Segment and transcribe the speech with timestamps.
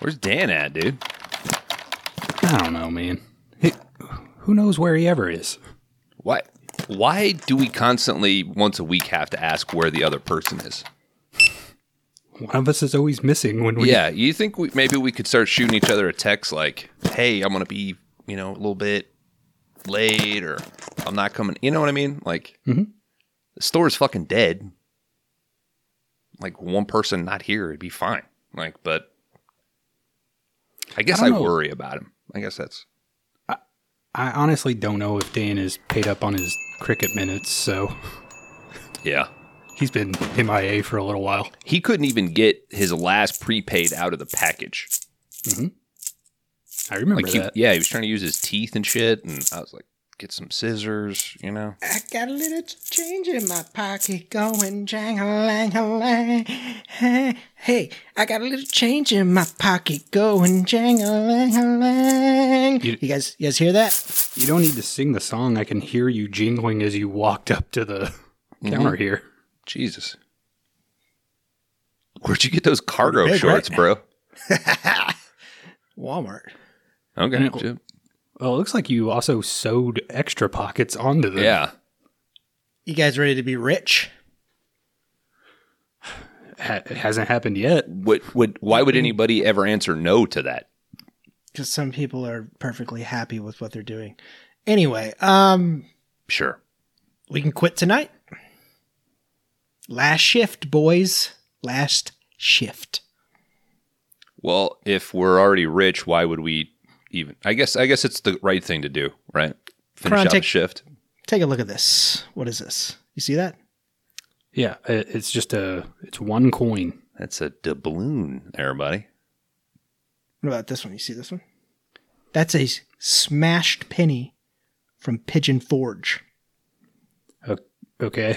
[0.00, 0.98] Where's Dan at, dude?
[2.42, 3.20] I don't know, man.
[3.60, 3.72] He,
[4.38, 5.58] who knows where he ever is?
[6.18, 6.42] Why?
[6.88, 10.84] Why do we constantly once a week have to ask where the other person is?
[12.38, 13.90] One of us is always missing when we.
[13.90, 17.42] Yeah, you think we, maybe we could start shooting each other a text like, "Hey,
[17.42, 17.94] I'm gonna be,
[18.26, 19.14] you know, a little bit
[19.86, 20.58] late, or
[21.06, 22.20] I'm not coming." You know what I mean?
[22.26, 22.88] Like, Mhm.
[23.54, 24.72] the store's fucking dead.
[26.40, 28.22] Like one person not here, it'd be fine.
[28.52, 29.13] Like, but
[30.96, 32.12] I guess I I, worry about him.
[32.34, 32.86] I guess that's
[34.16, 37.92] I honestly don't know if Dan is paid up on his cricket minutes, so
[39.02, 39.26] yeah.
[39.76, 41.50] he's been MIA for a little while.
[41.64, 44.86] He couldn't even get his last prepaid out of the package.
[45.42, 45.66] Mm-hmm.
[46.94, 47.56] I remember Like, he, that.
[47.56, 49.86] yeah, he was trying to use his teeth and shit, and I was like,
[50.18, 51.74] "Get some scissors," you know.
[51.82, 56.44] I got a little change in my pocket going jang a lang a lang.
[57.56, 62.80] Hey, I got a little change in my pocket going jang a lang a lang.
[62.82, 64.30] You- You guys, you guys hear that?
[64.36, 65.56] You don't need to sing the song.
[65.58, 68.12] I can hear you jingling as you walked up to the
[68.62, 68.70] Mm-hmm.
[68.76, 69.22] counter here.
[69.66, 70.16] Jesus.
[72.22, 73.76] Where'd you get those cargo big, shorts, right?
[73.76, 73.98] bro?
[75.98, 76.48] Walmart.
[77.18, 77.38] Okay.
[77.38, 77.50] No.
[77.50, 77.80] Jim.
[78.40, 81.42] Well, it looks like you also sewed extra pockets onto them.
[81.44, 81.70] Yeah.
[82.84, 84.10] You guys ready to be rich?
[86.02, 87.88] Ha- it hasn't happened yet.
[87.88, 90.68] What would why would anybody ever answer no to that?
[91.52, 94.16] Because some people are perfectly happy with what they're doing.
[94.66, 95.84] Anyway, um,
[96.28, 96.60] Sure.
[97.30, 98.10] we can quit tonight.
[99.88, 101.34] Last shift, boys.
[101.62, 103.00] Last shift.
[104.40, 106.72] Well, if we're already rich, why would we
[107.14, 109.54] even I guess I guess it's the right thing to do, right?
[109.96, 110.82] Finish Come on, out the take- shift.
[111.26, 112.24] Take a look at this.
[112.34, 112.96] What is this?
[113.14, 113.56] You see that?
[114.52, 117.00] Yeah, it's just a it's one coin.
[117.18, 119.06] That's a doubloon, everybody.
[120.40, 120.92] What about this one?
[120.92, 121.40] You see this one?
[122.32, 124.34] That's a smashed penny
[124.98, 126.22] from Pigeon Forge.
[128.00, 128.36] Okay.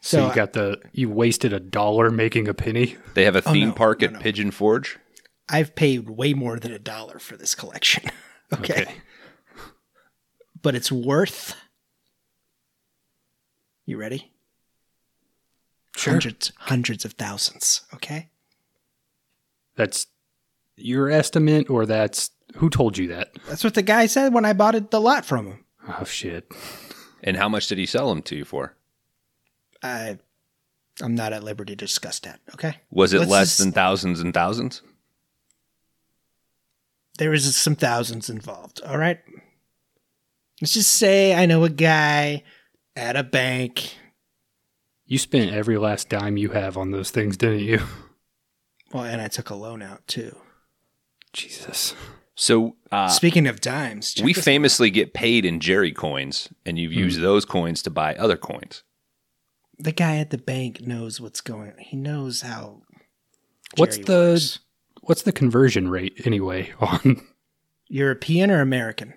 [0.00, 2.96] So, So you got the you wasted a dollar making a penny.
[3.14, 4.18] They have a oh, theme no, park no, at no.
[4.20, 4.98] Pigeon Forge.
[5.48, 8.04] I've paid way more than a dollar for this collection.
[8.54, 8.86] okay.
[10.60, 11.54] But it's worth.
[13.84, 14.32] You ready?
[15.96, 16.14] Sure.
[16.14, 17.82] Hundreds, hundreds of thousands.
[17.94, 18.28] Okay.
[19.76, 20.06] That's
[20.76, 23.32] your estimate, or that's who told you that?
[23.48, 25.64] That's what the guy said when I bought it the lot from him.
[25.88, 26.50] Oh shit!
[27.22, 28.74] And how much did he sell them to you for?
[29.82, 30.18] I,
[31.00, 32.40] I'm not at liberty to discuss that.
[32.54, 32.78] Okay.
[32.90, 34.82] Was it Let's less just- than thousands and thousands?
[37.18, 38.80] There was some thousands involved.
[38.82, 39.18] All right.
[40.60, 42.42] Let's just say I know a guy
[42.94, 43.96] at a bank.
[45.04, 47.80] You spent every last dime you have on those things, didn't you?
[48.92, 50.34] Well, and I took a loan out too.
[51.32, 51.92] Jesus.
[52.36, 56.92] So uh, Speaking of dimes, we this famously get paid in Jerry coins, and you've
[56.92, 58.84] used those coins to buy other coins.
[59.78, 61.78] the guy at the bank knows what's going on.
[61.78, 62.82] He knows how.
[63.76, 64.58] What's Jerry the works.
[65.06, 67.20] What's the conversion rate anyway on?
[67.88, 69.14] European or American?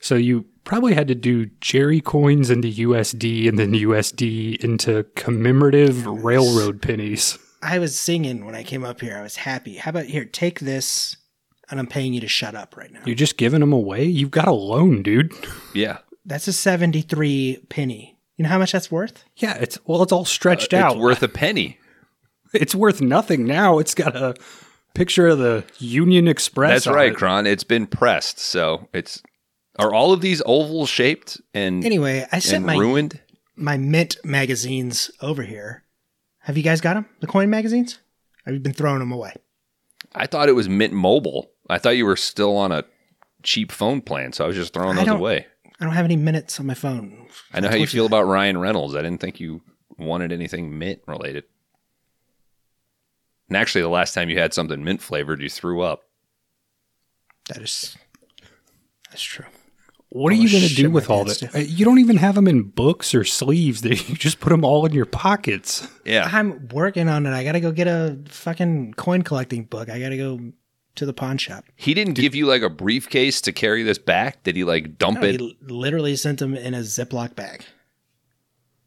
[0.00, 6.06] So you probably had to do Jerry coins into USD and then USD into commemorative
[6.06, 7.38] railroad pennies.
[7.62, 9.16] I was singing when I came up here.
[9.16, 9.76] I was happy.
[9.76, 10.24] How about here?
[10.24, 11.16] Take this,
[11.70, 13.00] and I'm paying you to shut up right now.
[13.04, 14.04] You're just giving them away.
[14.04, 15.32] You've got a loan, dude.
[15.74, 18.18] Yeah, That's a 73 penny.
[18.36, 19.24] You know how much that's worth?
[19.36, 20.92] Yeah, it's well, it's all stretched Uh, out.
[20.92, 21.78] it's worth a penny.
[22.54, 23.78] it's worth nothing now.
[23.78, 24.34] It's got a
[24.94, 26.84] picture of the Union Express.
[26.84, 27.16] That's right, it.
[27.16, 27.46] Kron.
[27.46, 29.22] It's been pressed, so it's
[29.78, 33.20] are all of these oval shaped and Anyway, I sent my ruined.
[33.56, 35.84] my mint magazines over here.
[36.40, 37.06] Have you guys got them?
[37.20, 37.98] The coin magazines?
[38.44, 39.34] Have you been throwing them away?
[40.14, 41.50] I thought it was Mint Mobile.
[41.68, 42.84] I thought you were still on a
[43.42, 45.46] cheap phone plan, so I was just throwing those away.
[45.80, 47.28] I don't have any minutes on my phone.
[47.52, 48.96] I know how you feel about Ryan Reynolds.
[48.96, 49.60] I didn't think you
[49.98, 51.44] wanted anything mint related.
[53.48, 56.02] And actually, the last time you had something mint flavored, you threw up.
[57.48, 57.96] That is,
[59.10, 59.46] that's true.
[60.10, 61.54] What are you going to do with all pants that?
[61.54, 63.82] Uh, You don't even have them in books or sleeves.
[63.84, 65.86] You just put them all in your pockets.
[66.04, 66.28] Yeah.
[66.32, 67.30] I'm working on it.
[67.32, 69.90] I got to go get a fucking coin collecting book.
[69.90, 70.40] I got to go
[70.94, 71.64] to the pawn shop.
[71.76, 74.42] He didn't give you like a briefcase to carry this back.
[74.44, 75.40] Did he like dump No, it?
[75.40, 77.64] he literally sent them in a Ziploc bag.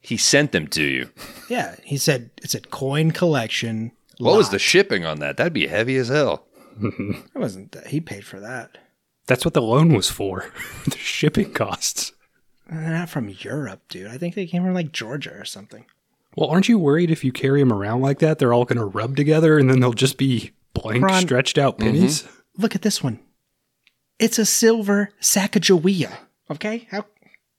[0.01, 1.09] He sent them to you.
[1.50, 3.91] Yeah, he said it said coin collection.
[4.21, 5.38] What was the shipping on that?
[5.38, 6.47] That'd be heavy as hell.
[6.81, 8.77] It wasn't that he paid for that.
[9.27, 10.51] That's what the loan was for.
[10.85, 12.13] the shipping costs.
[12.69, 14.07] They're not from Europe, dude.
[14.07, 15.85] I think they came from like Georgia or something.
[16.35, 18.85] Well, aren't you worried if you carry them around like that, they're all going to
[18.85, 21.88] rub together and then they'll just be Blank Kron- stretched out mm-hmm.
[21.88, 22.27] pennies.
[22.57, 23.19] Look at this one.
[24.19, 26.12] It's a silver Sacagawea.
[26.50, 26.88] Okay?
[26.91, 27.06] How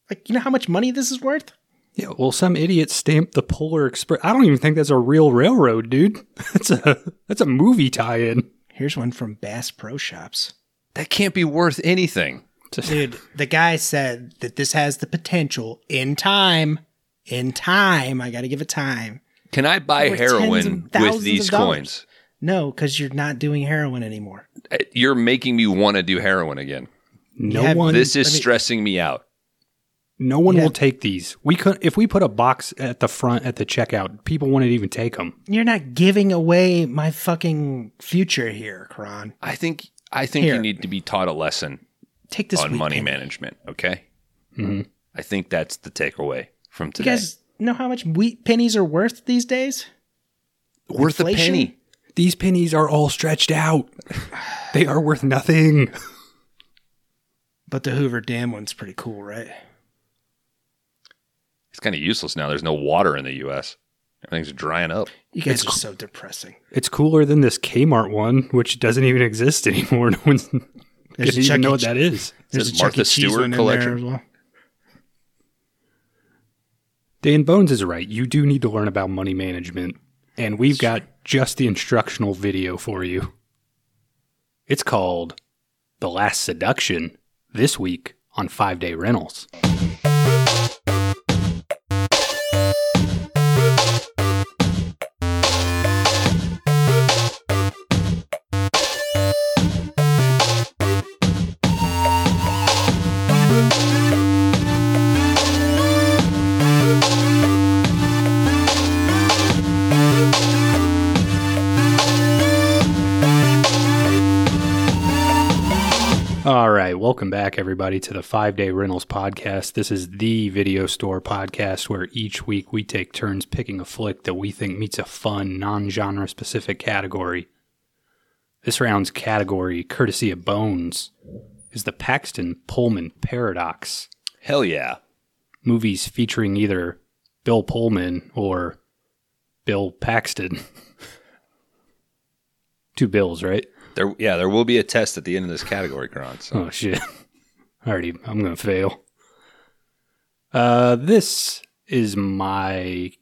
[0.09, 1.53] like you know how much money this is worth?
[1.95, 4.21] Yeah, well, some idiot stamped the Polar Express.
[4.25, 6.27] I don't even think that's a real railroad, dude.
[6.55, 6.99] That's a
[7.29, 8.51] that's a movie tie-in.
[8.73, 10.55] Here's one from Bass Pro Shops.
[10.95, 12.45] That can't be worth anything.
[12.71, 16.81] Dude, the guy said that this has the potential in time.
[17.27, 19.21] In time, I got to give it time.
[19.53, 22.07] Can I buy Worth heroin with these coins?
[22.41, 24.49] No, because you're not doing heroin anymore.
[24.71, 26.89] Uh, You're making me want to do heroin again.
[27.37, 29.27] No have- one, This is me- stressing me out.
[30.23, 30.63] No one Yeah.
[30.65, 31.37] will take these.
[31.43, 34.71] We could if we put a box at the front at the checkout, people wouldn't
[34.73, 35.35] even take them.
[35.47, 39.35] You're not giving away my fucking future here, Kron.
[39.43, 40.55] I think I think Here.
[40.57, 41.87] you need to be taught a lesson
[42.31, 43.05] Take this on money penny.
[43.11, 43.57] management.
[43.69, 44.05] Okay,
[44.59, 44.87] Mhm.
[45.15, 47.11] I think that's the takeaway from today.
[47.11, 49.87] You guys know how much wheat pennies are worth these days?
[50.89, 51.79] Worth a penny.
[52.15, 53.89] These pennies are all stretched out.
[54.75, 55.91] they are worth nothing.
[57.69, 59.49] But the Hoover Dam one's pretty cool, right?
[61.73, 62.49] It's kind of useless now.
[62.49, 63.77] There's no water in the U.S.
[64.27, 65.09] Everything's drying up.
[65.33, 65.73] You guys It's are cool.
[65.75, 66.55] so depressing.
[66.71, 70.11] It's cooler than this Kmart one, which doesn't even exist anymore.
[70.11, 70.63] No one's There's
[71.31, 72.33] doesn't even Chuck know what that is.
[72.51, 73.05] There's Says a Chuck Martha.
[73.05, 73.89] Stewart one in collection.
[73.91, 74.23] there as well.
[77.23, 78.07] Dan Bones is right.
[78.07, 79.97] You do need to learn about money management,
[80.37, 83.33] and we've got just the instructional video for you.
[84.67, 85.41] It's called
[86.01, 87.17] The Last Seduction
[87.53, 89.47] this week on 5 Day Rentals.
[117.13, 119.75] Welcome back, everybody, to the Five Day Rentals podcast.
[119.75, 124.23] This is the video store podcast where each week we take turns picking a flick
[124.23, 127.49] that we think meets a fun, non genre specific category.
[128.65, 131.11] This round's category, courtesy of Bones,
[131.71, 134.09] is the Paxton Pullman Paradox.
[134.41, 134.97] Hell yeah.
[135.63, 136.99] Movies featuring either
[137.45, 138.81] Bill Pullman or
[139.67, 140.61] Bill Paxton.
[142.97, 143.67] Two Bills, right?
[143.95, 146.41] There, yeah, there will be a test at the end of this category, Kron.
[146.41, 146.99] So Oh shit.
[147.87, 149.03] I Already I'm gonna fail.
[150.53, 153.13] Uh this is my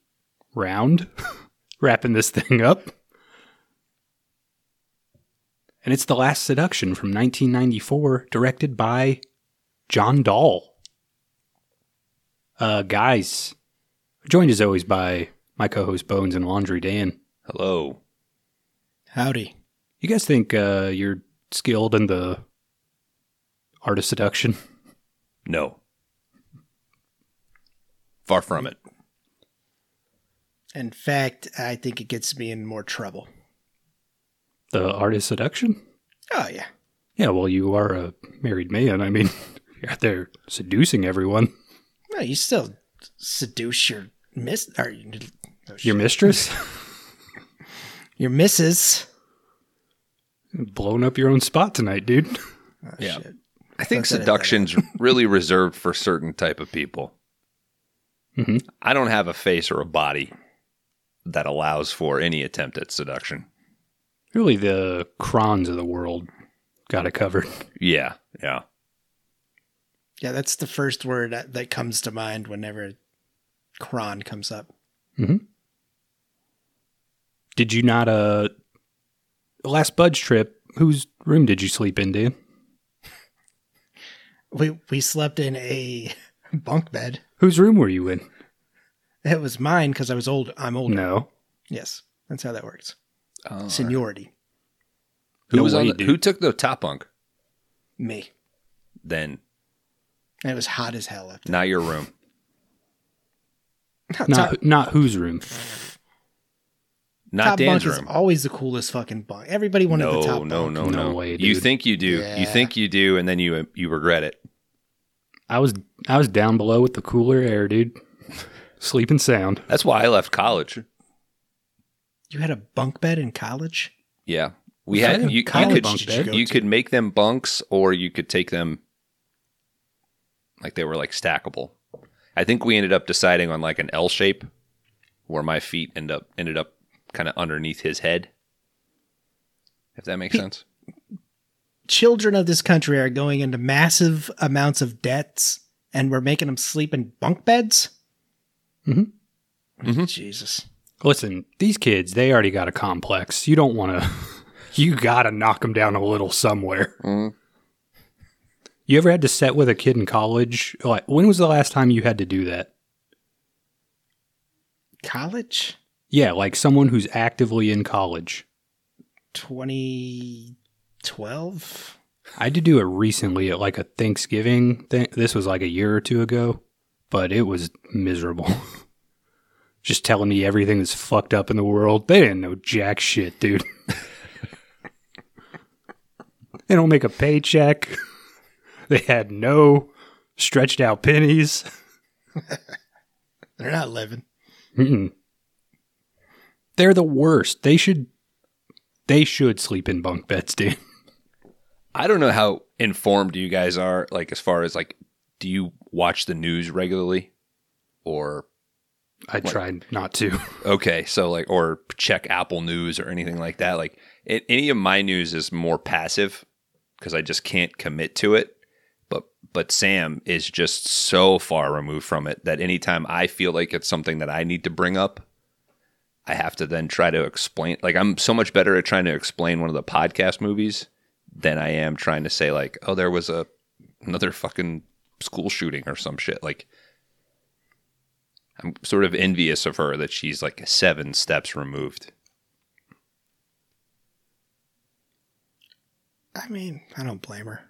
[0.55, 1.07] round.
[1.81, 2.83] Wrapping this thing up.
[5.85, 9.21] And it's The Last Seduction from 1994, directed by
[9.89, 10.77] John Dahl.
[12.59, 13.55] Uh guys,
[14.29, 17.19] joined as always by my co-host Bones and Laundry Dan.
[17.45, 18.03] hello.
[19.11, 19.57] Howdy.
[20.01, 22.39] You guys think uh, you're skilled in the
[23.83, 24.57] art of seduction?
[25.47, 25.81] No.
[28.27, 28.79] Far from it.
[30.75, 33.29] In fact, I think it gets me in more trouble.
[34.73, 35.83] The art of seduction?
[36.33, 36.67] Oh yeah.
[37.17, 39.03] Yeah, well, you are a married man.
[39.03, 39.29] I mean,
[39.83, 41.53] you're out there seducing everyone.
[42.13, 42.75] No, you still
[43.19, 44.95] seduce your miss or
[45.69, 46.55] oh, Your mistress?
[48.17, 49.10] your missus.
[50.53, 52.39] Blowing up your own spot tonight, dude.
[52.83, 53.13] Oh, Yeah.
[53.19, 53.35] shit.
[53.79, 57.13] I think That's seduction's really reserved for certain type of people.
[58.39, 58.67] Mhm.
[58.81, 60.33] I don't have a face or a body
[61.27, 63.45] that allows for any attempt at seduction.
[64.33, 66.27] Really, the Krons of the world
[66.89, 67.47] got it covered.
[67.79, 68.63] Yeah, yeah.
[70.23, 72.93] Yeah, that's the first word that, that comes to mind whenever
[73.79, 74.73] Kron comes up.
[77.57, 78.49] Did you not, uh,
[79.65, 82.35] last Budge trip, whose room did you sleep in, Dan?
[84.53, 86.13] We we slept in a
[86.53, 87.21] bunk bed.
[87.37, 88.21] Whose room were you in?
[89.25, 90.53] It was mine because I was old.
[90.57, 90.95] I'm older.
[90.95, 91.29] No.
[91.69, 92.97] Yes, that's how that works.
[93.51, 94.33] Oh, Seniority.
[95.51, 97.07] who No was on the, who took the top bunk?
[97.97, 98.31] Me.
[99.05, 99.39] Then
[100.43, 101.53] And it was hot as hell up there.
[101.53, 102.09] not your room.
[104.13, 105.41] Top, Not, not whose room.
[107.33, 109.47] Not top Dan's bunk is always the coolest fucking bunk.
[109.49, 110.73] Everybody wanted No, the top no, bunk.
[110.75, 111.15] no, No no, no.
[111.15, 111.47] way, dude.
[111.47, 112.19] You think you do.
[112.19, 112.37] Yeah.
[112.39, 114.41] You think you do, and then you you regret it.
[115.49, 115.75] I was
[116.09, 117.93] I was down below with the cooler air, dude.
[118.79, 119.63] Sleeping sound.
[119.69, 120.83] That's why I left college.
[122.31, 123.93] You had a bunk bed in college?
[124.25, 124.51] Yeah,
[124.87, 125.45] we What had you.
[125.45, 126.27] college you could bunk bed?
[126.27, 128.81] go you could make them bunks, or you could take them
[130.63, 131.71] like they were like stackable.
[132.37, 134.45] I think we ended up deciding on like an L shape,
[135.27, 136.75] where my feet end up ended up
[137.13, 138.29] kind of underneath his head.
[139.97, 140.65] If that makes sense.
[141.89, 145.61] Children of this country are going into massive amounts of debts,
[145.93, 147.91] and we're making them sleep in bunk beds.
[148.87, 149.11] Mhm.
[149.83, 150.07] Mhm.
[150.09, 150.67] Jesus.
[151.03, 153.49] Listen, these kids, they already got a complex.
[153.49, 154.11] You don't want to,
[154.81, 156.95] you got to knock them down a little somewhere.
[157.03, 157.35] Mhm.
[158.87, 160.77] You ever had to set with a kid in college?
[160.85, 162.75] Like, when was the last time you had to do that?
[165.03, 165.77] College?
[166.11, 168.47] Yeah, like someone who's actively in college.
[169.35, 171.99] 2012?
[172.37, 175.07] I had to do it recently at like a Thanksgiving thing.
[175.13, 176.61] This was like a year or two ago,
[177.11, 178.49] but it was miserable.
[179.83, 182.07] Just telling me everything that's fucked up in the world.
[182.09, 183.65] They didn't know jack shit, dude.
[186.67, 187.89] they don't make a paycheck.
[188.89, 189.91] They had no
[190.37, 191.63] stretched out pennies.
[193.57, 194.25] They're not living.
[194.77, 195.13] Mm-mm.
[196.81, 197.63] They're the worst.
[197.63, 198.07] They should
[199.07, 200.79] they should sleep in bunk beds, dude.
[201.95, 204.97] I don't know how informed you guys are, like as far as like,
[205.41, 207.33] do you watch the news regularly,
[208.05, 208.47] or
[209.29, 210.41] I tried not to.
[210.65, 213.75] okay, so like, or check Apple News or anything like that.
[213.75, 216.47] Like, it, any of my news is more passive
[216.99, 218.57] because I just can't commit to it.
[219.11, 223.75] But but Sam is just so far removed from it that anytime I feel like
[223.75, 225.21] it's something that I need to bring up,
[226.31, 227.77] I have to then try to explain.
[227.83, 230.87] Like, I'm so much better at trying to explain one of the podcast movies
[231.35, 233.49] than I am trying to say like, oh, there was a
[234.03, 234.85] another fucking
[235.19, 236.41] school shooting or some shit.
[236.41, 236.69] Like,
[238.63, 242.13] I'm sort of envious of her that she's like seven steps removed.
[246.37, 247.63] I mean, I don't blame her.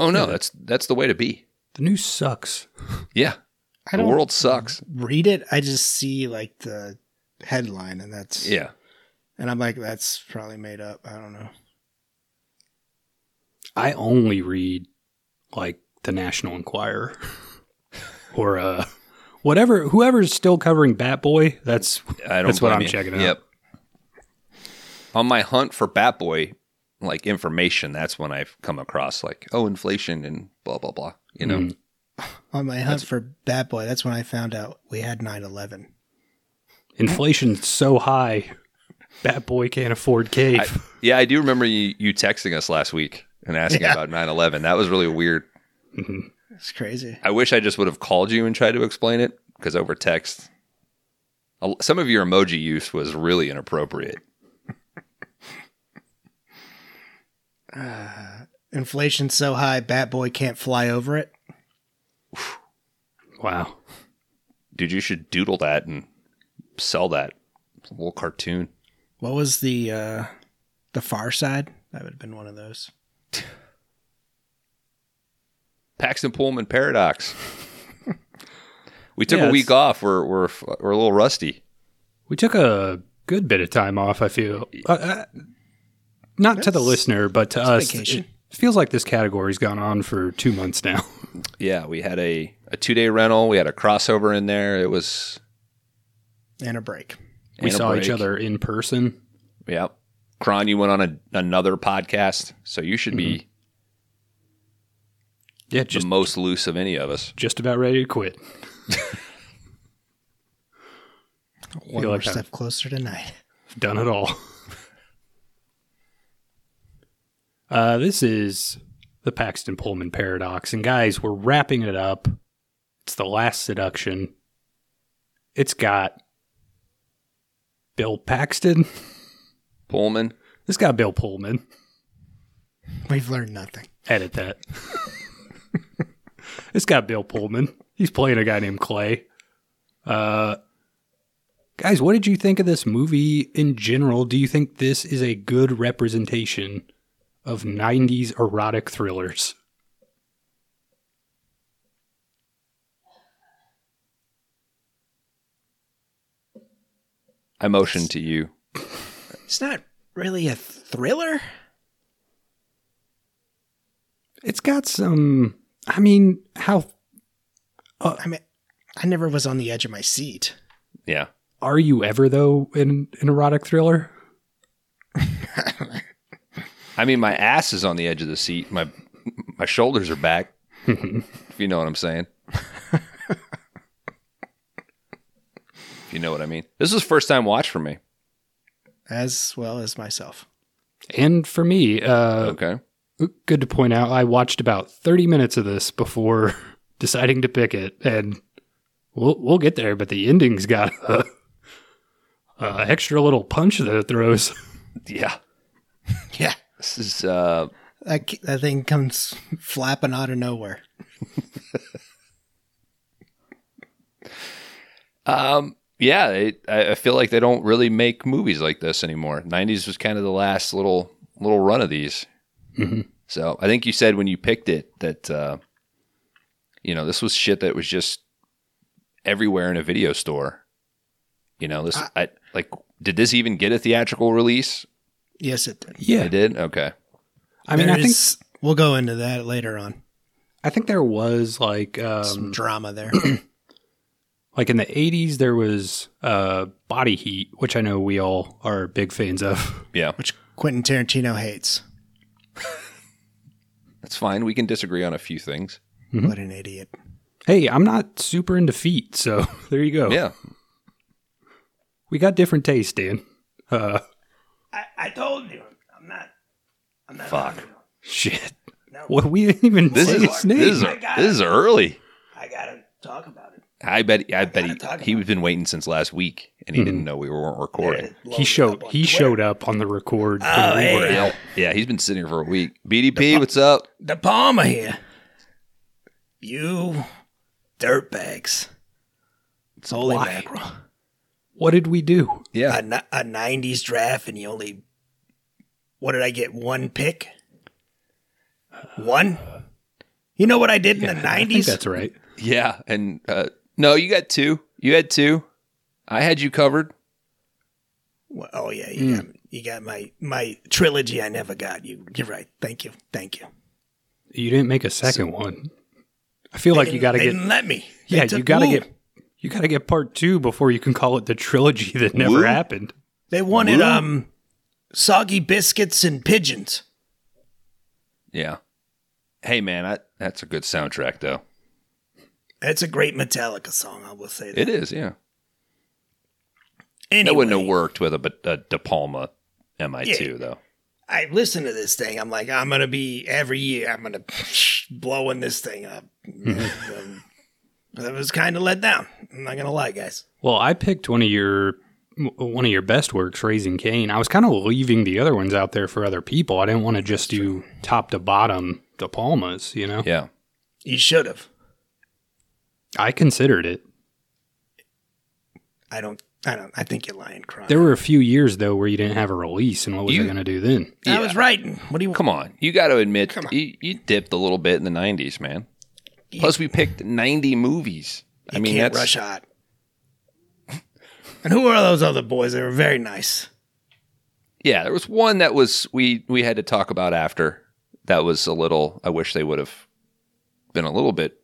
[0.00, 1.44] Oh no, that's that's the way to be.
[1.74, 2.66] The news sucks.
[3.14, 3.34] Yeah,
[3.90, 4.82] I the world sucks.
[4.92, 5.42] read it.
[5.50, 6.98] I just see like the
[7.42, 8.70] headline, and that's Yeah,
[9.38, 11.00] And I'm like, that's probably made up.
[11.04, 11.48] I don't know.
[13.74, 14.86] I only read
[15.56, 17.14] like the National Enquirer
[18.34, 18.84] or uh
[19.42, 21.58] whatever whoever's still covering Bat Boy.
[21.64, 22.46] That's I don't.
[22.46, 22.88] That's what I'm you.
[22.88, 23.20] checking out.
[23.20, 23.42] Yep.
[25.14, 26.52] On my hunt for Bat Boy,
[27.00, 31.14] like information, that's when I've come across like, oh, inflation and blah blah blah.
[31.34, 31.76] You know, Mm.
[32.52, 35.88] On my hunt for Bat Boy, that's when I found out we had 9 11.
[36.98, 38.50] inflation's so high.
[39.22, 40.60] Bat Boy can't afford cave.
[40.60, 43.92] I, yeah, I do remember you, you texting us last week and asking Yeah.
[43.92, 44.62] about 9-11.
[44.62, 45.44] That was really weird.
[45.96, 46.30] Mhm.
[46.50, 47.18] It's crazy.
[47.22, 49.94] I wish I just would have called you and tried to explain it because over
[49.94, 50.50] text,
[51.62, 54.18] a- some of your emoji use was really inappropriate.
[58.72, 61.32] Inflation's so high, Bat Boy can't fly over it.
[63.42, 63.76] Wow.
[64.76, 66.06] Dude, you should doodle that and
[66.78, 67.34] sell that.
[67.90, 68.68] Little cartoon.
[69.18, 70.24] What was the uh
[70.92, 71.72] the Far Side?
[71.92, 72.90] That would have been one of those.
[75.98, 77.34] Paxton Pullman paradox.
[79.16, 80.02] we took Yeah, a week off.
[80.02, 80.48] We're, we're
[80.80, 81.62] we're a little rusty.
[82.28, 84.68] We took a good bit of time off, I feel.
[84.88, 85.24] Uh, uh,
[86.38, 87.90] not to the listener, but to us.
[87.90, 88.20] vacation.
[88.24, 91.04] It feels like this category's gone on for two months now.
[91.58, 93.48] Yeah, we had a, a two day rental.
[93.48, 94.80] We had a crossover in there.
[94.82, 95.40] It was
[96.62, 97.16] And a break.
[97.62, 99.18] We a saw each other in person.
[99.66, 99.96] Yep.
[100.40, 103.46] Kron, you went on a, another podcast, so you should be mm-hmm.
[105.76, 107.32] Yeah, just the most loose of any of us.
[107.34, 108.36] just about ready to quit.
[111.72, 113.32] One Feel more like I've- step closer tonight.
[113.78, 114.30] Done it all.
[117.72, 118.76] Uh, this is
[119.22, 120.74] the Paxton Pullman paradox.
[120.74, 122.28] And guys, we're wrapping it up.
[123.06, 124.34] It's the last seduction.
[125.54, 126.22] It's got
[127.96, 128.84] Bill Paxton.
[129.88, 130.34] Pullman.
[130.68, 131.66] It's got Bill Pullman.
[133.08, 133.86] We've learned nothing.
[134.06, 134.58] Edit that.
[136.74, 137.74] it's got Bill Pullman.
[137.94, 139.24] He's playing a guy named Clay.
[140.04, 140.56] Uh,
[141.78, 144.26] guys, what did you think of this movie in general?
[144.26, 146.82] Do you think this is a good representation
[147.44, 149.54] of 90s erotic thrillers?
[157.60, 158.50] I motioned to you.
[159.44, 159.82] It's not
[160.14, 161.42] really a thriller.
[164.42, 165.56] It's got some.
[165.86, 166.86] I mean, how
[168.02, 168.40] uh, I mean,
[168.96, 170.56] I never was on the edge of my seat.
[171.06, 171.26] Yeah.
[171.60, 174.10] are you ever, though, in an erotic thriller?
[177.02, 178.70] I mean, my ass is on the edge of the seat.
[178.70, 178.86] My
[179.58, 180.52] my shoulders are back.
[180.86, 182.26] if you know what I'm saying.
[186.04, 186.62] if you know what I mean.
[186.78, 187.98] This was first time watch for me.
[189.10, 190.46] as well as myself.
[191.16, 192.78] And for me, uh, Okay.
[193.46, 196.54] good to point out, I watched about 30 minutes of this before
[197.00, 198.40] deciding to pick it, and
[199.14, 199.96] we'll we'll get there.
[199.96, 201.24] But the ending's got a,
[202.60, 204.54] a extra little punch that it throws.
[205.08, 205.38] Yeah.
[206.34, 206.54] Yeah.
[206.82, 207.68] This is uh
[208.02, 210.80] That, that thing comes flapping out of nowhere.
[215.26, 219.42] um yeah, it, I I feel like they don't really make movies like this anymore.
[219.42, 222.26] 90s was kind of the last little little run of these.
[222.76, 223.06] Mhm.
[223.28, 225.58] So, I think you said when you picked it that uh
[226.82, 228.20] you know, this was shit that was just
[229.24, 230.64] everywhere in a video store.
[231.60, 232.68] You know, this I, like
[233.00, 234.84] did this even get a theatrical release?
[235.42, 235.96] Yes, it did.
[235.98, 236.56] Yeah, It did.
[236.56, 236.92] Okay.
[237.66, 240.02] I mean, I think There's- we'll go into that later on.
[240.64, 243.10] I think there was like Some um, drama there.
[244.56, 248.86] like in the 80s there was uh, Body Heat, which I know we all are
[248.86, 249.84] big fans of.
[249.92, 250.12] Yeah.
[250.14, 251.82] which Quentin Tarantino hates.
[254.00, 254.44] That's fine.
[254.44, 255.80] We can disagree on a few things.
[256.12, 256.88] What an idiot.
[257.46, 260.10] Hey, I'm not super into feet, so there you go.
[260.10, 260.32] Yeah.
[262.10, 263.24] We got different tastes, Dan.
[263.70, 264.00] Uh,
[264.72, 265.62] I, I told you,
[265.98, 266.28] I'm not.
[267.08, 267.28] I'm not.
[267.28, 267.64] Fuck.
[268.00, 268.52] shit.
[269.08, 270.58] What we didn't even This say is his name.
[270.58, 271.98] this is this is early.
[272.36, 273.62] I gotta talk about it.
[273.82, 277.04] I bet I bet he, he's been waiting since last week and he didn't mm-hmm.
[277.04, 278.14] know we weren't recording.
[278.30, 280.42] he showed he showed up on the record.
[280.44, 281.32] Oh, we hey.
[281.56, 282.78] Yeah, he's been sitting here for a week.
[282.86, 283.88] BDP, what's up?
[284.04, 284.98] De Palma here.
[286.40, 287.04] You
[287.78, 288.68] dirtbags.
[289.78, 290.26] It's holy Why?
[290.26, 290.62] mackerel.
[291.62, 292.42] What did we do?
[292.52, 292.76] Yeah.
[292.76, 294.82] A, a 90s draft and you only.
[296.00, 296.52] What did I get?
[296.52, 297.28] One pick?
[298.96, 299.38] One?
[300.34, 301.48] You know what I did in the I 90s?
[301.48, 302.12] think that's right.
[302.36, 304.58] Yeah, and uh no, you got two.
[304.78, 305.44] You had two.
[306.08, 306.92] I had you covered.
[308.28, 311.22] Well, oh yeah, you got you got my my trilogy.
[311.22, 312.04] I never got you.
[312.16, 312.48] You're right.
[312.60, 312.90] Thank you.
[313.12, 313.46] Thank you.
[314.32, 315.70] You didn't make a second one.
[316.52, 317.86] I feel like you got to get didn't let me.
[318.10, 318.92] They yeah, you got to get
[319.42, 322.36] you got to get part two before you can call it the trilogy that never
[322.38, 322.42] Woo?
[322.42, 322.94] happened.
[323.28, 323.84] They wanted Woo.
[323.84, 324.28] um
[324.94, 326.82] soggy biscuits and pigeons.
[328.32, 328.58] Yeah.
[329.42, 331.42] Hey man, I, that's a good soundtrack though.
[332.60, 334.04] That's a great Metallica song.
[334.06, 334.58] I will say that.
[334.58, 335.12] It is, yeah.
[337.10, 339.30] Anyway, That wouldn't have worked with a, but a De Palma
[339.80, 340.36] MI2 Yeah.
[340.38, 340.58] though.
[341.08, 342.18] I listen to this thing.
[342.18, 343.90] I'm like, I'm gonna be every year.
[343.90, 344.22] I'm gonna
[344.90, 346.04] blowing this thing up.
[346.46, 347.24] Um,
[347.98, 349.06] I was kind of let down.
[349.32, 350.24] I'm not gonna lie, guys.
[350.40, 351.74] Well, I picked one of your
[352.36, 354.10] one of your best works, Raising Cain.
[354.10, 356.60] I was kind of leaving the other ones out there for other people.
[356.60, 360.02] I didn't want to just do top to bottom De Palmas, you know.
[360.04, 360.28] Yeah.
[360.84, 361.48] You should have.
[362.98, 363.84] I considered it.
[365.90, 366.22] I don't.
[366.44, 366.72] I don't.
[366.76, 367.68] I think you're lying, Kron.
[367.68, 370.14] There were a few years though where you didn't have a release, and what was
[370.16, 370.92] You- I going to do then?
[371.06, 371.76] I was writing.
[371.90, 372.12] What do you?
[372.12, 372.54] Come on.
[372.58, 375.66] You got to admit you, you dipped a little bit in the 90s, man.
[376.40, 378.24] Plus we picked 90 movies.
[378.52, 379.44] I mean, can't that's rush hot.
[381.44, 382.52] and who are those other boys?
[382.52, 383.48] They were very nice.
[384.64, 387.62] Yeah, there was one that was we we had to talk about after.
[388.06, 389.00] That was a little.
[389.04, 389.72] I wish they would have
[390.72, 391.40] been a little bit,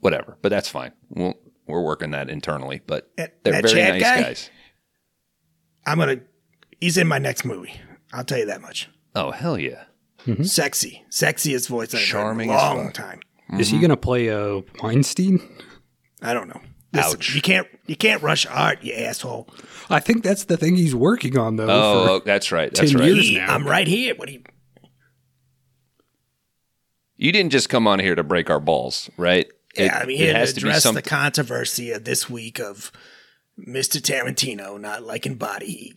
[0.00, 0.38] whatever.
[0.42, 0.92] But that's fine.
[1.10, 1.34] We'll,
[1.66, 2.80] we're working that internally.
[2.86, 4.22] But That- they're that very Chad nice guy?
[4.22, 4.50] guys.
[5.86, 6.20] I'm gonna.
[6.80, 7.74] He's in my next movie.
[8.12, 8.88] I'll tell you that much.
[9.14, 9.84] Oh hell yeah!
[10.26, 10.42] Mm-hmm.
[10.44, 12.94] Sexy, sexiest voice I've Charming heard as in a long fuck.
[12.94, 13.20] time.
[13.58, 15.40] Is he going to play uh, Weinstein?
[16.20, 16.60] I don't know.
[16.92, 17.34] Listen, Ouch.
[17.34, 17.66] You can't.
[17.86, 19.48] You can't rush art, you asshole.
[19.90, 21.66] I think that's the thing he's working on though.
[21.68, 22.72] Oh, for- oh, that's right.
[22.74, 23.08] That's 10 right.
[23.12, 23.28] years.
[23.28, 23.54] He- now.
[23.54, 24.14] I'm right here.
[24.14, 24.42] What do you?
[27.16, 29.46] You didn't just come on here to break our balls, right?
[29.76, 31.02] Yeah, It- I mean, it here to has to be address something.
[31.02, 32.92] the controversy of this week of
[33.58, 34.00] Mr.
[34.00, 35.96] Tarantino not liking body heat.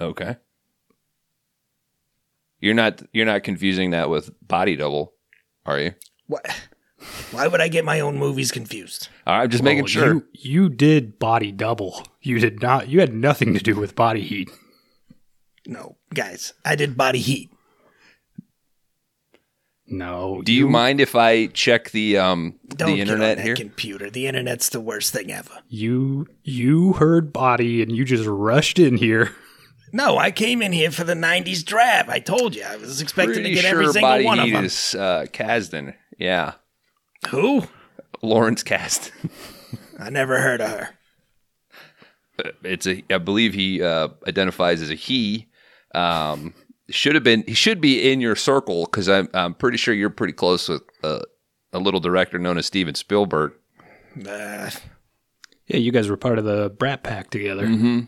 [0.00, 0.36] okay.
[2.60, 5.14] You're not you're not confusing that with body double,
[5.64, 5.94] are you?
[6.30, 6.46] What?
[7.32, 9.08] Why would I get my own movies confused?
[9.26, 10.14] All right, I'm just making Well, sure.
[10.14, 12.04] You, you did body double.
[12.22, 12.88] You did not.
[12.88, 14.50] You had nothing to do with body heat.
[15.66, 17.50] No, guys, I did body heat.
[19.86, 20.40] No.
[20.44, 23.56] Do you mind if I check the um Don't the get internet on that here?
[23.56, 24.08] computer.
[24.08, 25.50] The internet's the worst thing ever.
[25.68, 29.34] You you heard body and you just rushed in here.
[29.92, 32.08] No, I came in here for the '90s draft.
[32.08, 34.44] I told you I was expecting Pretty to get sure every single body one of
[34.44, 34.64] heat them.
[34.64, 35.94] is uh, Kasdan.
[36.20, 36.52] Yeah,
[37.30, 37.64] Who?
[38.22, 39.10] Lawrence Cast.
[39.98, 40.90] I never heard of her.
[42.62, 45.48] it's a I believe he uh, identifies as a he.
[45.94, 46.54] Um,
[46.90, 50.10] should have been he should be in your circle because I'm I'm pretty sure you're
[50.10, 51.20] pretty close with uh,
[51.72, 53.52] a little director known as Steven Spielberg.
[54.26, 54.70] Uh,
[55.66, 57.66] Yeah, you guys were part of the Brat Pack together.
[57.66, 58.00] Mm-hmm.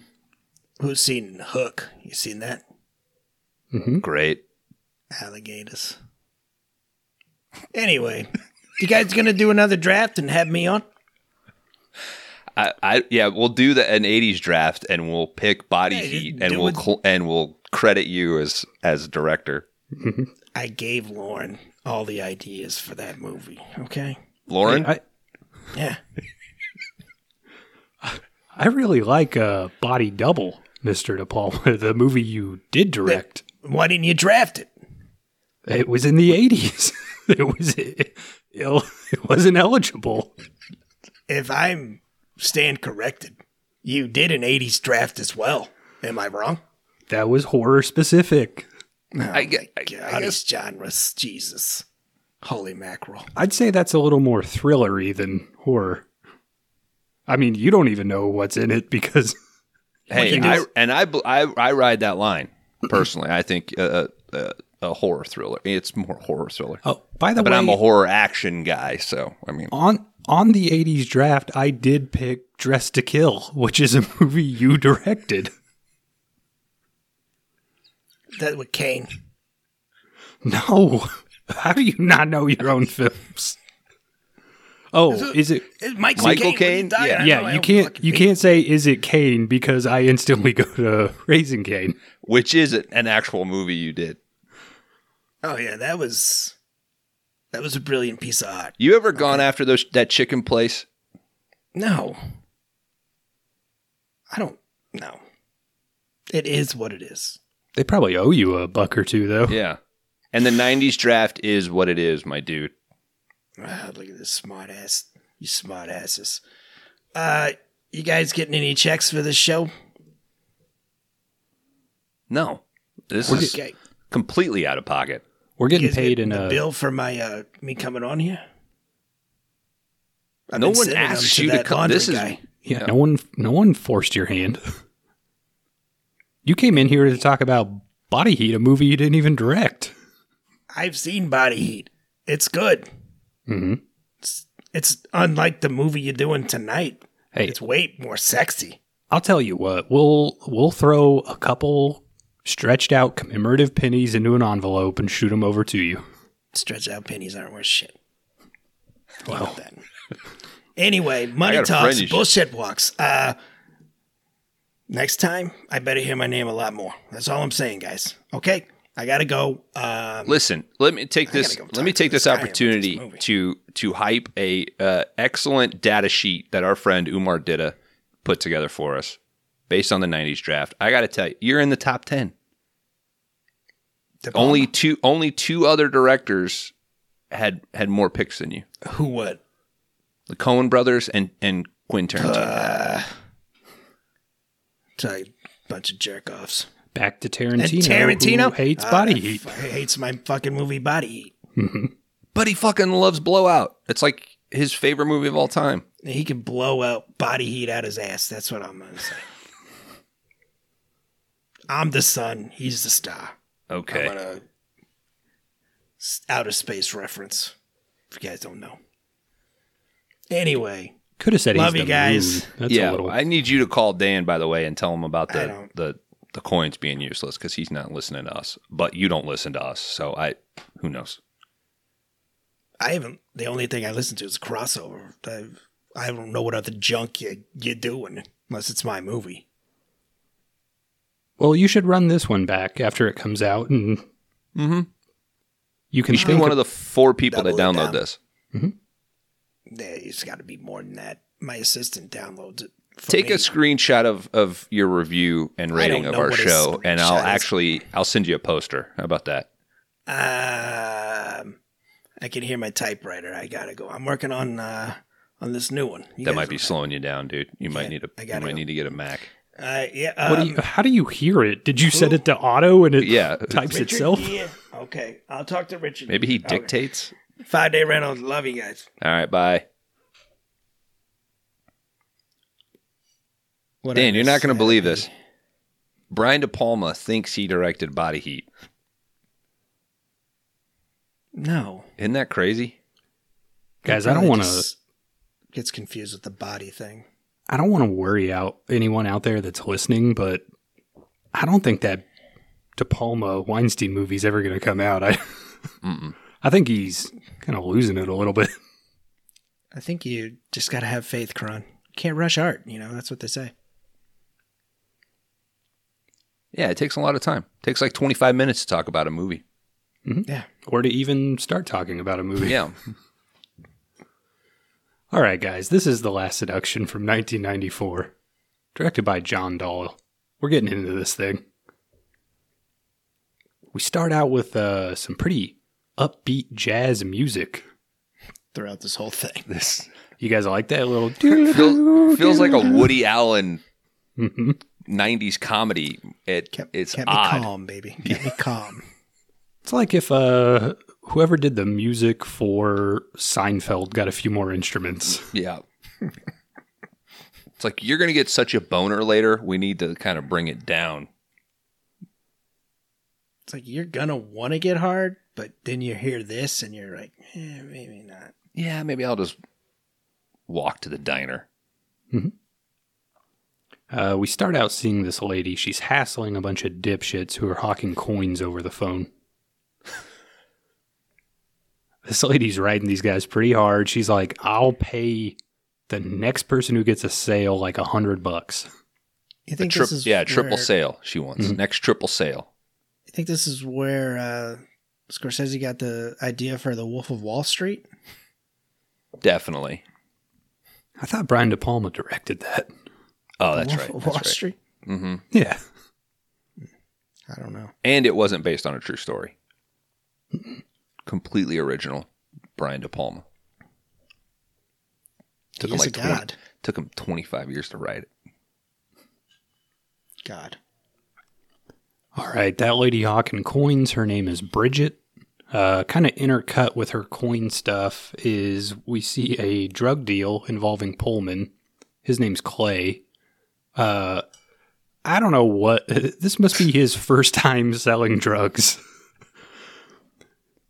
[0.81, 1.89] Who's seen Hook?
[2.03, 2.63] You seen that?
[3.73, 3.99] Mm-hmm.
[4.01, 4.45] Great.
[5.21, 5.97] Alligators.
[7.75, 8.27] Anyway,
[8.81, 10.83] you guys gonna do another draft and have me on?
[12.57, 16.39] I, I yeah, we'll do the an '80s draft and we'll pick Body Yeah, Heat
[16.43, 19.69] and we'll cl- and we'll credit you as as director,
[20.55, 23.61] I gave Lauren all the ideas for that movie.
[23.81, 24.19] Okay.
[24.47, 24.85] Lauren.
[24.87, 25.01] I,
[25.77, 25.97] Yeah.
[28.55, 33.43] I really like uh, Body Double, Mister De Palma, the movie you did direct.
[33.63, 34.69] Why didn't you draft it?
[35.67, 36.93] It was in the eighties.
[37.39, 38.17] it was it,
[38.53, 40.37] it wasn't eligible.
[41.29, 42.01] If I'm
[42.39, 43.37] stand corrected,
[43.83, 45.69] you did an '80s draft as well.
[46.03, 46.61] Am I wrong?
[47.11, 48.67] That was horror specific.
[49.19, 51.85] I, I, God, I guess these genres, Jesus,
[52.45, 53.25] holy mackerel!
[53.37, 56.07] I'd say that's a little more thrillery than horror.
[57.27, 59.35] I mean, you don't even know what's in it because
[60.07, 62.49] hey, you I, and I, I I ride that line
[62.89, 63.31] personally.
[63.31, 65.61] I think uh, uh, a horror thriller.
[65.65, 68.97] It's more horror thriller, oh, by the but way, but I'm a horror action guy.
[68.97, 73.81] So I mean, on on the '80s draft, I did pick Dressed to Kill, which
[73.81, 75.51] is a movie you directed.
[78.41, 79.09] That with Kane.
[80.45, 81.07] No,
[81.49, 83.59] how do you not know your own films?
[84.95, 85.63] Oh, is it?
[85.81, 86.91] It's Michael, Michael Caine.
[86.91, 87.09] Caine?
[87.09, 87.25] Yeah.
[87.25, 91.65] Yeah, you can't you can't say is it Kane because I instantly go to Raising
[91.65, 91.95] Cain.
[92.23, 94.17] which is it an actual movie you did?
[95.43, 96.55] Oh yeah, that was
[97.53, 98.75] that was a brilliant piece of art.
[98.79, 100.87] You ever gone after those that chicken place?
[101.75, 102.17] No,
[104.31, 104.59] I don't.
[104.95, 105.19] No,
[106.33, 107.39] it is what it is.
[107.77, 109.47] They probably owe you a buck or two though.
[109.47, 109.77] Yeah.
[110.33, 112.73] And the '90s draft is what it is, my dude.
[113.59, 115.05] Ah, look at this smart ass.
[115.39, 116.41] You smart asses.
[117.15, 117.51] Uh,
[117.91, 119.69] you guys getting any checks for this show?
[122.31, 122.63] No,
[123.09, 123.55] this is
[124.11, 125.23] completely out of pocket.
[125.59, 128.03] We're You getting guys paid getting in a a bill for my uh me coming
[128.03, 128.41] on here.
[130.51, 131.89] I've no been one asked you to come.
[131.89, 132.41] This is guy.
[132.63, 132.87] yeah.
[132.87, 134.61] No one no one forced your hand.
[136.45, 137.71] You came in here to talk about
[138.11, 139.95] Body Heat, a movie you didn't even direct.
[140.75, 141.89] I've seen Body Heat.
[142.27, 142.89] It's good.
[143.47, 143.75] hmm
[144.19, 147.05] It's, it's unlike the movie you're doing tonight.
[147.31, 148.83] Hey, It's way more sexy.
[149.09, 149.89] I'll tell you what.
[149.89, 152.02] We'll we'll throw a couple
[152.45, 156.03] stretched out commemorative pennies into an envelope and shoot them over to you.
[156.55, 157.99] Stretched out pennies aren't worth shit.
[159.27, 159.55] Well.
[159.57, 159.75] that.
[160.77, 162.93] Anyway, money got a friend talks, bullshit walks.
[162.99, 163.35] Uh,
[164.89, 166.95] next time, I better hear my name a lot more.
[167.11, 168.15] That's all I'm saying, guys.
[168.35, 169.63] Okay, I gotta go.
[169.75, 171.57] Um, Listen, let me take this.
[171.57, 176.09] go let me take this this opportunity this to to hype a uh, excellent data
[176.09, 177.75] sheet that our friend Umar Ditta
[178.25, 179.19] put together for us,
[179.73, 180.75] based on the '90s draft.
[180.79, 182.35] I got to tell you, you're in the top ten.
[184.23, 184.47] De Palma.
[184.47, 186.75] Only two, only two other directors
[187.31, 189.43] had had more picks than you: who what?
[190.29, 192.37] the Coen brothers and and Quentin Tarantino.
[192.37, 193.03] Uh,
[194.99, 195.25] tell you,
[195.69, 196.67] bunch of jerk offs.
[196.95, 197.83] Back to And Tarantino.
[197.87, 199.47] Tarantino who hates Uh, Body Heat.
[199.47, 201.91] f- hates my fucking movie Body Heat.
[202.35, 203.77] but he fucking loves Blowout.
[203.89, 205.85] It's like his favorite movie of all time.
[206.05, 208.29] He can blow out Body Heat out his ass.
[208.29, 209.17] That's what I'm gonna say.
[211.73, 212.51] I'm the sun.
[212.53, 213.31] He's the star.
[213.71, 214.07] Okay.
[214.07, 214.41] I'm gonna
[216.29, 217.55] outer space reference.
[218.11, 218.79] If you guys don't know.
[220.31, 222.43] Anyway, Could have said Love he's you the guys.
[222.43, 222.53] moon.
[222.59, 223.11] That's yeah, a little.
[223.11, 225.99] I need you to call Dan by the way and tell him about the the
[226.35, 228.59] the coins being useless because he's not listening to us.
[228.71, 230.35] But you don't listen to us, so I
[230.81, 231.21] who knows.
[232.81, 233.21] I haven't.
[233.35, 235.15] The only thing I listen to is crossover.
[235.27, 235.45] I,
[235.99, 239.47] I don't know what other junk you you're doing unless it's my movie.
[241.43, 243.99] Well, you should run this one back after it comes out, and
[244.57, 244.81] Mm-hmm.
[245.91, 247.93] you can You should be one of the four people that download down.
[247.93, 248.19] this.
[248.53, 248.71] Yeah,
[249.87, 251.23] it's got to be more than that.
[251.41, 252.71] My assistant downloads it.
[252.99, 253.33] for Take me.
[253.33, 257.25] a screenshot of, of your review and rating of our show, and I'll is.
[257.25, 258.93] actually I'll send you a poster.
[258.97, 259.51] How about that?
[260.07, 261.57] Um,
[262.21, 263.35] I can hear my typewriter.
[263.35, 263.89] I gotta go.
[263.89, 264.95] I'm working on uh
[265.41, 266.05] on this new one.
[266.17, 267.49] You that might be don't- slowing you down, dude.
[267.59, 268.57] You might Yeah, need a I you gotta might go.
[268.57, 269.21] need to get a Mac.
[269.59, 270.31] Uh, yeah.
[270.31, 271.65] what Um, do you, how do you hear it?
[271.65, 273.37] Did you set it to auto and it Yeah.
[273.37, 274.19] types Richard itself?
[274.21, 274.49] Gere.
[274.75, 276.09] Okay, I'll talk to Richard.
[276.09, 276.59] Maybe he Okay.
[276.59, 277.13] dictates.
[277.45, 278.17] Five day rental.
[278.17, 278.89] Love you guys.
[279.03, 279.67] All right, bye.
[283.83, 285.09] What Dan, you're not going to believe this.
[286.11, 288.49] Brian De Palma thinks he directed Body Heat.
[291.35, 292.81] No, Isn't that crazy?
[293.85, 294.63] Guys, I don't want to.
[295.51, 297.05] Gets confused with the body thing.
[297.49, 300.43] I don't want to worry out anyone out there that's listening, but
[301.35, 302.07] I don't think that
[302.77, 305.03] De Palma Weinstein movie's ever going to come out.
[305.05, 305.19] I,
[306.43, 308.49] I think he's kind of losing it a little bit.
[309.75, 311.63] I think you just got to have faith, Kron.
[311.63, 312.63] You can't rush art.
[312.67, 313.53] You know that's what they say.
[316.53, 317.47] Yeah, it takes a lot of time.
[317.63, 319.45] It takes like 25 minutes to talk about a movie.
[320.07, 320.31] Mm-hmm.
[320.31, 320.43] Yeah.
[320.67, 322.49] or to even start talking about a movie.
[322.49, 322.71] Yeah.
[325.13, 328.15] All right, guys, this is The Last Seduction from 1994,
[328.75, 329.97] directed by John Dahl.
[330.41, 331.45] We're getting into this thing.
[333.75, 335.59] We start out with uh, some pretty
[335.99, 337.65] upbeat jazz music.
[338.55, 339.45] Throughout this whole thing.
[339.47, 341.11] This You guys like that little?
[341.53, 343.61] feels, feels like a Woody Allen
[344.19, 344.61] Mhm.
[344.89, 345.99] 90s comedy.
[346.27, 347.43] It, Kept, it's kept me odd.
[347.43, 347.97] calm, baby.
[348.05, 348.83] Kept me calm.
[349.63, 350.75] It's like if uh,
[351.13, 355.23] whoever did the music for Seinfeld got a few more instruments.
[355.33, 355.61] Yeah.
[356.01, 359.41] it's like you're going to get such a boner later.
[359.43, 361.09] We need to kind of bring it down.
[363.45, 366.97] It's like you're gonna want to get hard, but then you hear this and you're
[366.97, 368.35] like, eh, maybe not.
[368.55, 369.37] Yeah, maybe I'll just
[370.47, 371.49] walk to the diner.
[373.91, 375.55] Uh, we start out seeing this lady.
[375.55, 379.11] She's hassling a bunch of dipshits who are hawking coins over the phone.
[382.05, 383.89] This lady's riding these guys pretty hard.
[383.89, 385.37] She's like, "I'll pay
[385.89, 388.69] the next person who gets a sale like a hundred bucks."
[389.47, 391.49] You think trip, this is yeah, triple where, sale she wants.
[391.49, 391.57] Mhm.
[391.57, 392.53] Next triple sale.
[393.07, 394.57] You think this is where uh,
[395.11, 397.85] Scorsese got the idea for the Wolf of Wall Street?
[399.21, 399.83] Definitely.
[401.01, 402.69] I thought Brian De Palma directed that.
[403.41, 403.89] Oh, The that's Wolf right.
[403.89, 404.27] of That's Wall right.
[404.27, 404.59] Street.
[404.85, 405.59] hmm Yeah,
[407.29, 407.71] I don't know.
[407.83, 409.37] And it wasn't based on a true story.
[411.13, 412.07] Completely original.
[412.57, 413.23] Brian De Palma.
[415.59, 416.35] Took he him is like a 20 god.
[416.63, 418.09] took him 25 years to write it.
[420.25, 420.57] God.
[422.17, 425.03] All right, that lady hawking coins, her name is Bridget.
[425.53, 430.97] Uh, kind of intercut with her coin stuff is we see a drug deal involving
[430.97, 431.51] Pullman.
[432.01, 433.03] His name's Clay.
[433.77, 434.23] Uh,
[435.05, 435.85] I don't know what.
[436.21, 438.81] This must be his first time selling drugs.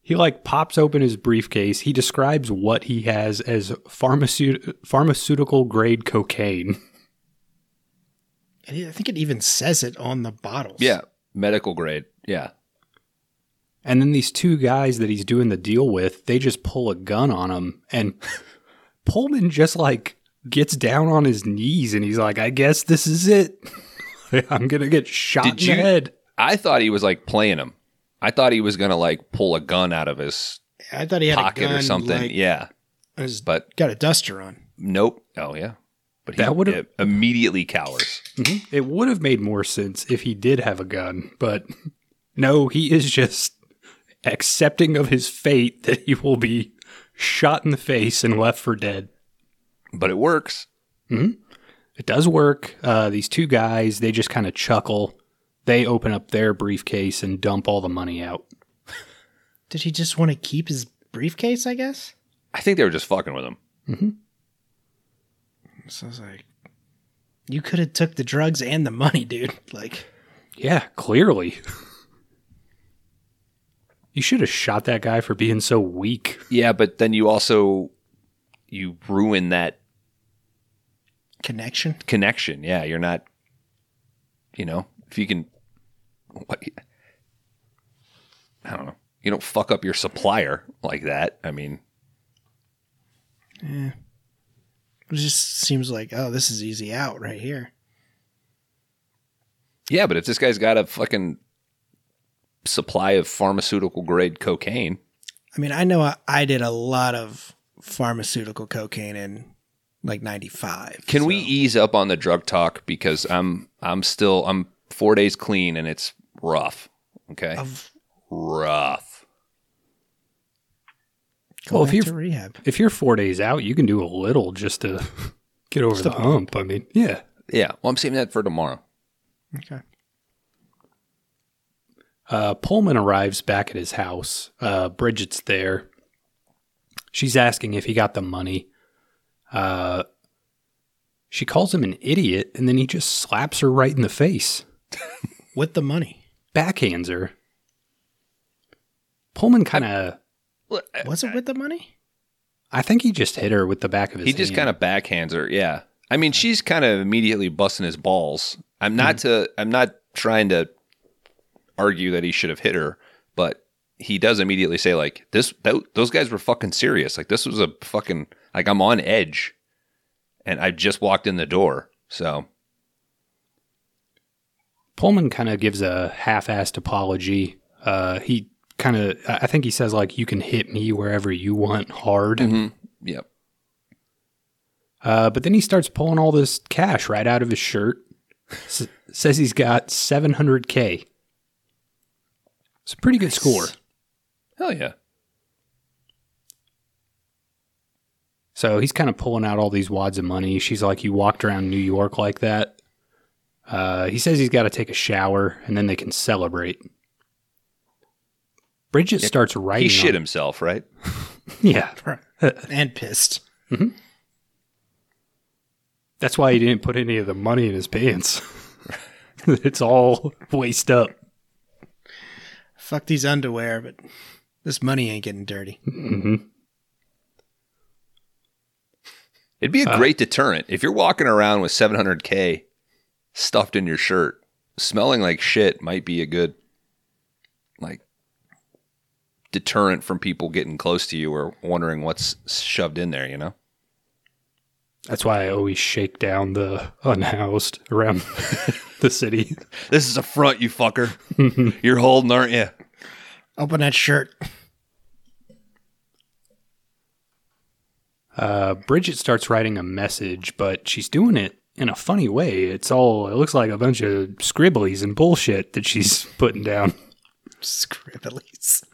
[0.03, 1.81] he like pops open his briefcase.
[1.81, 6.81] He describes what he has as pharmaceut- pharmaceutical grade cocaine.
[8.69, 10.81] I think it even says it on the bottles.
[10.81, 11.01] Yeah,
[11.35, 12.05] medical grade.
[12.27, 12.51] Yeah.
[13.85, 16.95] And then these two guys that he's doing the deal with, they just pull a
[16.95, 17.83] gun on him.
[17.91, 18.15] And
[19.05, 20.17] Pullman just like
[20.49, 23.59] gets down on his knees and he's like, I guess this is it.
[24.51, 26.13] I'm going to get shot Did in you- the head.
[26.39, 27.75] I thought he was like playing him.
[28.23, 30.61] I thought he was gonna like pull a gun out of his
[30.93, 32.19] I thought he had pocket a gun or something.
[32.23, 32.69] Like, yeah,
[33.17, 34.57] He's but got a duster on.
[34.79, 35.25] nope.
[35.37, 35.73] Oh yeah,
[36.25, 38.21] but he That would've- it immediately cowers.
[38.71, 41.65] It would have made more sense if he did have a gun, but
[42.37, 43.55] no, he is just
[44.25, 46.73] accepting of his fate that he will be
[47.15, 49.09] shot in the face and left for dead.
[49.93, 50.67] But it works.
[51.11, 52.75] It does work.
[52.83, 55.19] Uh, these two guys, they just kind of chuckle.
[55.65, 58.45] They open up their briefcase and dump all the money out.
[59.69, 61.67] Did he just want to keep his briefcase?
[61.67, 62.15] I guess.
[62.53, 63.57] I think they were just fucking with him.
[63.89, 64.09] Mm-hmm.
[65.89, 66.45] So I was like,
[67.49, 69.53] you could have took the drugs and the money, dude.
[69.73, 70.05] Like,
[70.57, 71.59] Yeah, clearly.
[74.13, 76.39] you should have shot that guy for being so weak.
[76.51, 77.91] Yeah, but then you also
[78.69, 79.81] you ruin that
[81.43, 81.95] connection.
[82.07, 82.63] connection.
[82.65, 83.25] Yeah, you're not.
[84.57, 85.47] You know, if you can,
[86.47, 86.63] what?
[88.65, 88.95] I don't know.
[89.23, 91.39] You don't fuck up your supplier like that.
[91.45, 91.81] I mean,
[93.63, 93.93] yeah.
[95.11, 97.73] It just seems like, oh, this is easy out right here.
[99.91, 101.39] yeah, but if this guy's got a fucking
[102.65, 104.99] supply of pharmaceutical grade cocaine,
[105.57, 109.53] I mean, I know I, I did a lot of pharmaceutical cocaine in
[110.03, 111.05] like '95.
[111.07, 115.15] Can so- we ease up on the drug talk because I'm I'm still I'm four
[115.15, 116.89] days clean and it's rough.
[117.31, 117.91] Okay, Of,
[118.31, 119.25] rough.
[121.67, 122.59] go Well, if you're- to rehab.
[122.65, 125.03] If you're four days out, you can do a little just to
[125.71, 126.55] get over Just the a hump.
[126.57, 127.23] I mean, yeah.
[127.53, 128.81] Yeah, well, I'm saving that for tomorrow.
[129.57, 129.81] Okay.
[132.29, 134.51] Uh, Pullman arrives back at his house.
[134.61, 135.91] Uh, Bridget's there.
[137.11, 138.69] She's asking if he got the money.
[139.53, 140.05] Uh,
[141.29, 144.65] she calls him an idiot, and then he just slaps her right in the face.
[145.57, 146.22] With the money.
[146.55, 147.33] Backhands her.
[149.35, 150.19] Pullman kind of,
[150.71, 151.97] uh, Was it with the money?
[152.71, 154.79] I think he just hit her with the back of his He just kind of
[154.79, 155.49] backhands her.
[155.49, 158.57] Yeah, I mean, she's kind of immediately busting his balls.
[158.81, 159.45] I'm not mm-hmm.
[159.45, 159.51] to.
[159.59, 160.69] I'm not trying to
[161.79, 162.99] argue that he should have hit her,
[163.37, 163.65] but
[163.99, 167.17] he does immediately say like this that, those guys were fucking serious.
[167.17, 169.55] Like this was a fucking like I'm on edge
[170.45, 171.91] and I just walked in the door.
[172.09, 172.47] So
[174.97, 177.57] Pullman kind of gives a half-assed apology.
[177.85, 181.55] Uh, he kind of, I think he says like, "You can hit me wherever you
[181.55, 182.41] want, hard."
[183.03, 183.27] yep.
[185.03, 187.99] Uh, but then he starts pulling all this cash right out of his shirt.
[188.51, 191.07] S- says he's got 700k.
[192.85, 193.67] It's a pretty good score.
[194.59, 194.93] Hell yeah.
[198.55, 200.59] So he's kind of pulling out all these wads of money.
[200.59, 202.82] She's like, "You walked around New York like that."
[203.73, 206.79] Uh, he says he's got to take a shower and then they can celebrate.
[208.93, 209.85] Bridget starts writing.
[209.85, 210.85] He shit on- himself, right?
[211.61, 211.93] Yeah,
[212.71, 213.41] and pissed.
[213.71, 213.97] Mm-hmm.
[216.21, 218.41] that's why he didn't put any of the money in his pants.
[219.47, 221.11] it's all waist up.
[222.77, 223.97] Fuck these underwear, but
[224.63, 225.81] this money ain't getting dirty.
[225.87, 226.37] Mm-hmm.
[229.61, 232.65] It'd be a uh, great deterrent if you're walking around with 700k
[233.33, 234.43] stuffed in your shirt,
[234.79, 236.55] smelling like shit might be a good
[237.81, 238.01] like
[239.51, 243.55] deterrent from people getting close to you or wondering what's shoved in there, you know?
[245.09, 248.21] That's why I always shake down the unhoused around
[249.01, 249.57] the city.
[249.91, 251.13] This is a front, you fucker.
[251.83, 252.69] you're holding, aren't you?
[253.59, 254.35] Open that shirt.
[258.37, 262.65] Uh, Bridget starts writing a message, but she's doing it in a funny way.
[262.65, 266.95] It's all, it looks like a bunch of scribblies and bullshit that she's putting down.
[267.61, 268.85] Scribblies.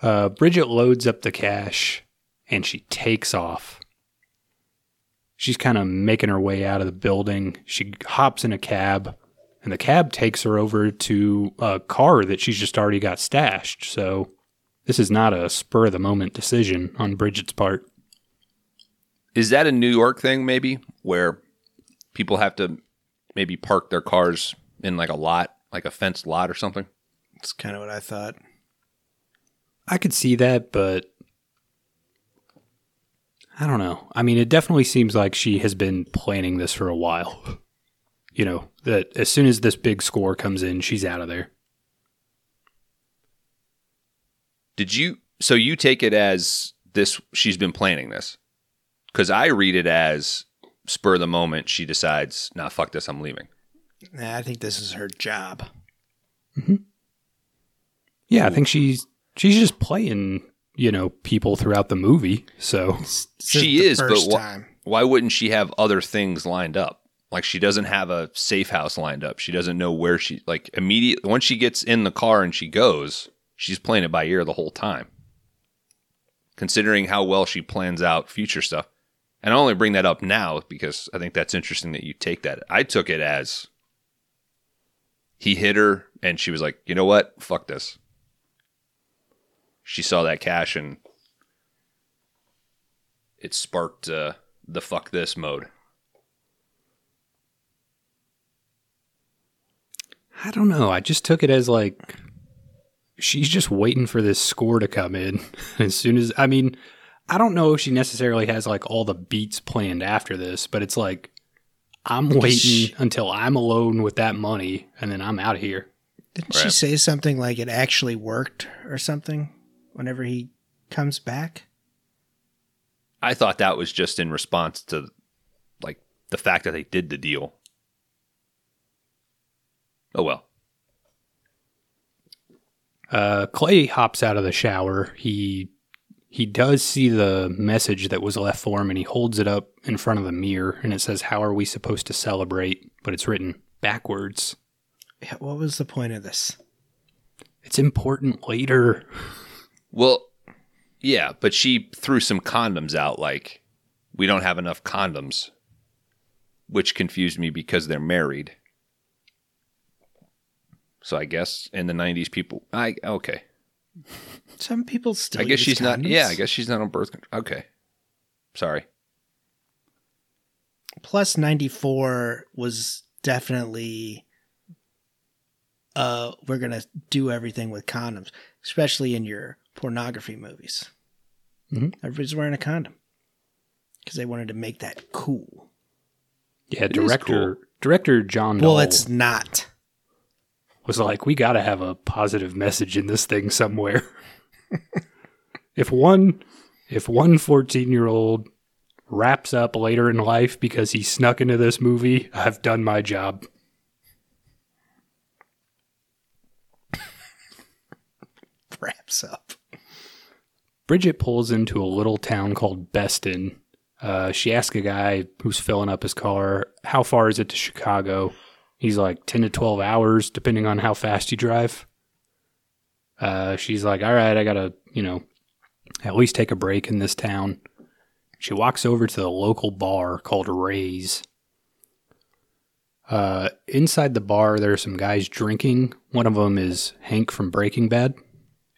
[0.00, 2.04] Uh, Bridget loads up the cash
[2.48, 3.80] and she takes off.
[5.36, 7.56] She's kind of making her way out of the building.
[7.64, 9.16] She hops in a cab,
[9.62, 13.84] and the cab takes her over to a car that she's just already got stashed.
[13.84, 14.32] So,
[14.88, 17.84] this is not a spur of the moment decision on Bridget's part.
[19.34, 21.42] Is that a New York thing maybe where
[22.14, 22.78] people have to
[23.34, 26.86] maybe park their cars in like a lot, like a fenced lot or something?
[27.34, 28.36] That's kind of what I thought.
[29.86, 31.04] I could see that, but
[33.60, 34.08] I don't know.
[34.14, 37.60] I mean, it definitely seems like she has been planning this for a while.
[38.34, 41.50] You know, that as soon as this big score comes in, she's out of there.
[44.78, 48.38] Did you so you take it as this she's been planning this?
[49.12, 50.44] Cuz I read it as
[50.86, 53.48] spur of the moment she decides, "Nah, fuck this, I'm leaving."
[54.12, 55.66] Nah, I think this is her job.
[56.56, 56.76] Mm-hmm.
[58.28, 59.04] Yeah, I think she's
[59.36, 60.42] she's just playing,
[60.76, 62.46] you know, people throughout the movie.
[62.58, 62.98] So
[63.40, 64.66] She is, but first time.
[64.84, 67.02] Why wouldn't she have other things lined up?
[67.32, 69.40] Like she doesn't have a safe house lined up.
[69.40, 72.68] She doesn't know where she like immediate once she gets in the car and she
[72.68, 75.08] goes, she's playing it by ear the whole time.
[76.56, 78.88] Considering how well she plans out future stuff.
[79.42, 82.42] And I only bring that up now because I think that's interesting that you take
[82.42, 82.62] that.
[82.70, 83.66] I took it as
[85.36, 87.34] he hit her and she was like, "You know what?
[87.40, 87.98] Fuck this."
[89.82, 90.98] She saw that cash and
[93.38, 94.34] it sparked uh,
[94.66, 95.68] the fuck this mode.
[100.44, 100.90] I don't know.
[100.90, 102.16] I just took it as like
[103.18, 105.40] she's just waiting for this score to come in.
[105.78, 106.76] as soon as I mean,
[107.28, 110.82] I don't know if she necessarily has like all the beats planned after this, but
[110.82, 111.30] it's like
[112.06, 115.88] I'm waiting until I'm alone with that money and then I'm out of here.
[116.34, 119.52] Didn't she say something like it actually worked or something
[119.92, 120.50] whenever he
[120.88, 121.64] comes back?
[123.20, 125.08] I thought that was just in response to
[125.82, 126.00] like
[126.30, 127.54] the fact that they did the deal.
[130.14, 130.47] Oh well.
[133.10, 135.14] Uh, Clay hops out of the shower.
[135.16, 135.70] He
[136.30, 139.70] he does see the message that was left for him, and he holds it up
[139.84, 143.14] in front of the mirror, and it says, "How are we supposed to celebrate?" But
[143.14, 144.56] it's written backwards.
[145.22, 146.56] Yeah, What was the point of this?
[147.62, 149.04] It's important later.
[149.90, 150.28] Well,
[151.00, 153.62] yeah, but she threw some condoms out like
[154.14, 155.50] we don't have enough condoms,
[156.68, 158.56] which confused me because they're married.
[161.02, 163.42] So I guess in the 90s people I okay.
[164.58, 165.40] Some people still.
[165.40, 167.40] I guess use she's not yeah, I guess she's not on birth control.
[167.40, 167.64] Okay.
[168.54, 168.86] Sorry.
[171.02, 174.26] Plus, ninety four was definitely.
[175.94, 178.30] Uh, we're gonna do everything with condoms,
[178.64, 180.90] especially in your pornography movies.
[181.72, 181.94] Mhm.
[182.02, 182.94] Everybody's wearing a condom
[184.04, 185.70] because they wanted to make that cool.
[186.68, 189.67] Yeah, is director director John Well, Dahl it's not.
[190.88, 194.02] Was like, we got to have a positive message in this thing somewhere.
[195.76, 196.42] if one
[196.88, 198.48] if one 14 year old
[199.10, 203.44] wraps up later in life because he snuck into this movie, I've done my job.
[208.80, 209.52] Wraps up.
[210.86, 213.60] Bridget pulls into a little town called Beston.
[214.00, 217.56] Uh, she asks a guy who's filling up his car, How far is it to
[217.56, 218.32] Chicago?
[218.78, 221.86] He's like 10 to 12 hours, depending on how fast you drive.
[223.20, 225.22] Uh, she's like, All right, I got to, you know,
[226.04, 227.60] at least take a break in this town.
[228.38, 231.22] She walks over to the local bar called Ray's.
[233.10, 235.94] Uh, inside the bar, there are some guys drinking.
[236.12, 238.14] One of them is Hank from Breaking Bad.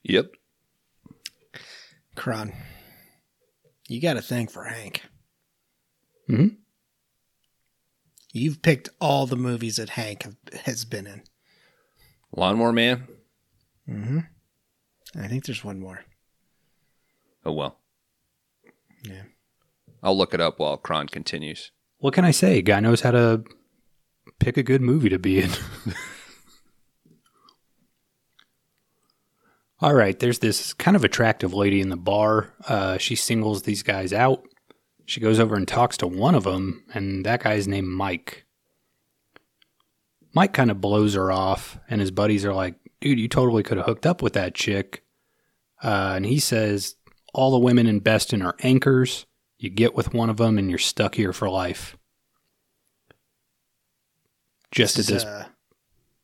[0.05, 0.31] Yep.
[2.15, 2.53] Kron.
[3.89, 5.03] You got to thank for Hank.
[6.29, 6.57] Mhm.
[8.33, 11.23] You've picked all the movies that Hank have, has been in.
[12.35, 13.09] Lawnmower Man.
[13.89, 14.21] Mm-hmm.
[15.21, 16.05] I think there's one more.
[17.45, 17.79] Oh well.
[19.03, 19.23] Yeah.
[20.03, 21.73] I'll look it up while Kron continues.
[21.99, 22.63] What can I say?
[22.63, 23.45] Guy knows how to
[24.39, 25.51] pick a good movie to be in.
[29.81, 32.55] All right, there's this kind of attractive lady in the bar.
[32.69, 34.45] Uh, she singles these guys out.
[35.11, 38.47] She goes over and talks to one of them, and that guy's named Mike.
[40.33, 43.77] Mike kind of blows her off, and his buddies are like, dude, you totally could
[43.77, 45.03] have hooked up with that chick.
[45.83, 46.95] Uh, and he says,
[47.35, 49.27] all the women in Beston are anchors.
[49.59, 51.97] You get with one of them, and you're stuck here for life.
[54.71, 55.47] Just at This this, is, uh,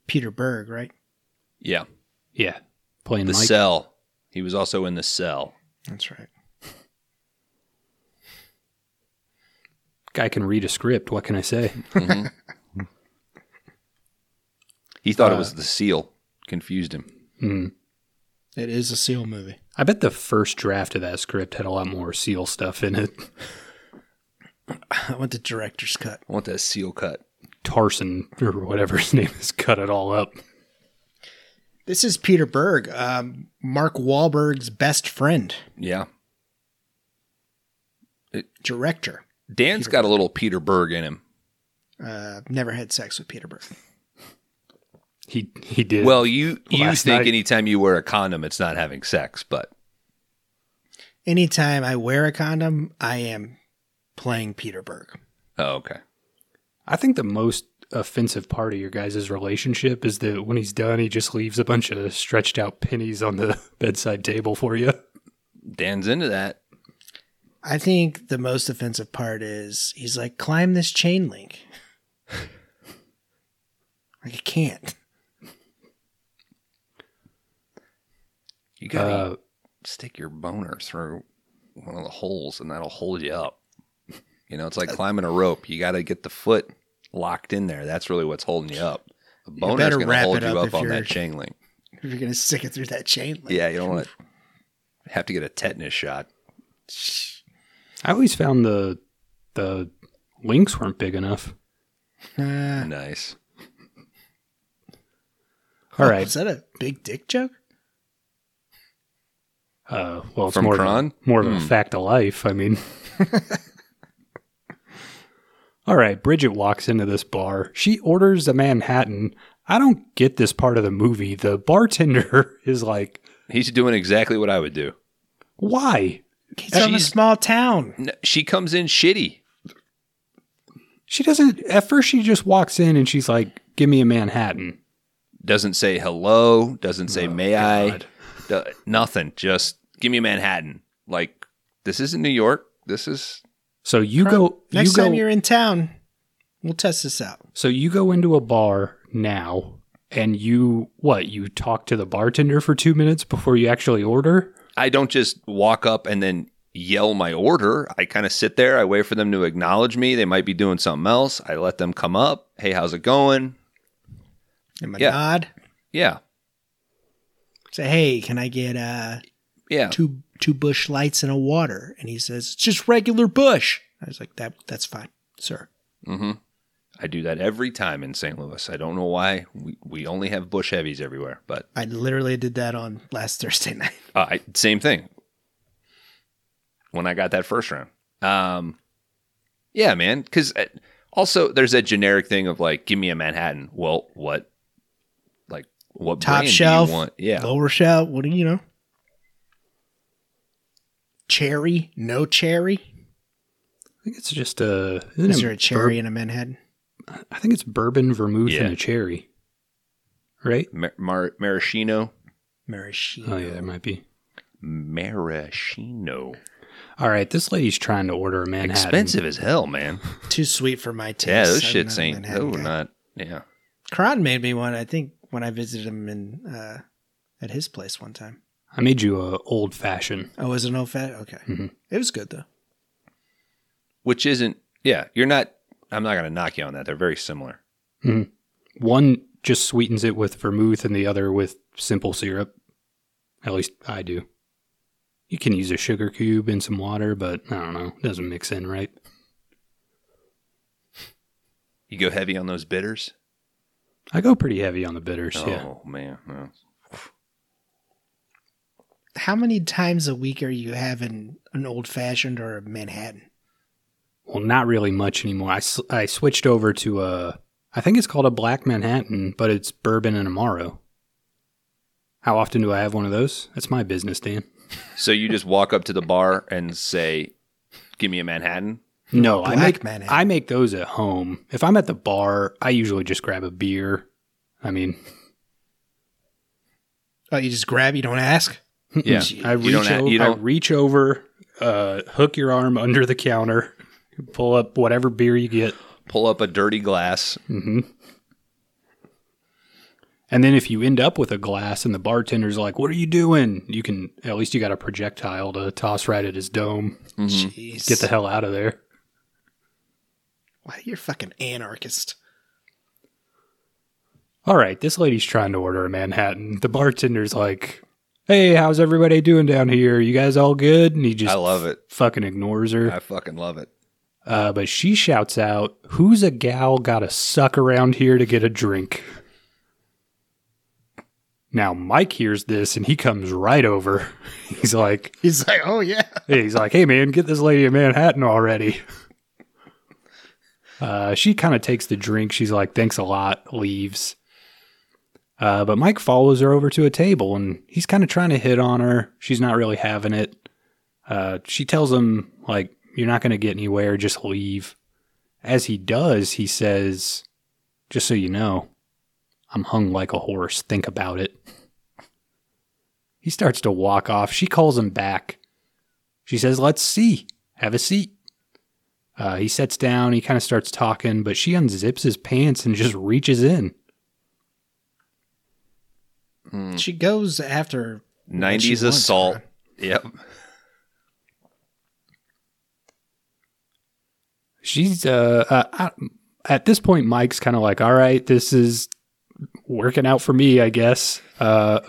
[0.07, 0.93] Peter Berg, right?
[1.59, 1.87] Yeah.
[2.32, 2.59] yeah,
[3.03, 3.49] playing The Mike.
[3.49, 3.95] Cell.
[4.30, 5.55] He was also in The Cell.
[5.89, 6.28] That's right.
[10.17, 11.11] Guy can read a script.
[11.11, 11.73] What can I say?
[15.03, 16.11] He thought it Uh, was The Seal.
[16.49, 17.05] Confused him.
[17.39, 17.67] Hmm.
[18.57, 19.59] It is a Seal movie.
[19.77, 22.97] I bet the first draft of that script had a lot more seal stuff in
[22.97, 23.11] it.
[24.91, 26.23] I want the director's cut.
[26.29, 27.21] I want that seal cut.
[27.62, 30.33] Tarson or whatever his name is cut it all up.
[31.85, 36.07] This is Peter Berg, um, Mark Wahlberg's best friend, Yeah.
[38.64, 39.25] director.
[39.55, 41.22] Dan's got a little Peter Berg in him.
[42.05, 43.62] Uh, never had sex with Peter Berg.
[45.28, 46.05] He he did.
[46.07, 47.26] Well, you you think night.
[47.26, 49.70] anytime you wear a condom, it's not having sex, but
[51.26, 53.57] Anytime I wear a condom, I am
[54.16, 55.18] playing Peter Berg.
[55.59, 55.99] oh, okay.
[56.86, 61.01] I think the most offensive part of your guys' relationship is that when he's done,
[61.01, 64.92] he just leaves a bunch of stretched out pennies on the bedside table for you.
[65.74, 66.62] Dan's into that.
[67.69, 71.59] I think the most offensive part is he's like, climb this chain link.
[74.25, 74.95] like, I can't.
[78.79, 79.37] You gotta Uh,
[79.85, 81.25] stick your boner through
[81.75, 83.61] one of the holes, and that'll hold you up.
[84.49, 85.69] You know, it's like climbing a rope.
[85.69, 86.71] You got to get the foot
[87.12, 87.85] locked in there.
[87.85, 89.11] That's really what's holding you up.
[89.45, 91.53] The boner's better going to wrap hold it you up up on that chain link.
[91.91, 93.51] If you're going to stick it through that chain link.
[93.51, 96.29] Yeah, you don't want to have to get a tetanus shot.
[98.05, 98.99] I always found the
[99.55, 99.90] the
[100.44, 101.55] links weren't big enough.
[102.38, 103.36] Uh, Nice.
[105.99, 106.26] All right.
[106.26, 107.53] Is that a big dick joke?
[109.88, 111.66] Uh, well, it's From more of, a, more of a Hmm.
[111.66, 112.44] fact of life.
[112.44, 112.76] I mean,
[115.86, 116.20] all right.
[116.22, 117.70] Bridget walks into this bar.
[117.72, 119.34] She orders a Manhattan.
[119.68, 121.34] I don't get this part of the movie.
[121.34, 124.92] The bartender is like, He's doing exactly what I would do.
[125.57, 126.22] "Why?"
[126.57, 127.94] He's from a small town.
[127.98, 129.40] No, she comes in shitty.
[131.04, 131.61] She doesn't.
[131.66, 134.80] At first, she just walks in and she's like, "Give me a Manhattan."
[135.44, 136.76] Doesn't say hello.
[136.76, 138.07] Doesn't say Oh, may God.
[138.48, 138.48] I.
[138.48, 139.32] Do- nothing.
[139.36, 140.82] Just give me a Manhattan.
[141.07, 141.46] Like
[141.84, 142.66] this isn't New York.
[142.86, 143.42] This is
[143.84, 144.59] So you go.
[144.72, 145.90] Next you go, time you're in town,
[146.62, 147.38] we'll test this out.
[147.54, 149.78] So you go into a bar now,
[150.11, 151.26] and you what?
[151.26, 154.52] You talk to the bartender for two minutes before you actually order.
[154.77, 157.89] I don't just walk up and then yell my order.
[157.97, 158.79] I kind of sit there.
[158.79, 160.14] I wait for them to acknowledge me.
[160.14, 161.41] They might be doing something else.
[161.47, 162.49] I let them come up.
[162.59, 163.55] Hey, how's it going?
[164.83, 165.11] And my Yeah.
[165.11, 165.49] nod.
[165.93, 166.18] Yeah.
[167.72, 169.20] Say, hey, can I get uh,
[169.70, 169.89] Yeah.
[169.89, 171.95] two two Busch lights and a water?
[171.99, 173.81] And he says, it's just regular Busch.
[174.03, 175.09] I was like, that that's fine,
[175.41, 175.68] sir.
[176.07, 176.33] Mm-hmm.
[177.01, 178.38] I do that every time in St.
[178.38, 178.70] Louis.
[178.70, 179.47] I don't know why.
[179.55, 183.74] We, we only have Busch heavies everywhere, but I literally did that on last Thursday
[183.74, 183.92] night.
[184.14, 185.09] uh, I, same thing.
[186.92, 187.90] When I got that first round,
[188.22, 188.78] um,
[189.74, 190.22] yeah, man.
[190.22, 190.55] Because
[191.12, 193.68] Also, there's that generic thing of like, give me a Manhattan.
[193.74, 194.51] Well, what?
[195.51, 197.12] Like, what Top brand shelf, do you want?
[197.18, 197.44] Yeah.
[197.44, 198.09] lower shelf.
[198.09, 198.61] What do you know?
[201.28, 202.78] Cherry, no cherry.
[202.80, 205.03] I think it's just a.
[205.18, 206.57] Isn't Is there a cherry in a Manhattan?
[207.07, 208.64] Bur- I think it's bourbon, vermouth, Yeah.
[208.64, 209.30] and a cherry.
[210.44, 210.72] Right?
[210.74, 212.12] Mar- Mar- maraschino.
[212.66, 213.32] Maraschino.
[213.34, 214.02] Oh yeah, there might be.
[214.61, 216.34] Maraschino.
[216.98, 218.70] All right, this lady's trying to order a Manhattan.
[218.84, 219.98] Expensive as hell, man.
[220.28, 221.28] Too sweet for my taste.
[221.28, 222.16] Yeah, those I'm shits ain't.
[222.22, 222.62] Manhattan Those guy.
[222.62, 222.88] not.
[223.16, 223.40] Yeah.
[223.92, 224.74] Kron made me one.
[224.74, 226.78] I think when I visited him in uh,
[227.40, 228.42] at his place one time.
[228.76, 230.30] I made you a old fashioned.
[230.36, 231.12] Oh, was it old fat?
[231.14, 231.70] Okay, Mhm.
[231.90, 232.44] it was good though.
[234.02, 234.57] Which isn't.
[234.84, 235.52] Yeah, you're not.
[235.93, 236.87] I'm not gonna knock you on that.
[236.87, 237.61] They're very similar.
[238.03, 238.22] Hmm.
[238.78, 242.55] One just sweetens it with vermouth, and the other with simple syrup.
[243.45, 244.26] At least I do.
[245.28, 247.87] You can use a sugar cube and some water, but I don't know.
[247.97, 248.91] It doesn't mix in right.
[251.89, 253.12] You go heavy on those bitters.
[254.12, 255.37] I go pretty heavy on the bitters.
[255.37, 255.74] Oh Yeah.
[255.91, 256.49] man, no.
[259.16, 263.26] How many times a week are you having an old fashioned or a Manhattan?
[264.27, 265.53] Well, not really much anymore.
[265.53, 265.61] I,
[265.91, 267.39] I switched over to a.
[267.74, 270.79] I think it's called a Black Manhattan, but it's bourbon and Amaro.
[272.22, 273.49] How often do I have one of those?
[273.55, 274.43] That's my business, Dan.
[274.97, 277.35] So you just walk up to the bar and say,
[277.99, 278.81] "Give me a Manhattan."
[279.12, 280.09] No, I make Manhattan.
[280.18, 281.45] I make those at home.
[281.53, 284.09] If I'm at the bar, I usually just grab a beer.
[284.64, 284.97] I mean,
[287.33, 287.95] Oh, you just grab.
[287.97, 288.57] You don't ask.
[288.95, 291.22] Yeah, I reach, You reach, don't o- you don't- reach over,
[291.61, 293.74] uh, hook your arm under the counter,
[294.33, 295.75] pull up whatever beer you get,
[296.09, 297.37] Pull up a dirty glass.
[297.47, 297.81] hmm
[300.29, 302.95] and then if you end up with a glass and the bartender's like, "What are
[302.95, 306.49] you doing?" You can at least you got a projectile to toss right at his
[306.49, 306.99] dome.
[307.17, 307.87] Jeez.
[307.87, 308.81] Get the hell out of there.
[310.64, 312.17] Why you're fucking anarchist.
[314.47, 316.59] All right, this lady's trying to order a Manhattan.
[316.61, 317.83] The bartender's like,
[318.25, 320.01] "Hey, how's everybody doing down here?
[320.01, 321.79] You guys all good?" And he just I love it.
[321.89, 322.91] fucking ignores her.
[322.93, 323.69] I fucking love it.
[324.27, 328.43] Uh, but she shouts out, "Who's a gal got to suck around here to get
[328.43, 329.05] a drink?"
[331.53, 334.09] Now Mike hears this and he comes right over.
[334.49, 336.03] He's like, He's like, oh yeah.
[336.27, 338.81] he's like, "Hey man, get this lady a Manhattan already."
[340.79, 342.33] Uh, she kind of takes the drink.
[342.33, 344.14] She's like, "Thanks a lot," leaves.
[345.39, 348.39] Uh, but Mike follows her over to a table and he's kind of trying to
[348.39, 349.12] hit on her.
[349.18, 350.49] She's not really having it.
[351.09, 354.76] Uh, she tells him, like, you're not going to get anywhere, just leave.
[355.42, 357.24] As he does, he says,
[357.90, 358.68] just so you know,
[359.53, 360.62] I'm hung like a horse.
[360.62, 361.36] Think about it.
[363.20, 364.32] He starts to walk off.
[364.32, 365.38] She calls him back.
[366.24, 367.26] She says, let's see.
[367.55, 368.12] Have a seat.
[369.18, 370.12] Uh, he sits down.
[370.12, 373.74] He kind of starts talking, but she unzips his pants and just reaches in.
[376.76, 379.38] She goes after what she 90s assault.
[379.78, 380.07] Yep.
[384.67, 385.91] She's uh, uh I,
[386.53, 388.89] at this point mike's kind of like all right this is
[389.67, 391.21] working out for me i guess.
[391.41, 391.81] Uh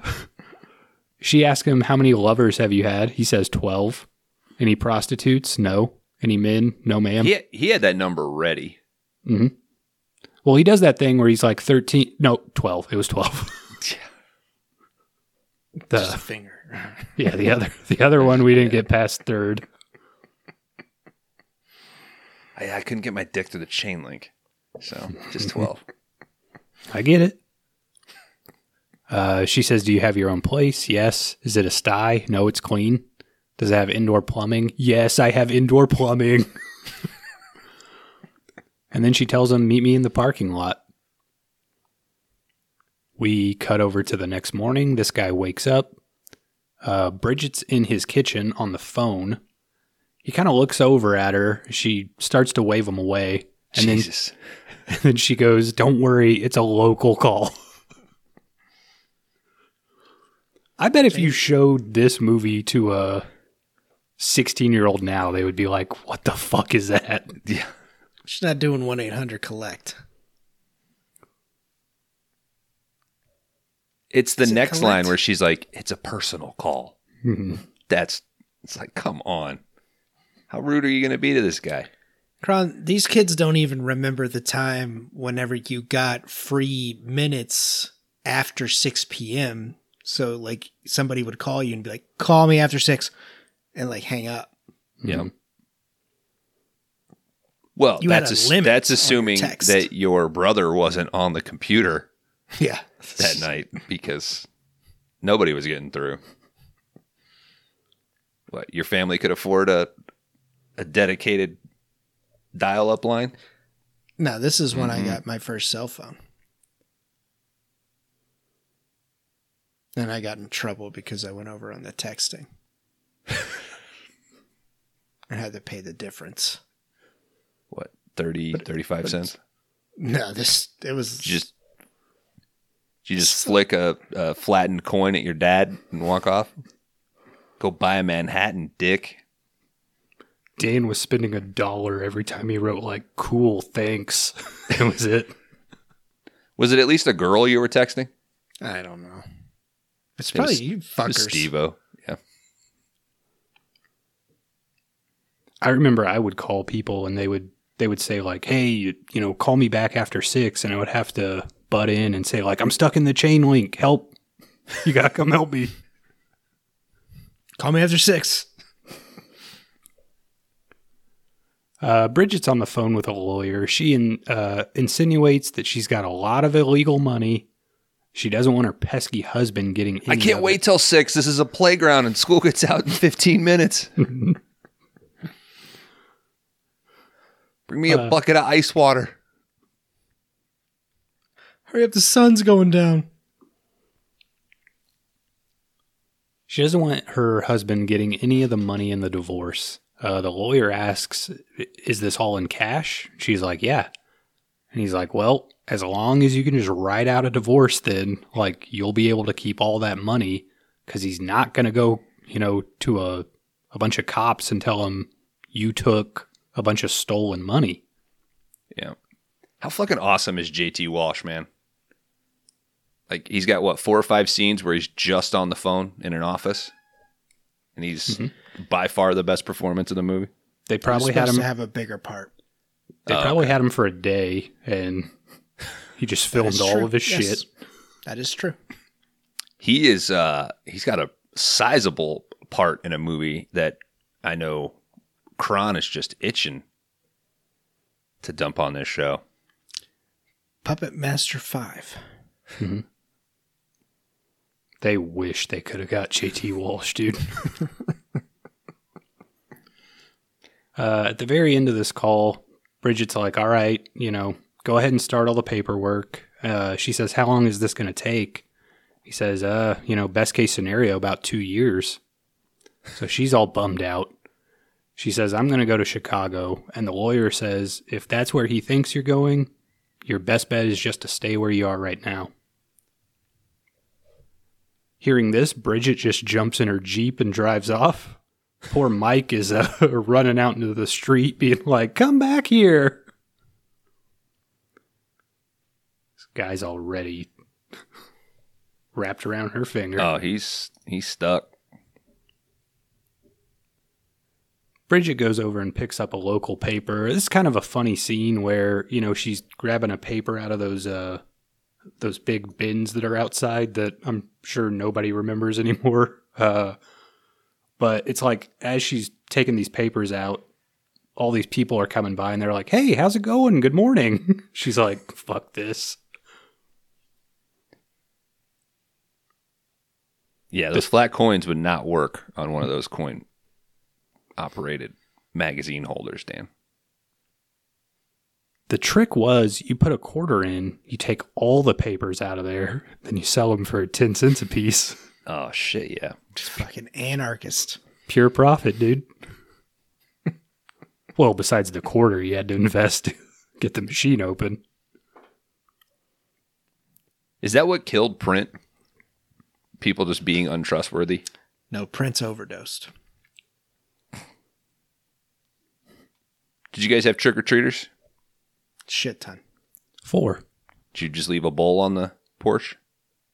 [1.20, 3.12] she asks him how many lovers have you had?
[3.12, 4.08] He says 12
[4.60, 5.58] any prostitutes?
[5.60, 5.94] No.
[6.24, 6.74] Any men?
[6.84, 7.26] No ma'am.
[7.26, 8.80] He had, he had that number ready.
[9.26, 9.48] Hmm.
[10.46, 13.50] well he does that thing where he's like 13 no 12 it was 12
[13.82, 13.98] Just
[16.10, 16.54] a the, finger.
[17.18, 19.68] yeah the other the other one we didn't get past third
[22.58, 24.32] I, I couldn't get my dick through the chain link.
[24.82, 25.84] So just 12.
[26.94, 27.42] I get it.
[29.10, 30.90] Uh, she says, Do you have your own place?
[30.90, 31.38] Yes.
[31.42, 32.26] Is it a sty?
[32.28, 33.06] No, it's clean.
[33.58, 34.72] Does it have indoor plumbing?
[34.76, 36.46] Yes, I have indoor plumbing.
[38.92, 40.84] and then she tells him, Meet me in the parking lot.
[43.18, 44.96] We cut over to the next morning.
[44.96, 45.96] This guy wakes up.
[46.84, 49.40] Uh, Bridget's in his kitchen on the phone.
[50.28, 51.64] He kind of looks over at her.
[51.70, 53.46] She starts to wave him away.
[53.78, 54.00] And then
[54.88, 57.54] and then she goes, Don't worry, it's a local call.
[60.78, 63.26] I bet if you showed this movie to a
[64.18, 67.32] 16 year old now, they would be like, What the fuck is that?
[67.46, 67.66] yeah.
[68.26, 69.96] She's not doing one eight hundred collect.
[74.10, 74.84] It's the Is it next collect?
[74.84, 77.60] line where she's like, "It's a personal call." Mhm.
[77.88, 78.24] That's
[78.64, 79.60] it's like, come on.
[80.48, 81.88] How rude are you going to be to this guy?
[82.44, 87.92] Kron, these kids don't even remember the time whenever you got free minutes
[88.26, 89.76] after 6 p.m.
[90.04, 93.12] So, like, somebody would call you and be like, call me after 6
[93.76, 94.52] and, like, hang up.
[95.04, 95.16] Yeah.
[95.16, 95.28] Mm-hmm.
[97.76, 101.10] Well, You had that's a ass- limit that's on your assuming that your brother wasn't
[101.14, 102.10] on the computer
[102.60, 102.80] Yeah.
[103.18, 104.48] that night because
[105.22, 106.18] nobody was getting through.
[108.50, 109.90] What your family could afford a
[110.78, 111.58] a dedicated
[112.56, 113.34] dial up line?
[114.18, 115.04] No, this is when Mm-hmm.
[115.06, 116.18] I got my first cell phone.
[119.96, 122.46] And I got in trouble because I went over on the texting.
[125.30, 126.60] I had to pay the difference.
[127.70, 129.38] What 30, 35 cents?
[129.98, 131.54] No, this it was just
[133.06, 136.54] you just flick a, a flattened coin at your dad and walk off.
[137.60, 139.18] Go buy a Manhattan, dick.
[140.60, 144.32] Dan was spending a dollar every time he wrote like "cool, thanks."
[144.70, 145.30] that was it.
[146.58, 148.10] Was it at least a girl you were texting?
[148.62, 149.22] I don't know.
[150.18, 151.20] It's It probably was- you fuckers.
[151.30, 151.76] Steve-O.
[152.10, 152.16] Yeah.
[155.62, 158.96] I remember I would call people and they would they would say like, "Hey, you,
[159.14, 162.26] you know, call me back after 6." And I would have to butt in and
[162.26, 163.76] say like, "I'm stuck in the chain link.
[163.76, 164.16] Help.
[164.86, 165.70] You got to come help me."
[167.60, 168.47] Call me after six.
[171.82, 173.68] Uh, Bridget's on the phone with a lawyer.
[173.68, 177.50] She in, uh, insinuates that she's got a lot of illegal money.
[178.14, 180.02] She doesn't want her pesky husband getting.
[180.08, 180.64] I can't of wait it.
[180.64, 181.14] till six.
[181.14, 183.92] This is a playground and school gets out in 15 minutes.
[187.68, 189.10] Bring me a Uh, bucket of ice water.
[191.66, 193.08] Hurry up, the sun's going down.
[196.48, 199.80] She doesn't want her husband getting any of the money in the divorce.
[200.00, 201.32] Uh, the lawyer asks,
[201.86, 203.90] "Is this all in cash?" She's like, "Yeah,"
[204.72, 208.24] and he's like, "Well, as long as you can just write out a divorce, then
[208.36, 210.46] like you'll be able to keep all that money
[210.86, 213.26] because he's not going to go, you know, to a
[213.72, 215.10] a bunch of cops and tell them
[215.50, 217.84] you took a bunch of stolen money."
[218.76, 218.94] Yeah.
[219.60, 221.48] How fucking awesome is JT Walsh, man?
[223.10, 226.14] Like he's got what four or five scenes where he's just on the phone in
[226.14, 226.72] an office,
[227.76, 228.20] and he's
[228.70, 230.28] by far the best performance of the movie.
[230.70, 231.36] They probably Probably had him.
[231.36, 232.34] to have a bigger part.
[233.06, 233.52] They Oh, probably okay.
[233.54, 235.10] had him for a day, and
[235.98, 236.86] he just filmed all true.
[236.86, 237.22] of his Yes.
[237.40, 237.46] shit.
[238.06, 238.54] That is true.
[239.60, 243.78] He is uh he's got a sizable part in a movie that
[244.24, 244.74] I know
[245.38, 246.64] Kron is just itching
[248.24, 249.22] to dump on this show.
[250.64, 251.98] Puppet Master 5.
[254.82, 257.18] They wish they could have got JT Walsh, dude.
[260.78, 262.46] uh, at the very end of this call,
[262.82, 266.24] Bridget's like, all right, you know, go ahead and start all the paperwork.
[266.44, 268.46] Uh, she says, how long is this going to take?
[269.04, 272.00] He says, uh, you know, best case scenario, about two years.
[272.84, 274.14] So she's all bummed out.
[274.96, 276.64] She says, I'm going to go to Chicago.
[276.74, 279.50] And the lawyer says, if that's where he thinks you're going,
[280.04, 282.32] your best bet is just to stay where you are right now.
[284.98, 288.18] Hearing this, Bridget just jumps in her Jeep and drives off.
[288.62, 293.04] Poor Mike is uh, running out into the street, being like, Come back here.
[296.16, 297.30] This guy's already
[298.96, 300.02] wrapped around her finger.
[300.02, 301.50] Oh, he's he's stuck.
[304.88, 307.10] Bridget goes over and picks up a local paper.
[307.10, 310.52] This is kind of a funny scene where, you know, she's grabbing a paper out
[310.52, 311.20] of those uh
[312.00, 316.24] those big bins that are outside that I'm sure nobody remembers anymore.
[316.38, 316.76] Uh
[317.80, 320.46] but it's like as she's taking these papers out,
[321.16, 323.60] all these people are coming by and they're like, "Hey, how's it going?
[323.60, 325.98] Good morning." She's like, "Fuck this."
[330.50, 333.26] Yeah, those flat coins would not work on one of those coin
[334.38, 334.94] operated
[335.34, 336.48] magazine holders, Dan.
[338.70, 342.46] The trick was you put a quarter in, you take all the papers out of
[342.46, 344.96] there, then you sell them for 10 cents a piece.
[345.28, 346.14] Oh shit, yeah.
[346.36, 347.80] Just fucking anarchist.
[348.08, 349.04] Pure profit, dude.
[351.18, 353.14] well, besides the quarter you had to invest to
[353.60, 354.64] get the machine open.
[357.42, 358.50] Is that what killed print?
[359.82, 361.24] People just being untrustworthy?
[361.70, 362.88] No, Prince overdosed.
[366.72, 367.90] Did you guys have trick or treaters?
[368.88, 369.42] Shit ton.
[370.04, 370.44] Four.
[370.94, 372.78] Did you just leave a bowl on the porch?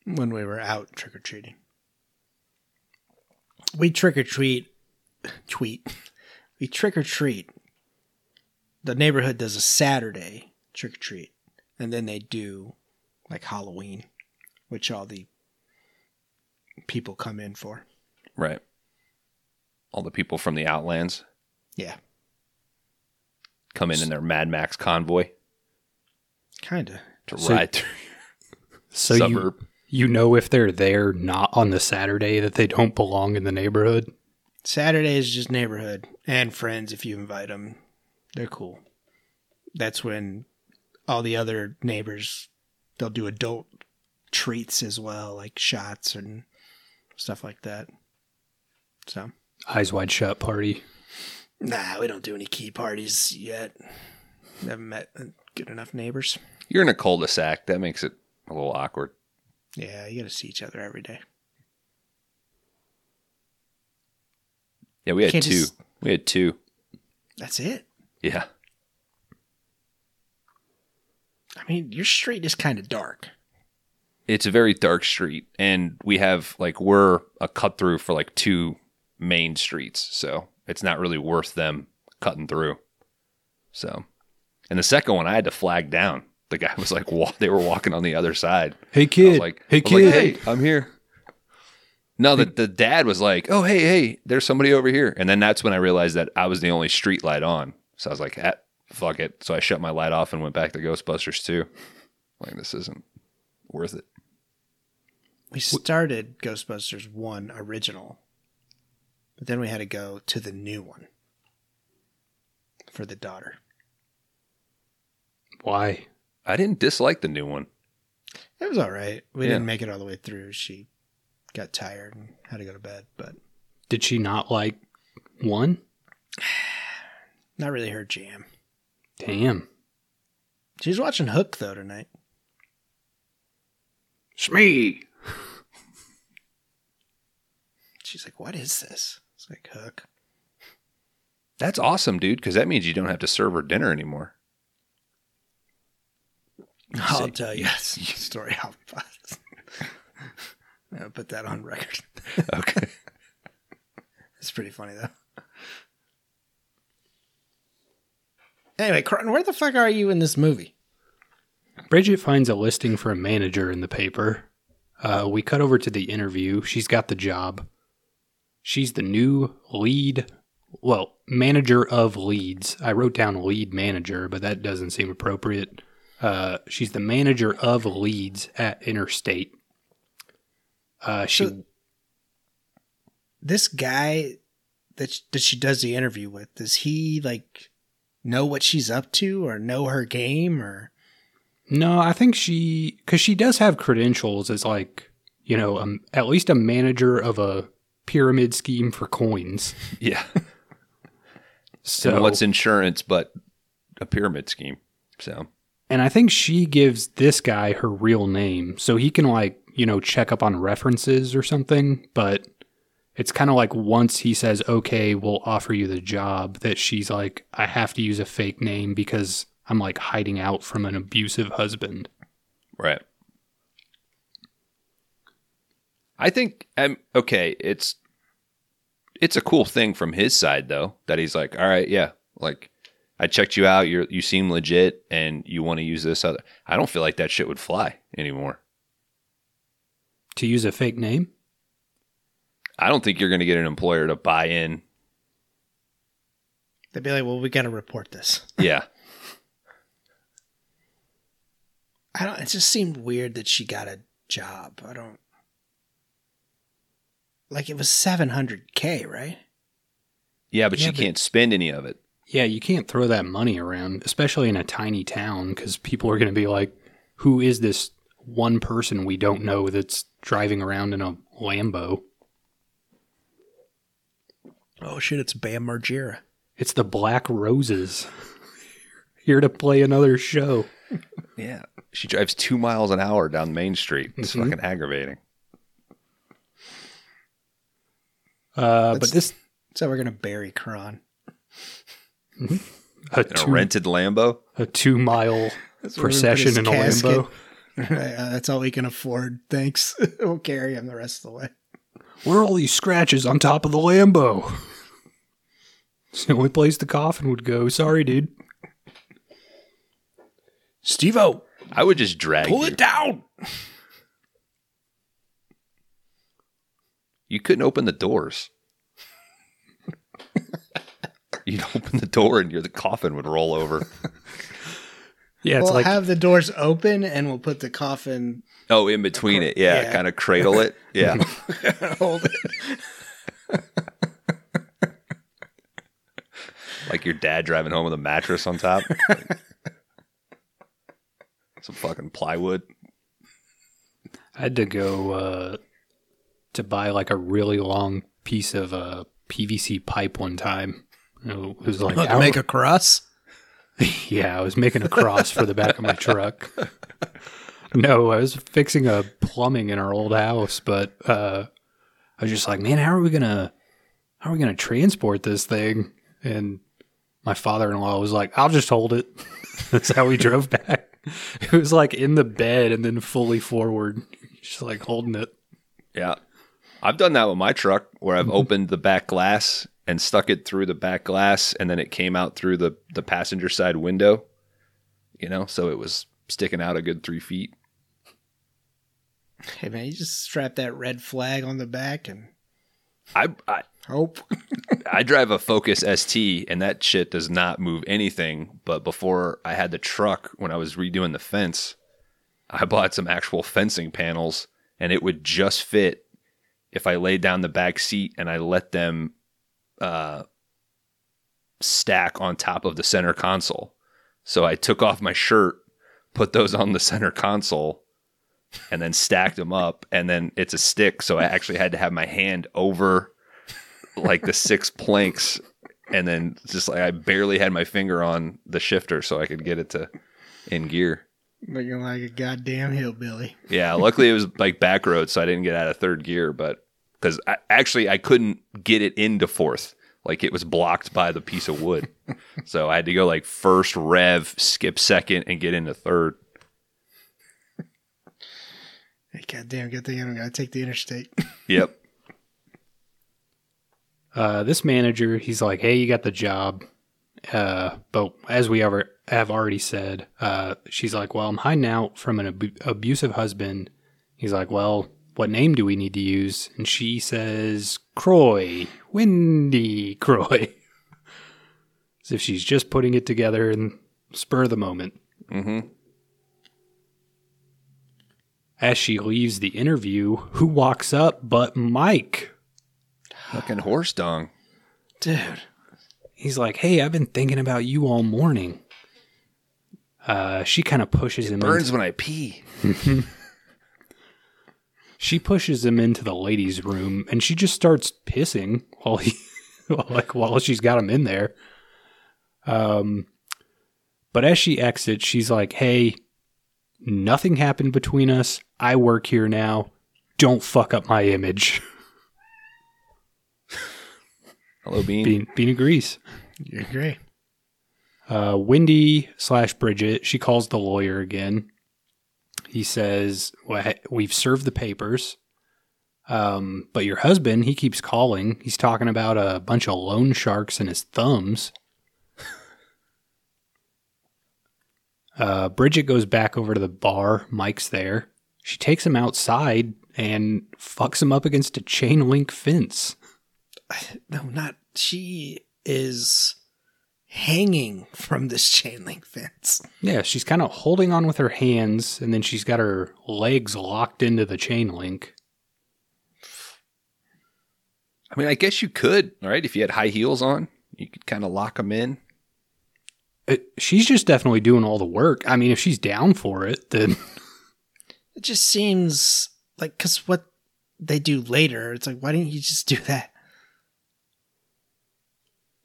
[0.06, 1.56] When we were out trick or treating.
[3.78, 4.68] We trick or treat.
[5.48, 5.88] Tweet.
[6.60, 7.50] We trick or treat.
[8.84, 11.34] The neighborhood does a Saturday trick or treat.
[11.80, 12.76] And then they do
[13.30, 14.06] like Halloween,
[14.70, 15.26] which all the
[16.88, 17.86] people come in for.
[18.38, 18.60] Right.
[19.92, 21.24] All the people from the outlands.
[21.76, 21.96] Yeah.
[23.74, 25.32] come in in their Mad Max convoy
[26.62, 27.02] Kinda.
[27.26, 27.90] to So- ride through
[28.92, 29.56] So suburb.
[29.62, 33.44] you you know if they're there not on the Saturday that they don't belong in
[33.44, 34.12] the neighborhood.
[34.64, 37.76] Saturday is just neighborhood and friends if you invite them.
[38.36, 38.80] They're cool.
[39.76, 40.46] That's when
[41.08, 42.50] all the other neighbors
[42.98, 43.68] they'll do adult
[44.32, 46.42] treats as well, like shots and
[47.16, 47.88] stuff like that.
[49.06, 49.30] So,
[49.68, 50.82] Eyes wide shut party.
[51.62, 53.76] nah, we don't do any key parties yet.
[54.64, 55.10] We haven't met
[55.54, 56.40] good enough neighbors.
[56.68, 57.68] You're in a cul-de-sac.
[57.68, 58.14] That makes it
[58.50, 59.12] a little awkward.
[59.76, 61.20] Yeah, you got to see each other every day.
[65.06, 65.40] Yeah, we had two.
[65.42, 66.58] just- We had two.
[67.38, 67.86] That's it.
[68.22, 68.46] Yeah.
[71.58, 73.30] I mean, your street is kind of dark.
[74.28, 78.34] It's a very dark street, and we have like we're a cut through for like
[78.36, 78.78] two
[79.20, 81.88] main streets, so it's not really worth them
[82.22, 82.78] cutting through.
[83.74, 84.06] So,
[84.70, 86.24] and the second one, I had to flag down.
[86.54, 88.76] The guy was like, wa- they were walking on the other side.
[88.92, 89.30] Hey I kid.
[89.32, 90.06] was like, hey I was kid.
[90.06, 90.88] like, hey, I'm here.
[92.20, 95.16] No, the, the dad was like, oh, hey, hey, there's somebody over here.
[95.18, 97.74] And then that's when I realized that I was the only street light on.
[97.98, 98.54] So I was like, ah,
[98.92, 99.44] fuck it.
[99.44, 101.66] So I shut my light off and went back to Ghostbusters 2.
[102.40, 103.04] Like, this isn't
[103.72, 104.06] worth it.
[105.50, 108.20] We started Ghostbusters 1 original,
[109.38, 111.08] but then we had to go to the new one
[112.92, 113.56] for the daughter.
[115.64, 116.06] Why?
[116.46, 117.68] I didn't dislike the new one.
[118.60, 119.24] It was all right.
[119.34, 119.54] We Yeah.
[119.54, 120.54] didn't make it all the way through.
[120.54, 120.88] She
[121.54, 123.36] got tired and had to go to bed, but
[123.90, 124.76] Did she not like
[125.42, 125.82] one?
[127.58, 128.46] not really her jam.
[129.20, 129.68] Damn.
[130.82, 132.08] She's watching Hook though tonight.
[134.36, 135.04] Smee.
[138.04, 140.06] She's like, "What is this?" It's like Hook.
[141.60, 144.36] That's awesome, dude, because that means you don't have to serve her dinner anymore.
[146.96, 148.56] I'll tell you a story.
[148.62, 148.74] I'll
[151.00, 152.00] I'll put that on record.
[152.54, 152.88] Okay.
[154.40, 155.44] It's pretty funny though.
[158.80, 160.76] Anyway, Crichton, where the fuck are you in this movie?
[161.90, 164.46] Bridget finds a listing for a manager in the paper.
[165.02, 166.62] Uh, we cut over to the interview.
[166.62, 167.68] She's got the job.
[168.62, 170.32] She's the new lead,
[170.82, 172.78] well, manager of leads.
[172.82, 175.82] I wrote down lead manager, but that doesn't seem appropriate.
[176.24, 179.54] Uh, she's the manager of leads at Interstate.
[181.02, 181.64] Uh, she So-
[183.42, 184.38] This guy
[184.96, 187.70] that sh- that she does the interview with, does he like
[188.24, 190.92] know what she's up to or know her game or
[191.70, 195.12] No, I think she because she does have credentials as like
[195.44, 197.68] you know um, at least a manager of a
[198.06, 199.76] pyramid scheme for coins.
[200.00, 200.24] Yeah.
[201.84, 203.34] So and what's insurance but
[204.00, 204.78] a pyramid scheme?
[205.20, 205.48] So,
[205.94, 209.86] and I think she gives this guy her real name so he can like you
[209.86, 212.08] know check up on references or something.
[212.16, 212.48] But
[213.16, 217.12] it's kind of like once he says okay, we'll offer you the job that she's
[217.12, 220.96] like I have to use a fake name because I'm like hiding out from an
[220.96, 222.10] abusive husband.
[222.80, 223.04] right.
[226.18, 227.98] I think um okay, it's
[229.22, 232.72] it's a cool thing from his side though that he's like, "All right, yeah, like
[233.24, 236.40] I checked you out, you you seem legit and you want to use this other."
[236.68, 238.60] I don't feel like that shit would fly anymore.
[240.36, 241.30] To use a fake name?
[242.80, 244.82] I don't think you're going to get an employer to buy in.
[246.92, 248.84] they'd be like, "Well, we got to report this." Yeah.
[252.20, 252.40] I don't.
[252.40, 254.82] It just seemed weird that she got a job.
[254.86, 255.20] I don't
[257.50, 259.38] like it was seven hundred k, right?
[260.52, 262.00] Yeah, but Yeah, she but- can't spend any of it.
[262.34, 266.18] Yeah, you can't throw that money around, especially in a tiny town, because people are
[266.18, 266.76] going to be like,
[267.18, 272.02] who is this one person we don't know that's driving around in a Lambo?
[274.82, 275.20] Oh shit!
[275.20, 276.18] It's Bam Margera.
[276.58, 278.08] It's the Black Roses.
[279.24, 280.66] Here to play another show.
[281.38, 281.64] Yeah.
[281.92, 284.12] She drives two miles an hour down Main Street.
[284.18, 284.44] It's Mhm.
[284.44, 285.18] fucking aggravating.
[288.56, 289.34] Uh, but That's- this
[289.76, 291.00] So we're gonna bury Kron.
[292.40, 292.60] A In
[293.12, 294.40] a two, rented Lambo.
[294.58, 297.12] a two mile That's where we put procession in a casket.
[297.26, 297.30] Lambo.
[297.78, 299.40] Uh, that's all we can afford.
[299.50, 299.96] Thanks.
[300.20, 301.50] we'll carry him the rest of the way.
[302.24, 304.52] Where are all these scratches on top of the Lambo?
[306.12, 307.68] It's the only place the coffin would go.
[307.70, 308.28] Sorry, dude.
[310.84, 312.68] Steve-O, I would just drag pull you.
[312.68, 313.24] it down.
[317.28, 318.52] You couldn't open the doors.
[321.46, 323.86] You'd open the door and your the coffin would roll over.
[325.46, 328.44] Yeah, it's we'll like have the doors open and we'll put the coffin.
[328.70, 329.58] Oh, in between it.
[329.58, 329.92] Yeah, Yeah.
[329.92, 330.74] kind of cradle it.
[330.94, 331.18] Yeah.
[332.00, 333.62] Hold it.
[336.90, 338.84] like your dad driving home with a mattress on top.
[341.62, 342.62] Some fucking plywood.
[344.36, 345.58] I had to go uh,
[346.54, 350.86] to buy like a really long piece of uh, PVC pipe one time.
[351.26, 353.02] It was like to make a cross.
[354.08, 356.52] yeah, I was making a cross for the back of my truck.
[357.76, 361.46] No, I was fixing a plumbing in our old house, but uh,
[362.20, 363.52] I was just like, man, how are we gonna
[364.20, 365.92] how are we gonna transport this thing?
[366.24, 366.60] And
[367.26, 369.08] my father in law was like, I'll just hold it.
[369.72, 370.98] That's how we drove back.
[371.42, 374.02] It was like in the bed and then fully forward,
[374.42, 375.34] just like holding it.
[375.96, 376.16] Yeah.
[376.82, 380.46] I've done that with my truck where I've opened the back glass and stuck it
[380.46, 384.24] through the back glass and then it came out through the, the passenger side window.
[385.20, 387.54] You know, so it was sticking out a good three feet.
[389.60, 392.30] Hey man, you just strap that red flag on the back and
[393.16, 394.20] I, I hope.
[394.92, 398.60] I drive a Focus ST and that shit does not move anything.
[398.66, 401.76] But before I had the truck, when I was redoing the fence,
[402.50, 404.48] I bought some actual fencing panels
[404.80, 406.06] and it would just fit
[406.72, 409.14] if I laid down the back seat and I let them
[409.84, 410.24] uh,
[411.62, 413.76] stack on top of the center console.
[414.24, 415.56] So I took off my shirt,
[416.14, 417.84] put those on the center console,
[418.72, 419.86] and then stacked them up.
[419.92, 421.02] And then it's a stick.
[421.02, 423.12] So I actually had to have my hand over
[423.98, 425.40] like the six planks
[425.92, 429.44] and then just like I barely had my finger on the shifter so I could
[429.44, 429.90] get it to
[430.48, 431.08] in gear.
[431.46, 433.36] Looking like a goddamn hillbilly.
[433.50, 436.32] Yeah, luckily it was like back road so I didn't get out of third gear,
[436.32, 436.63] but
[437.04, 439.76] cuz I, actually I couldn't get it into fourth.
[440.06, 441.88] Like it was blocked by the piece of wood.
[442.46, 446.16] so I had to go like first rev, skip second and get into third.
[449.12, 451.10] Hey, goddamn, good thing I don't gotta take the interstate.
[451.48, 451.78] Yep.
[454.16, 456.64] Uh, this manager, he's like, "Hey, you got the job,"
[457.34, 461.98] uh, but as we ever have already said, uh, she's like, "Well, I'm hiding out
[461.98, 463.72] from an abu- abusive husband."
[464.16, 469.96] He's like, "Well, what name do we need to use?" And she says, "Kroy, Wendy
[469.96, 470.54] Kroy,"
[472.06, 473.78] as if she's just putting it together and
[474.14, 475.00] spur of the moment.
[475.32, 475.70] Mhm.
[478.62, 482.32] As she leaves the interview, who walks up but Mike?
[483.32, 484.30] Fucking horse dung.
[485.02, 485.42] Dude.
[486.14, 488.60] He's like, "Hey, I've been thinking about you all morning."
[490.08, 491.40] Uh, she kind of pushes him.
[491.40, 492.44] Burns Into, when I pee.
[495.04, 499.12] she pushes him into the ladies' room, and she just starts pissing while he,
[499.90, 501.36] like, while she's got him in there.
[502.48, 503.08] Um,
[504.14, 505.96] but as she exits, she's like, "Hey,
[506.80, 508.40] nothing happened between us.
[508.62, 509.72] I work here now.
[510.18, 511.62] Don't fuck up my image."
[514.64, 515.04] Hello Bean.
[515.04, 516.00] Bean, Bean agrees.
[516.40, 517.00] You're great.
[518.08, 521.52] Uh, Wendy slash Bridget, she calls the lawyer again.
[522.54, 525.18] He says, well, We've served the papers.
[526.08, 528.40] Um, but your husband, he keeps calling.
[528.44, 531.52] He's talking about a bunch of loan sharks and his thumbs.
[535.16, 537.28] Uh, Bridget goes back over to the bar.
[537.30, 538.10] Mike's there.
[538.42, 542.96] She takes him outside and fucks him up against a chain link fence.
[544.10, 546.34] No, not she is
[547.14, 549.62] hanging from this chain link fence.
[549.82, 553.56] Yeah, she's kind of holding on with her hands, and then she's got her legs
[553.56, 555.14] locked into the chain link.
[558.12, 559.46] I mean, I guess you could, right?
[559.46, 561.98] If you had high heels on, you could kind of lock them in.
[563.28, 565.22] It, she's just definitely doing all the work.
[565.28, 566.96] I mean, if she's down for it, then
[568.16, 570.26] It just seems like because what
[570.80, 573.12] they do later, it's like, why didn't you just do that?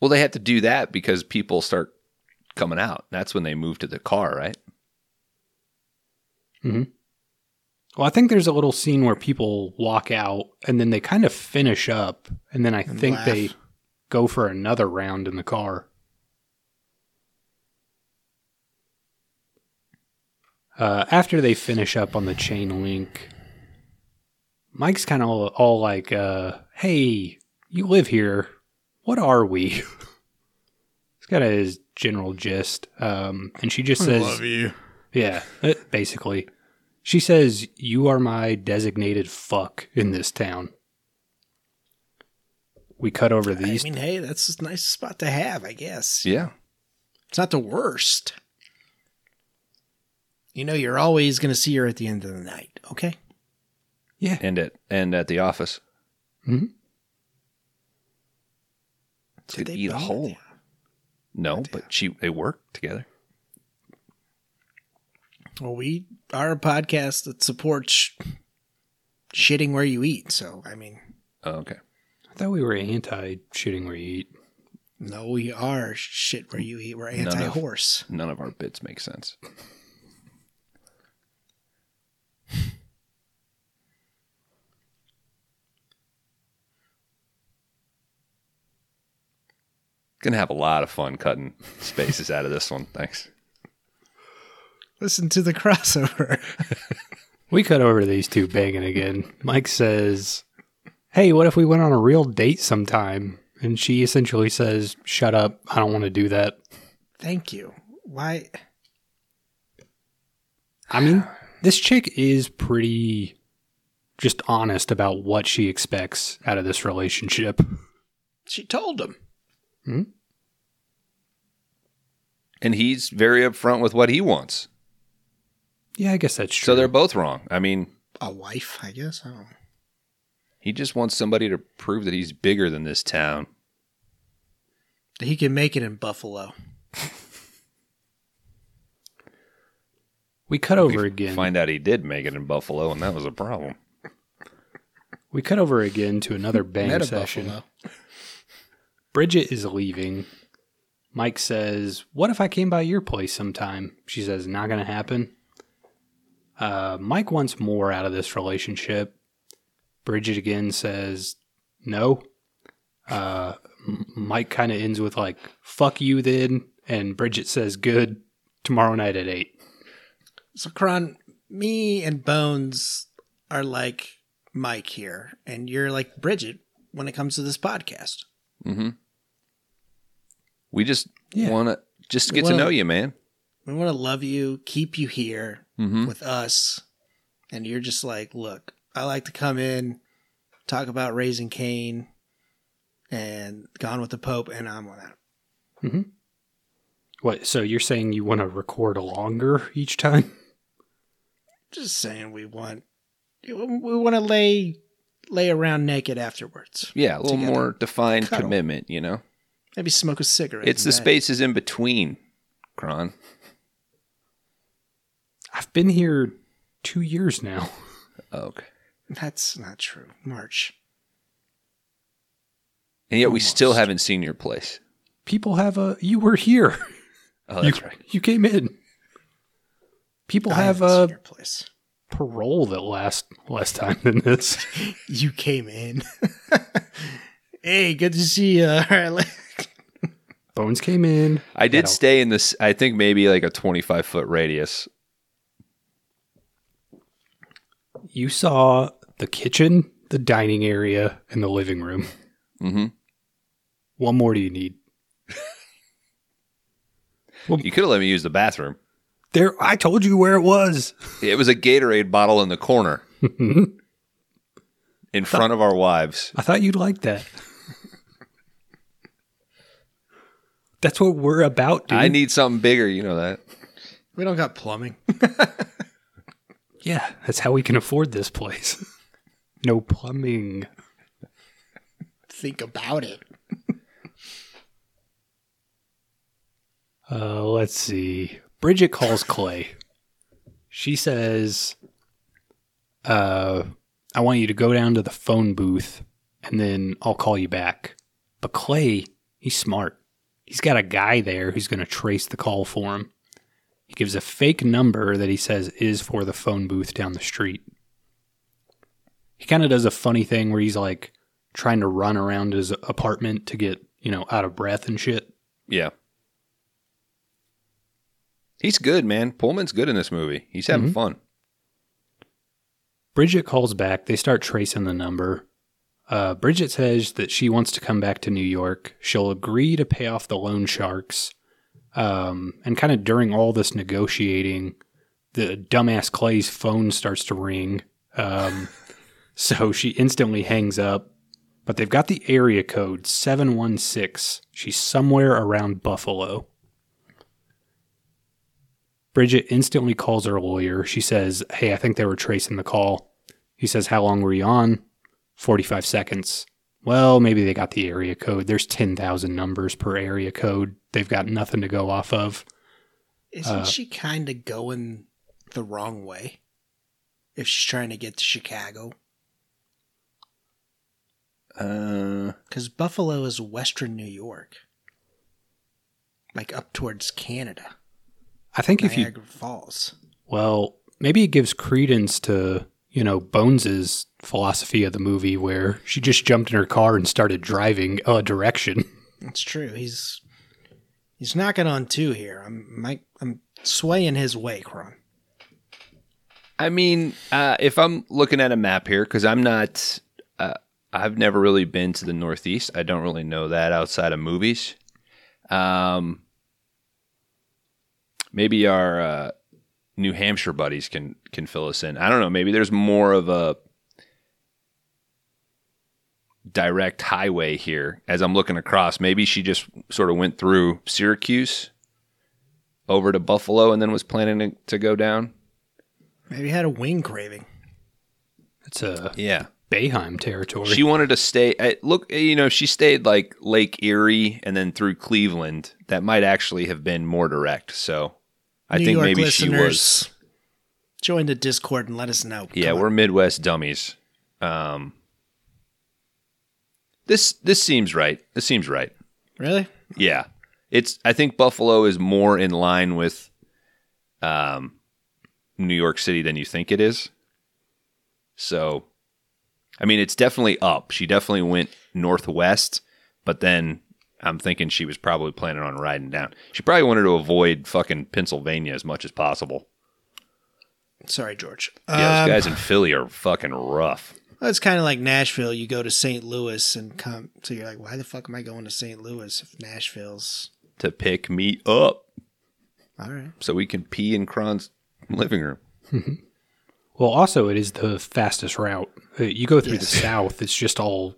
[0.00, 1.92] Well, they had to do that because people start
[2.54, 3.06] coming out.
[3.10, 4.56] That's when they move to the car, right?
[6.64, 11.24] well, I think there's a little scene where people walk out and then they kind
[11.24, 13.26] of finish up, and then I And think laugh.
[13.26, 13.50] they
[14.10, 15.88] go for another round in the car.
[20.78, 23.28] Uh, after they finish up on the chain link,
[24.72, 27.38] Mike's kind of all, all like, uh, "Hey,
[27.68, 28.48] you live here.
[29.08, 34.74] What are we?" He's got his general gist, um, and she just says, you.
[35.14, 36.46] yeah, uh, basically.
[37.02, 40.68] She says, You are my designated fuck in this town.
[42.98, 43.82] We cut over these.
[43.82, 46.26] I mean, hey, that's a nice spot to have, I guess.
[46.26, 46.50] Yeah.
[47.30, 48.34] It's not the worst.
[50.52, 53.14] You know, you're always going to see her at the end of the night, okay?
[54.18, 54.36] yeah.
[54.42, 55.80] And at and at the office.
[56.46, 56.72] Mhm.
[59.56, 60.30] Could they eat a whole hole.
[60.30, 60.36] at
[61.34, 63.06] No, but she they work together.
[65.60, 68.12] Well, we are a podcast that supports
[69.34, 70.30] shitting where you eat.
[70.32, 71.00] So, I mean,
[71.44, 71.76] Oh, okay.
[72.30, 74.28] I thought we were anti shitting where you eat.
[75.00, 76.96] no, we are shit where you eat.
[76.96, 78.04] We're None of- anti horse.
[78.08, 79.36] None of our bits make sense.
[90.22, 92.86] Gonna have a lot of fun cutting spaces out of this one.
[92.86, 93.28] Thanks.
[95.00, 96.40] Listen to the crossover.
[97.50, 99.32] We cut over to these two banging again.
[99.42, 100.44] Mike says,
[101.10, 103.38] Hey, what if we went on a real date sometime?
[103.62, 105.60] And she essentially says, Shut up.
[105.68, 106.58] I don't want to do that.
[107.18, 107.72] Thank you.
[108.04, 108.50] Why?
[110.90, 111.26] I mean,
[111.62, 113.36] this chick is pretty
[114.18, 117.60] just honest about what she expects out of this relationship.
[118.46, 119.16] She told him.
[119.88, 120.02] Hmm?
[122.60, 124.68] And he's very upfront with what he wants.
[125.96, 126.66] Yeah, I guess that's true.
[126.66, 127.40] So they're both wrong.
[127.50, 127.86] I mean,
[128.20, 129.22] A wife, I guess.
[129.24, 129.46] I don't know.
[130.60, 133.46] he just wants somebody to prove that he's bigger than this town.
[135.20, 136.52] That He can make it in Buffalo.
[140.48, 141.34] we cut over We again.
[141.34, 143.74] Find out he did make it in Buffalo, and that was a problem.
[145.30, 147.46] We cut over again to another bang session.
[147.46, 147.64] Buffalo.
[149.12, 150.26] Bridget is leaving.
[151.12, 153.96] Mike says, What if I came by your place sometime?
[154.06, 155.34] She says, Not going to happen.
[156.58, 159.16] Uh, Mike wants more out of this relationship.
[160.04, 161.36] Bridget again says,
[161.84, 162.22] No.
[163.08, 163.54] Uh,
[164.16, 166.66] Mike kind of ends with, like, Fuck you then.
[166.86, 168.22] And Bridget says, Good.
[168.64, 169.50] Tomorrow night at 8.
[170.56, 171.16] So, Kron,
[171.48, 173.06] me and Bones
[173.50, 174.18] are like
[174.52, 176.58] Mike here, and you're like Bridget
[176.92, 178.24] when it comes to this podcast.
[178.64, 178.90] Hmm
[180.70, 181.50] We just Yeah.
[181.50, 183.14] want to just get to wanna- know you, man.
[183.66, 186.80] We want to love you, keep you here hmm with us,
[187.52, 190.00] and you're just like, look, I like to come in,
[190.66, 192.08] talk about raising Cain,
[193.10, 195.18] and Gone with the Pope, and I'm on that.
[195.80, 196.00] Hmm.
[197.20, 197.46] What?
[197.46, 200.32] So you're saying you want to record longer each time?
[201.70, 202.84] Just saying, we want
[203.46, 204.76] we want to lay
[205.30, 206.92] lay around naked afterwards.
[206.94, 207.52] Yeah, a little Together.
[207.52, 208.44] more defined Cuddle.
[208.44, 209.20] commitment, you know?
[209.76, 210.66] Maybe smoke a cigarette.
[210.68, 210.94] It's the bed.
[210.96, 212.16] spaces in between,
[212.76, 213.12] Kron.
[215.52, 216.32] I've been here
[216.82, 217.70] two years now.
[218.30, 218.66] Okay.
[219.08, 220.08] That's not true.
[220.22, 220.74] March.
[223.10, 224.80] And yet we still haven't seen your place.
[225.24, 225.96] People have a.
[226.00, 226.76] You were here.
[227.48, 227.96] Oh, you, that's right.
[228.10, 228.76] You came in.
[230.26, 231.70] People I have haven't seen a your place.
[232.10, 234.64] Parole that last less time than this.
[235.08, 236.02] You came in.
[237.62, 238.66] hey, good to see you.
[238.68, 239.28] All right, let-
[240.54, 241.40] Bones came in.
[241.54, 244.88] I did That'll- stay in this, I think maybe like a 25 foot radius.
[248.10, 252.06] You saw the kitchen, the dining area, and the living room.
[252.62, 252.86] Mm-hmm.
[253.98, 254.74] What more do you need?
[257.48, 258.76] You could have let me use the bathroom.
[259.32, 260.94] There, I told you where it was.
[261.22, 263.02] It was a Gatorade bottle in the corner
[265.12, 266.32] in front of our wives.
[266.34, 267.26] I thought you'd like that.
[270.80, 271.98] That's what we're about, dude.
[271.98, 273.40] I need something bigger, you know that.
[274.16, 274.94] we don't got plumbing.
[276.82, 278.84] yeah, that's how we can afford this place.
[279.66, 280.68] no plumbing.
[282.28, 283.24] Think about it.
[287.10, 288.38] Uh, let's see.
[288.60, 289.68] Bridget calls Clay.
[290.68, 291.76] She says,
[293.04, 293.62] uh,
[294.14, 296.02] I want you to go down to the phone booth
[296.42, 297.96] and then I'll call you back.
[298.40, 299.04] But Clay,
[299.38, 300.00] he's smart.
[300.44, 303.12] He's got a guy there who's going to trace the call for him.
[303.86, 307.20] He gives a fake number that he says is for the phone booth down the
[307.20, 307.62] street.
[309.36, 311.12] He kind of does a funny thing where he's like
[311.54, 315.32] trying to run around his apartment to get, you know, out of breath and shit.
[315.68, 315.90] Yeah.
[318.60, 319.32] He's good, man.
[319.32, 320.46] Pullman's good in this movie.
[320.50, 320.94] He's having Mhm.
[320.94, 321.16] fun.
[323.14, 324.06] Bridget calls back.
[324.06, 325.46] They start tracing the number.
[326.08, 328.96] Uh, Bridget says that she wants to come back to New York.
[329.00, 331.32] She'll agree to pay off the loan sharks.
[331.94, 334.76] Um, and kind of during all this negotiating,
[335.34, 337.82] the dumbass Clay's phone starts to ring.
[338.16, 338.68] Um,
[339.34, 341.12] so she instantly hangs up.
[341.64, 344.42] but they've got the area code 716.
[344.52, 346.47] She's somewhere around Buffalo.
[349.18, 350.84] Bridget instantly calls her lawyer.
[350.84, 353.16] She says, Hey, I think they were tracing the call.
[353.56, 354.80] He says, How long were you on?
[355.34, 356.46] 45 seconds.
[356.84, 358.46] Well, maybe they got the area code.
[358.46, 360.76] There's 10,000 numbers per area code.
[360.92, 362.44] They've got nothing to go off of.
[363.32, 365.06] Isn't Uh, she kind of going
[365.52, 366.38] the wrong way?
[367.34, 368.92] If she's trying to get to Chicago,
[371.58, 374.58] Uh, because Buffalo is Western New York,
[376.36, 377.77] like up towards Canada,
[378.58, 379.94] I think if you Niagara Falls.
[380.26, 386.00] Well, maybe it gives credence to, you know, Bones's philosophy of the movie where she
[386.00, 388.84] just jumped in her car and started driving a direction.
[389.20, 389.68] That's true.
[389.68, 390.20] He's
[391.16, 392.42] he's knocking on two here.
[392.44, 393.04] I'm Mike.
[393.20, 394.96] I'm swaying his way, Kron.
[396.58, 400.00] I mean, uh, if I'm looking at a map here, because I'm not,
[400.40, 400.54] uh,
[400.92, 402.72] I've never really been to the Northeast.
[402.74, 404.74] I don't really know that outside of movies.
[405.48, 406.22] Um,
[408.32, 409.30] maybe our uh,
[409.96, 411.96] New Hampshire buddies can can fill us in.
[411.98, 412.30] I don't know.
[412.30, 413.56] Maybe there's more of a
[416.50, 419.00] direct highway here as I'm looking across.
[419.00, 421.70] Maybe she just sort of went through Syracuse
[422.88, 425.34] over to Buffalo and then was planning to, to go down.
[426.30, 427.44] Maybe had a wing craving.
[428.66, 429.46] It's a Yeah.
[429.70, 430.68] Bayheim territory.
[430.68, 431.54] She wanted to stay.
[431.58, 435.74] At, look, you know, she stayed like Lake Erie and then through Cleveland.
[435.88, 437.74] That might actually have been more direct.
[437.74, 438.14] So
[438.70, 440.10] I New think York maybe she was.
[441.00, 442.48] Join the Discord and let us know.
[442.54, 442.94] Yeah, Come we're on.
[442.96, 443.96] Midwest dummies.
[444.40, 444.92] Um,
[447.06, 448.20] this this seems right.
[448.34, 448.92] This seems right.
[449.38, 449.68] really.
[449.96, 450.24] Yeah,
[450.70, 450.98] it's.
[451.04, 453.30] I think Buffalo is more in line with,
[454.22, 454.74] um,
[455.56, 457.10] New York City than you think it is.
[458.36, 458.84] So,
[459.80, 460.90] I mean, it's definitely up.
[460.90, 462.82] She definitely went northwest,
[463.24, 463.80] but then
[464.20, 466.34] I'm thinking she was probably planning on riding down.
[466.52, 469.68] She probably wanted to avoid fucking Pennsylvania as much as possible.
[471.06, 471.70] Sorry, George.
[471.88, 474.14] Yeah, Um, guys in Philly are fucking rough.
[474.40, 475.54] well, it's kind of like Nashville.
[475.54, 476.24] You go to St.
[476.24, 477.30] Louis and come.
[477.42, 479.00] So you're like, why the fuck am I going to St.
[479.00, 480.50] Louis if Nashville's
[480.80, 482.02] To pick me up
[482.98, 483.30] all right?
[483.40, 484.70] so we can pee in Kron's
[485.08, 485.58] living room.
[486.98, 488.90] well, also, it is the fastest route.
[489.20, 489.90] Uh, You go through Yes.
[489.92, 491.14] the south, it's just all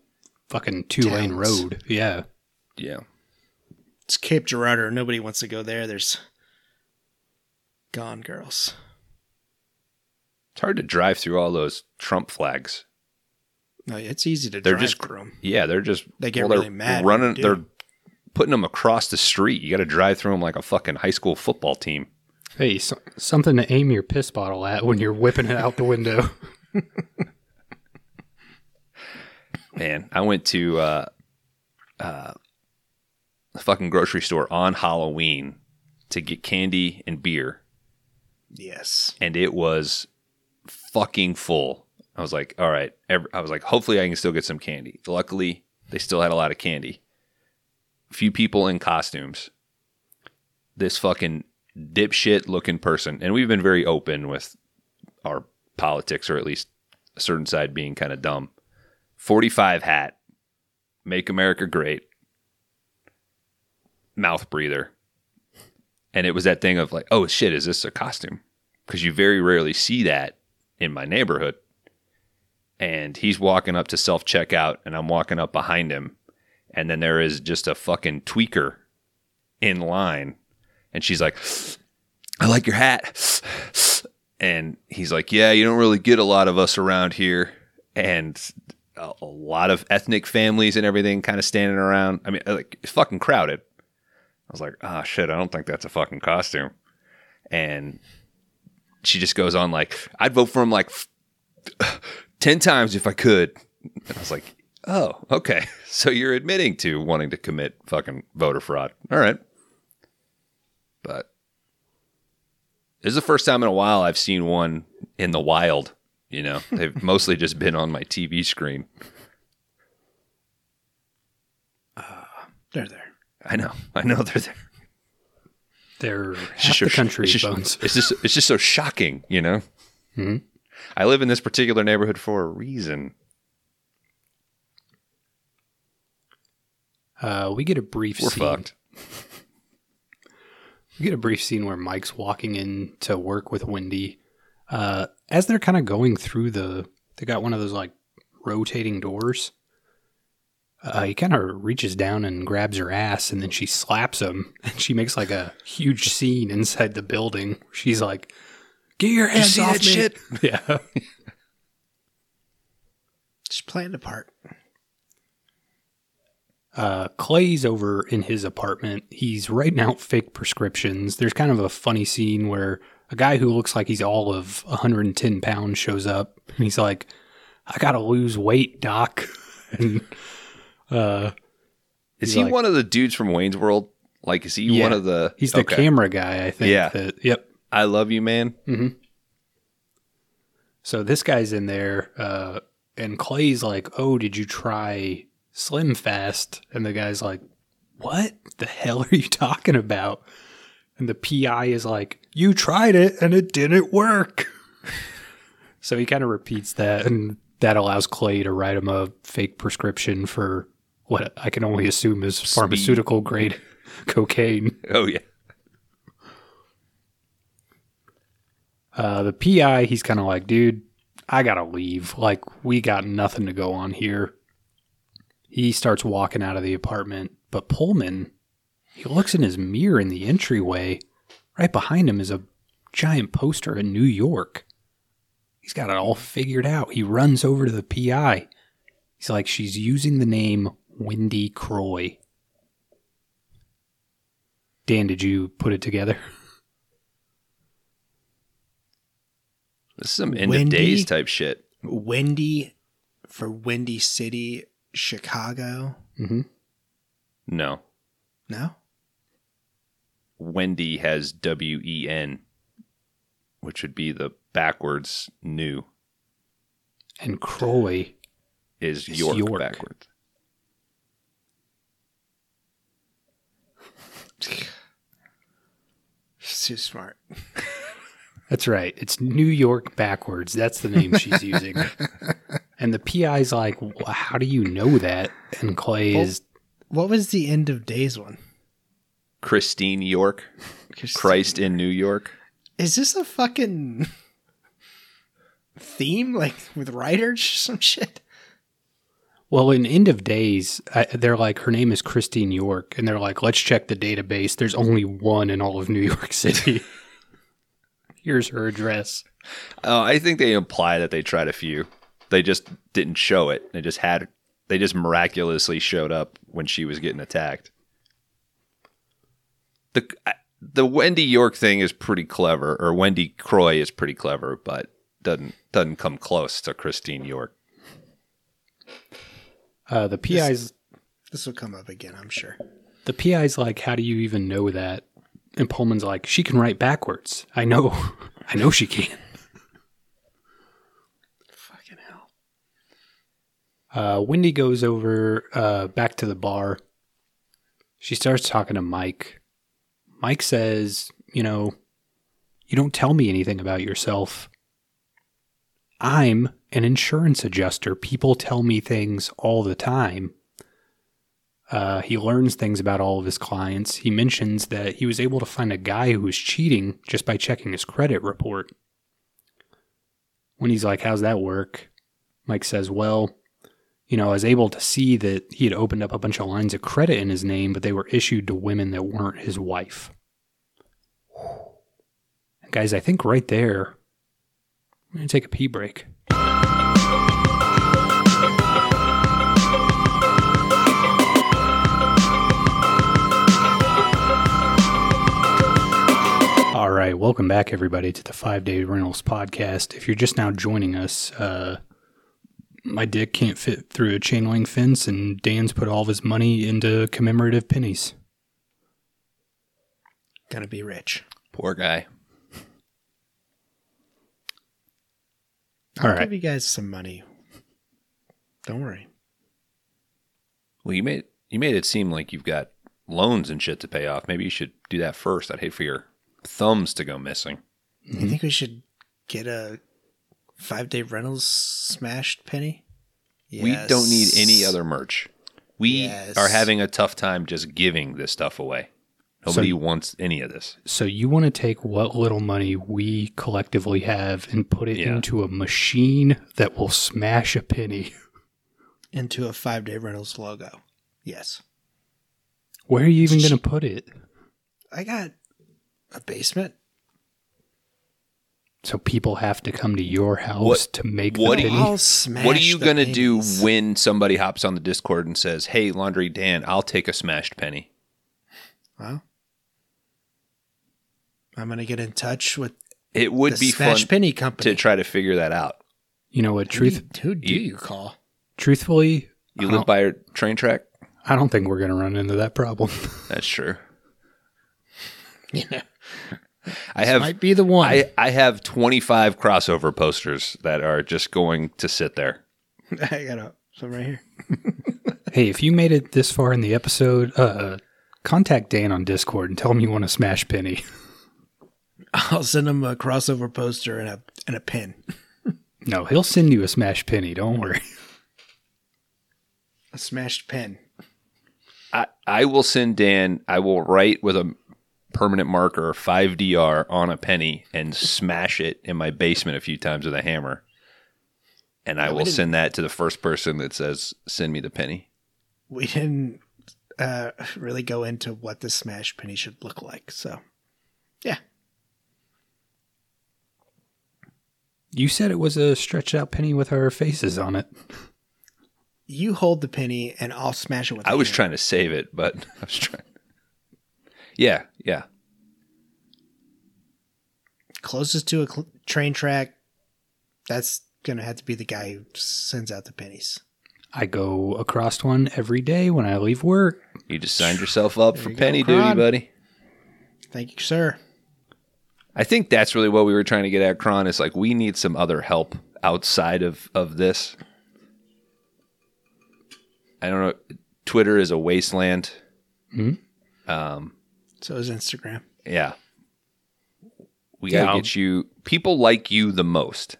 [0.50, 1.62] fucking two lane Towns.
[1.62, 1.82] road.
[1.88, 2.24] Yeah.
[2.76, 3.00] Yeah.
[4.04, 4.90] It's Cape Girardeau.
[4.90, 5.86] Nobody wants to go there.
[5.86, 6.18] There's
[7.92, 8.74] Gone Girls.
[10.54, 12.84] It's hard to drive through all those Trump flags.
[13.86, 15.32] No, it's easy to They're drive just through 'em.
[15.40, 17.60] Yeah, they're just They get well, really mad Running, you they're
[18.34, 19.62] putting them across the street.
[19.62, 22.08] You got to drive through them like a fucking high school football team.
[22.56, 25.84] Hey, so, something to aim your piss bottle at when you're whipping it out the
[25.84, 26.30] window.
[29.74, 31.04] Man, I went to uh,
[32.00, 32.32] uh,
[33.60, 35.56] a fucking grocery store on Halloween
[36.08, 37.60] to get candy and beer,
[38.52, 39.14] Yes.
[39.20, 40.06] and it was
[40.66, 41.86] fucking full.
[42.16, 42.92] I was like, all right.
[43.08, 45.00] I was like, hopefully I can still get some candy.
[45.06, 47.00] Luckily, they still had a lot of candy.
[48.10, 49.50] A few people in costumes.
[50.76, 51.44] This fucking
[51.76, 54.56] dipshit looking person, and we've been very open with
[55.24, 55.44] our
[55.76, 56.68] politics, or at least
[57.16, 58.50] a certain side being kind of dumb.
[59.16, 60.18] 45 hat,
[61.04, 62.02] make America great,
[64.20, 64.92] mouth breather.
[66.12, 68.40] And it was that thing of like, oh shit, is this a costume?
[68.86, 70.38] Because you very rarely see that
[70.78, 71.54] in my neighborhood.
[72.78, 76.16] And he's walking up to self checkout, and I'm walking up behind him.
[76.72, 78.76] And then there is just a fucking tweaker
[79.60, 80.36] in line.
[80.92, 81.36] And she's like,
[82.40, 83.42] I like your hat.
[84.40, 87.52] And he's like, Yeah, you don't really get a lot of us around here.
[87.94, 88.40] And
[88.96, 92.20] a, lot of ethnic families and everything kind of standing around.
[92.24, 93.60] I mean, like, it's fucking crowded.
[94.50, 96.70] I was like, Oh shit, I don't think that's a fucking costume.
[97.50, 98.00] And
[99.04, 100.90] she just goes on like, I'd vote for him like
[102.40, 103.52] 10 times if I could.
[103.84, 104.56] And I was like,
[104.86, 105.66] oh, okay.
[105.92, 108.92] So you're admitting to wanting to commit fucking voter fraud.
[109.10, 109.38] All right.
[111.02, 111.32] But
[113.02, 114.84] this is the first time in a while I've seen one
[115.18, 115.94] in the wild.
[116.28, 118.86] You know, they've mostly just been on my TV screen.
[121.96, 122.24] Uh,
[122.72, 123.09] they're there.
[123.44, 123.72] I know.
[123.94, 124.54] I know they're there.
[126.00, 127.78] They're It's half so- the country, it's just, Bones.
[127.82, 129.62] It's just, it's just so shocking, you know?
[130.16, 130.42] Mhm.
[130.96, 133.14] I live in this particular neighborhood for a reason.
[137.20, 138.40] Uh, we get a brief We're scene.
[138.44, 138.74] fucked.
[140.98, 144.18] We get a brief scene where Mike's walking in to work with Wendy.
[144.68, 146.86] Uh, as they're kind of going through the,
[147.16, 147.92] they got one of those like
[148.44, 149.52] rotating doors.
[150.82, 154.54] Uh, he kind of reaches down and grabs her ass, and then she slaps him,
[154.62, 157.58] and she makes like a huge scene inside the building.
[157.72, 158.32] She's like,
[158.98, 160.18] "Get your hands see off me!" shit?
[160.42, 160.78] Yeah.
[163.48, 164.30] Just playing the part.
[166.76, 169.02] Uh, Clay's over in his apartment.
[169.10, 171.16] He's writing out fake prescriptions.
[171.16, 172.80] There's kind of a funny scene where
[173.10, 177.06] a guy who looks like he's all of 110 pounds shows up, and he's like,
[177.66, 179.26] "I gotta lose weight, doc."
[179.72, 180.00] and
[180.90, 181.30] uh,
[182.18, 183.88] Is he like- one of the dudes from Wayne's World?
[184.22, 184.82] Like, is he Yeah.
[184.84, 185.34] one of the?
[185.38, 185.76] he's the Okay.
[185.76, 186.70] camera guy, I think.
[186.70, 186.88] Yeah.
[186.90, 187.46] that- yep.
[187.72, 188.54] I love you, man.
[190.82, 192.60] So this guy's in there, uh,
[192.96, 197.40] and Clay's like, "Oh, did you try Slim Fast?" And the guy's like,
[197.98, 200.22] "What the hell are you talking about?"
[200.98, 204.48] And the PI is like, "You tried it and it didn't work."
[205.80, 209.58] so he kind of repeats that, and that allows Clay to write him a fake
[209.58, 210.68] prescription for
[211.10, 213.60] what I can only assume is pharmaceutical grade
[214.06, 214.76] cocaine.
[214.90, 215.18] Oh yeah.
[218.96, 220.82] Uh, the PI, he's kind of like, dude,
[221.28, 222.16] I gotta leave.
[222.16, 224.34] Like, we got nothing to go on here.
[225.48, 228.30] He starts walking out of the apartment, but Pullman,
[228.94, 231.00] he looks in his mirror in the entryway.
[231.58, 232.42] Right behind him is a
[232.92, 234.64] giant poster in New York.
[235.60, 236.92] He's got it all figured out.
[236.92, 238.46] He runs over to the PI.
[239.18, 242.18] He's like, she's using the name Wendy Kroy.
[244.86, 246.16] Dan, did you put it together?
[249.96, 250.62] This is some end Wendy?
[250.64, 251.66] of days type shit.
[251.82, 252.74] Wendy
[253.26, 254.64] for Windy City,
[254.94, 255.94] Chicago.
[256.18, 256.40] Mm-hmm.
[257.48, 257.80] No,
[258.48, 258.76] No?
[260.38, 262.38] Wendy has W E N,
[263.60, 265.84] which would be the backwards new
[267.20, 268.14] And Kroy
[268.80, 269.58] is It's York, York.
[269.58, 270.08] backwards.
[276.38, 277.16] She's too smart.
[278.48, 278.94] That's right.
[278.96, 280.52] It's New York backwards.
[280.52, 281.76] That's the name she's using.
[282.80, 285.30] and the PI's like, "Wh- "How do you know that?"
[285.60, 286.42] And Clay Well- is,
[286.88, 288.38] What was the end of days one?
[289.40, 290.44] Christine York,
[291.14, 292.32] Christ in New York.
[292.78, 294.06] Is this a fucking
[295.78, 298.20] theme like with writers or some shit?
[299.50, 303.18] Well, in End of Days, I, they're like, her name is Christine York, and they're
[303.18, 304.56] like, "Let's check the database.
[304.56, 306.82] There's only one in all of New York City.
[308.22, 309.24] Here's her address."
[309.82, 311.86] Oh, I think they imply that they tried a few.
[312.28, 313.72] They just didn't show it.
[313.72, 314.28] They just had.
[314.68, 317.72] They just miraculously showed up when she was getting attacked.
[319.94, 320.06] The
[320.62, 325.54] the Wendy York thing is pretty clever, or Wendy Kroy is pretty clever, but doesn't
[325.72, 327.56] doesn't come close to Christine York.
[329.90, 330.72] Uh, the PI's
[331.32, 332.56] This will come up again, I'm sure.
[333.06, 335.04] the PI's like, "How do you even know that?"
[335.56, 337.46] And Pullman's like, "She can write backwards.
[337.56, 337.90] I know.
[338.48, 339.18] I know she can."
[341.52, 342.30] Fucking hell.
[343.92, 346.78] Uh, Wendy goes over uh, back to the bar.
[347.98, 349.40] She starts talking to Mike.
[350.22, 351.74] Mike says, You know,
[352.66, 354.49] you don't tell me anything about yourself.
[356.00, 357.94] I'm an insurance adjuster.
[357.94, 360.34] People tell me things all the time.
[361.70, 363.96] Uh, he learns things about all of his clients.
[363.96, 367.36] He mentions that he was able to find a guy who was cheating just by
[367.36, 368.72] checking his credit report.
[370.56, 371.90] When he's like, How's that work?
[372.46, 373.30] Mike says, Well,
[374.08, 376.48] you know, I was able to see that he had opened up a bunch of
[376.48, 379.58] lines of credit in his name, but they were issued to women that weren't his
[379.58, 380.10] wife.
[382.72, 383.94] Guys, I think right there,
[385.12, 386.06] I'm going to take a pee break.
[396.72, 399.96] All right, welcome back, everybody, to the Five Day Rentals Podcast.
[399.96, 401.80] If you're just now joining us, uh,
[402.84, 406.22] my dick can't fit through a chain link fence, and Dan's put all of his
[406.22, 408.14] money into commemorative pennies.
[410.50, 411.24] Gonna be rich.
[411.52, 412.06] Poor guy.
[416.00, 416.22] I'll All right.
[416.22, 417.22] give you guys some money.
[418.66, 419.06] Don't worry.
[420.84, 422.70] Well, you made you made it seem like you've got
[423.06, 424.26] loans and shit to pay off.
[424.26, 425.50] Maybe you should do that first.
[425.50, 426.06] I'd hate for your
[426.44, 427.58] thumbs to go missing.
[428.02, 428.28] You mm-hmm.
[428.28, 428.82] think we should
[429.28, 429.80] get a
[430.56, 432.84] five day rentals smashed penny?
[433.52, 434.68] We don't need any Yes.
[434.68, 435.28] other merch.
[435.76, 436.36] We Yes.
[436.36, 438.90] are having a tough time just giving this stuff away.
[439.46, 440.76] Nobody So- wants any of this.
[440.84, 445.16] So you want to take what little money we collectively have and put it Yeah.
[445.16, 448.14] into a machine that will smash a penny?
[449.12, 450.82] into a five day rentals logo.
[451.24, 451.62] Yes.
[452.86, 454.06] Where are you even going to put it?
[454.92, 455.32] I got
[456.12, 456.74] a basement.
[458.82, 461.76] So people have to come to your house What- to make what the penny?
[461.76, 465.66] I'll smash what are you gonna do when somebody hops on the Discord and says,
[465.66, 467.90] "Hey, Laundry Dan, I'll take a smashed penny"?
[468.98, 469.22] Well,
[471.56, 472.72] I'm gonna get in touch with
[473.14, 474.70] It would the be Smash fun Penny Company.
[474.70, 475.76] to try to figure that out.
[476.30, 476.72] You know what?
[476.72, 478.16] Who do Truth, you- who do you- you call?
[478.56, 480.82] truthfully, You I live by a train track.
[481.26, 482.90] I don't think we're going to run into that problem.
[483.28, 483.76] That's true.
[485.52, 485.80] You know,
[486.94, 487.88] I have might be the one.
[487.88, 492.44] I, I have 25 crossover posters that are just going to sit there.
[493.10, 494.20] I got some right here.
[495.32, 497.78] hey, if you made it this far in the episode, uh,
[498.22, 500.84] contact Dan on Discord and tell him you want to smash penny.
[502.30, 504.94] I'll send him a crossover poster and a and a pin.
[505.86, 507.34] No, he'll send you a smash penny.
[507.34, 507.80] Don't worry.
[509.92, 510.78] A smashed pen.
[511.92, 514.54] I, I will send Dan, I will write with a
[515.12, 520.04] permanent marker 5DR on a penny and smash it in my basement a few times
[520.04, 520.62] with a hammer.
[521.84, 525.10] And I will send that to the first person that says, send me the penny.
[525.68, 526.40] We didn't
[526.98, 530.10] uh, really go into what the smash penny should look like.
[530.12, 530.40] So,
[531.24, 531.38] yeah,
[534.92, 537.66] You said it was a stretched out penny with our faces on it.
[539.06, 541.06] you hold the penny and I'll smash it with.
[541.06, 541.36] I was hammer.
[541.36, 543.02] trying to save it, but I was trying.
[544.36, 545.02] Yeah, yeah.
[547.82, 549.54] closest to a cl- train track.
[550.48, 553.38] That's gonna have to be the guy who sends out the pennies.
[553.92, 556.80] I go across one every day when I leave work.
[557.08, 559.30] You just signed yourself up There for you go, penny duty, buddy.
[560.30, 560.98] Thank you, sir.
[562.16, 564.06] I think that's really what we were trying to get at, Kron.
[564.06, 567.36] Is like we need some other help outside of of this.
[570.02, 570.56] I don't know.
[570.86, 572.10] Twitter is a wasteland.
[573.46, 573.94] Um,
[574.40, 575.22] So is Instagram.
[575.44, 575.72] yeah,
[577.40, 578.26] we gotta get you.
[578.44, 579.96] People like you the most.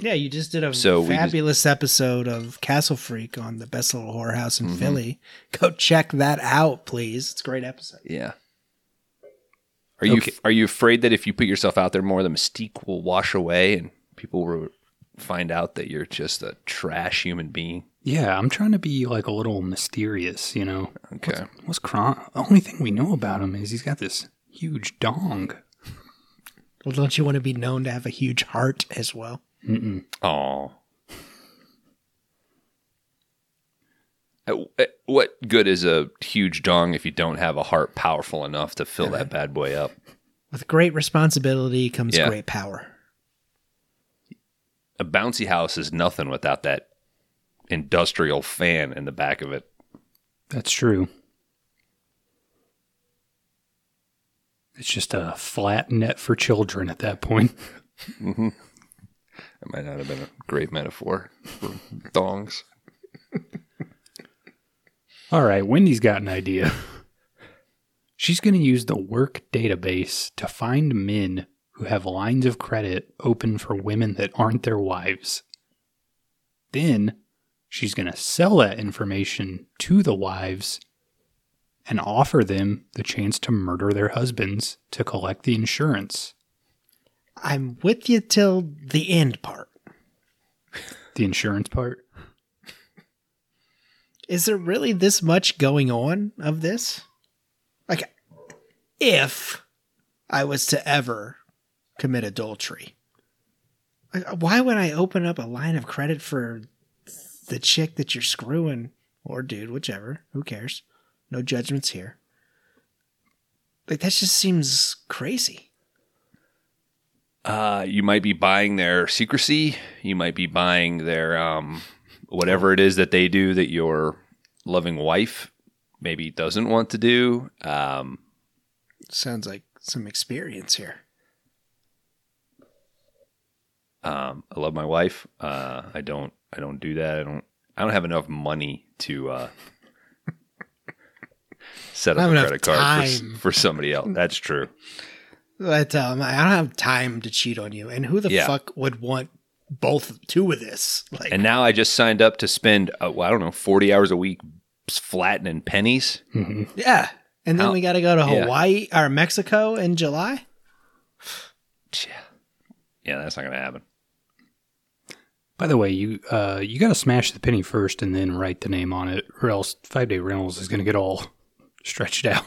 [0.00, 3.66] Yeah, you just did a So we just- fabulous episode of Castle Freak on the
[3.66, 4.76] best little whorehouse in Mm-hmm.
[4.76, 5.20] Philly.
[5.52, 7.32] Go check that out, please.
[7.32, 8.00] It's a great episode.
[8.04, 8.32] Yeah.
[10.00, 10.32] Are you Okay.
[10.44, 13.34] are you afraid that if you put yourself out there more, the mystique will wash
[13.34, 14.68] away and people will
[15.16, 17.84] find out that you're just a trash human being?
[18.02, 20.92] Yeah, I'm trying to be like a little mysterious, you know.
[21.14, 21.44] Okay.
[21.66, 22.18] What's Kron?
[22.32, 25.50] The only thing we know about him is he's got this huge dong.
[26.84, 29.42] Well, don't you want to be known to have a huge heart as well?
[29.68, 30.04] Mm-mm.
[30.22, 30.72] Oh.
[34.48, 38.44] Uh, uh, what good is a huge dong if you don't have a heart powerful
[38.44, 39.92] enough to fill that bad boy up?
[40.50, 42.28] With great responsibility comes Yeah.
[42.28, 42.86] great power.
[44.98, 46.88] A bouncy house is nothing without that
[47.68, 49.70] industrial fan in the back of it.
[50.48, 51.08] That's true.
[54.76, 57.52] It's just a flat net for children at that point.
[58.22, 58.50] Mm-hmm.
[59.60, 61.70] That might not have been a great metaphor for
[62.12, 62.62] dongs.
[65.30, 66.72] All right, Wendy's got an idea.
[68.16, 73.14] She's going to use the work database to find men who have lines of credit
[73.20, 75.42] open for women that aren't their wives.
[76.72, 77.16] Then
[77.68, 80.80] she's going to sell that information to the wives
[81.86, 86.32] and offer them the chance to murder their husbands to collect the insurance.
[87.36, 89.68] I'm with you till the end part.
[91.16, 92.06] The insurance part?
[94.28, 97.00] Is there really this much going on of this?
[97.88, 98.14] Like,
[99.00, 99.62] if
[100.28, 101.36] I was to ever
[101.98, 102.94] commit adultery,
[104.38, 106.62] why would I open up a line of credit for
[107.48, 108.90] the chick that you're screwing
[109.24, 110.20] or dude, whichever?
[110.32, 110.82] Who cares?
[111.30, 112.18] No judgments here.
[113.88, 115.70] Like, that just seems crazy.
[117.44, 119.76] Uh, you might be buying their secrecy.
[120.02, 121.80] You might be buying their um,
[122.28, 124.16] whatever it is that they do that your
[124.64, 125.50] loving wife
[126.00, 127.50] maybe doesn't want to do.
[127.62, 128.18] Um,
[129.10, 130.96] Sounds like some experience here.
[134.04, 135.26] um, I love my wife.
[135.40, 136.32] Uh, I don't.
[136.52, 137.18] I don't do that.
[137.20, 137.44] I don't.
[137.76, 139.48] I don't have enough money to uh,
[141.92, 144.08] set up a credit card for, for somebody else.
[144.12, 144.68] That's true.
[145.60, 147.88] But um, I don't have time to cheat on you.
[147.88, 148.46] And who the Yeah.
[148.46, 149.30] fuck would want
[149.70, 151.04] both two of this?
[151.12, 152.90] Like, And now I just signed up to spend.
[153.02, 154.40] Uh, well, I don't know, forty hours a week
[154.88, 156.22] flattening pennies.
[156.32, 157.10] hmm yeah.
[157.46, 158.42] And then How- we got to go to Yeah.
[158.42, 160.46] Hawaii or Mexico in July.
[162.06, 162.12] Yeah,
[163.04, 163.82] yeah, that's not gonna happen.
[165.56, 168.60] By the way, you uh, you got to smash the penny first and then write
[168.60, 171.24] the name on it, or else Five Day Rentals is going to get all
[171.84, 172.44] stretched out.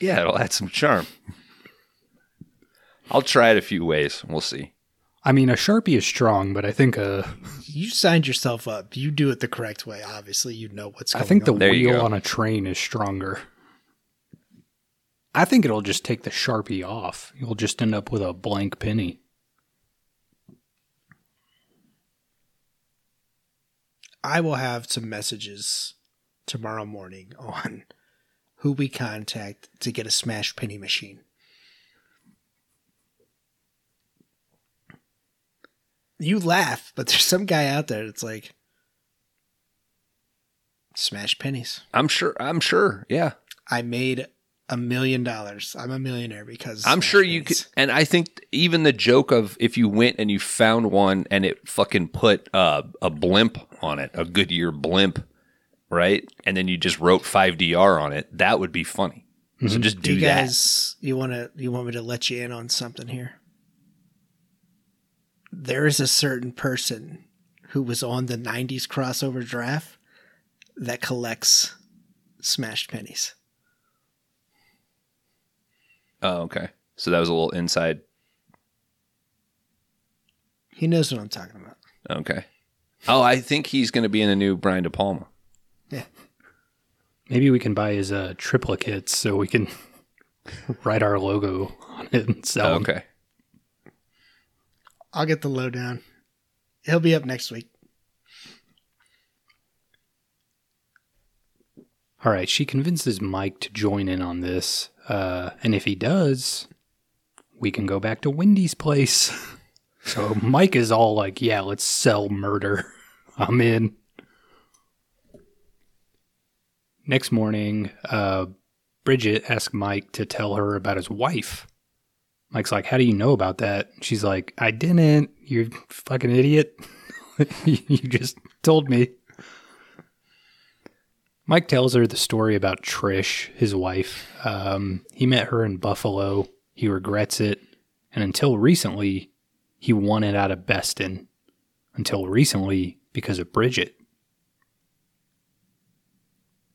[0.00, 1.06] Yeah, it'll add some charm.
[3.10, 4.24] I'll try it a few ways.
[4.28, 4.72] We'll see.
[5.24, 7.22] I mean, a sharpie is strong, but I think uh,
[7.64, 8.96] You signed yourself up.
[8.96, 10.02] You do it the correct way.
[10.02, 11.24] Obviously, you know what's going on.
[11.24, 11.58] I going think the on.
[11.58, 13.40] There wheel on a train is stronger.
[15.34, 17.32] I think it'll just take the sharpie off.
[17.38, 19.20] You'll just end up with a blank penny.
[24.24, 25.94] I will have some messages
[26.46, 27.84] tomorrow morning on
[28.56, 31.20] who we contact to get a smash penny machine.
[36.22, 38.54] You laugh, but there's some guy out there that's like
[40.96, 41.80] smash pennies.
[41.92, 42.34] I'm sure.
[42.38, 43.06] I'm sure.
[43.08, 43.32] Yeah.
[43.70, 44.26] I made
[44.68, 45.76] a million dollars.
[45.78, 47.64] I'm a millionaire because I'm sure you could.
[47.76, 51.44] And I think even the joke of if you went and you found one and
[51.44, 55.26] it fucking put uh, a blimp on it, a Goodyear blimp,
[55.90, 56.26] right?
[56.44, 59.26] And then you just wrote 5DR on it, that would be funny.
[59.68, 60.40] So just do you that.
[60.40, 61.48] guys, you want to?
[61.54, 63.34] You want me to let you in on something here?
[65.52, 67.24] There is a certain person
[67.70, 69.98] who was on the '90s crossover draft
[70.76, 71.74] that collects
[72.40, 73.34] smashed pennies.
[76.22, 76.68] Oh, okay.
[76.96, 78.00] So that was a little inside.
[80.74, 81.76] He knows what I'm talking about.
[82.20, 82.44] Okay.
[83.08, 85.26] Oh, I think he's going to be in the new Brian De Palma.
[85.90, 86.04] Yeah.
[87.28, 89.68] Maybe we can buy his uh, triplicates so we can
[90.84, 92.82] write our logo on it and sell 'em.
[92.82, 93.04] okay.
[95.12, 96.02] I'll get the lowdown.
[96.82, 97.68] He'll be up next week.
[102.24, 104.90] All right, she convinces Mike to join in on this.
[105.08, 106.68] Uh, and if he does,
[107.58, 109.32] we can go back to Wendy's place.
[110.04, 112.92] So Mike is all like, yeah, let's sell murder.
[113.38, 113.94] I'm in.
[117.06, 118.46] Next morning, uh,
[119.04, 121.68] Bridget asks Mike to tell her about his wife.
[122.52, 123.90] Mike's like, how do you know about that?
[124.02, 125.30] She's like, I didn't.
[125.38, 126.78] You fucking idiot.
[127.64, 129.08] you just told me.
[131.46, 134.30] Mike tells her the story about Trish, his wife.
[134.44, 136.48] Um, he met her in Buffalo.
[136.74, 137.60] He regrets it.
[138.14, 139.30] And until recently,
[139.78, 141.28] he wanted out of Beston.
[141.94, 143.96] Until recently, because of Bridget.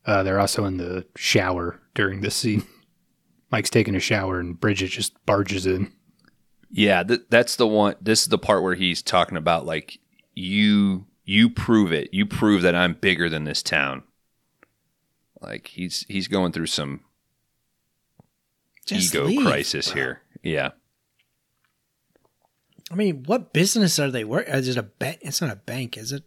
[0.04, 2.66] Uh, they're also in the shower during this scene.
[3.50, 5.92] Mike's taking a shower and Bridget just barges in.
[6.70, 7.94] Yeah, th- that's the one.
[8.00, 9.98] This is the part where he's talking about like
[10.34, 12.12] you you prove it.
[12.12, 14.02] You prove that I'm bigger than this town.
[15.40, 17.00] Like he's he's going through some
[18.84, 19.94] Just ego leave, crisis bro.
[19.94, 20.22] here.
[20.42, 20.70] Yeah.
[22.90, 24.54] I mean, what business are they working?
[24.54, 25.18] Is it a bank?
[25.22, 26.24] It's not a bank, is it?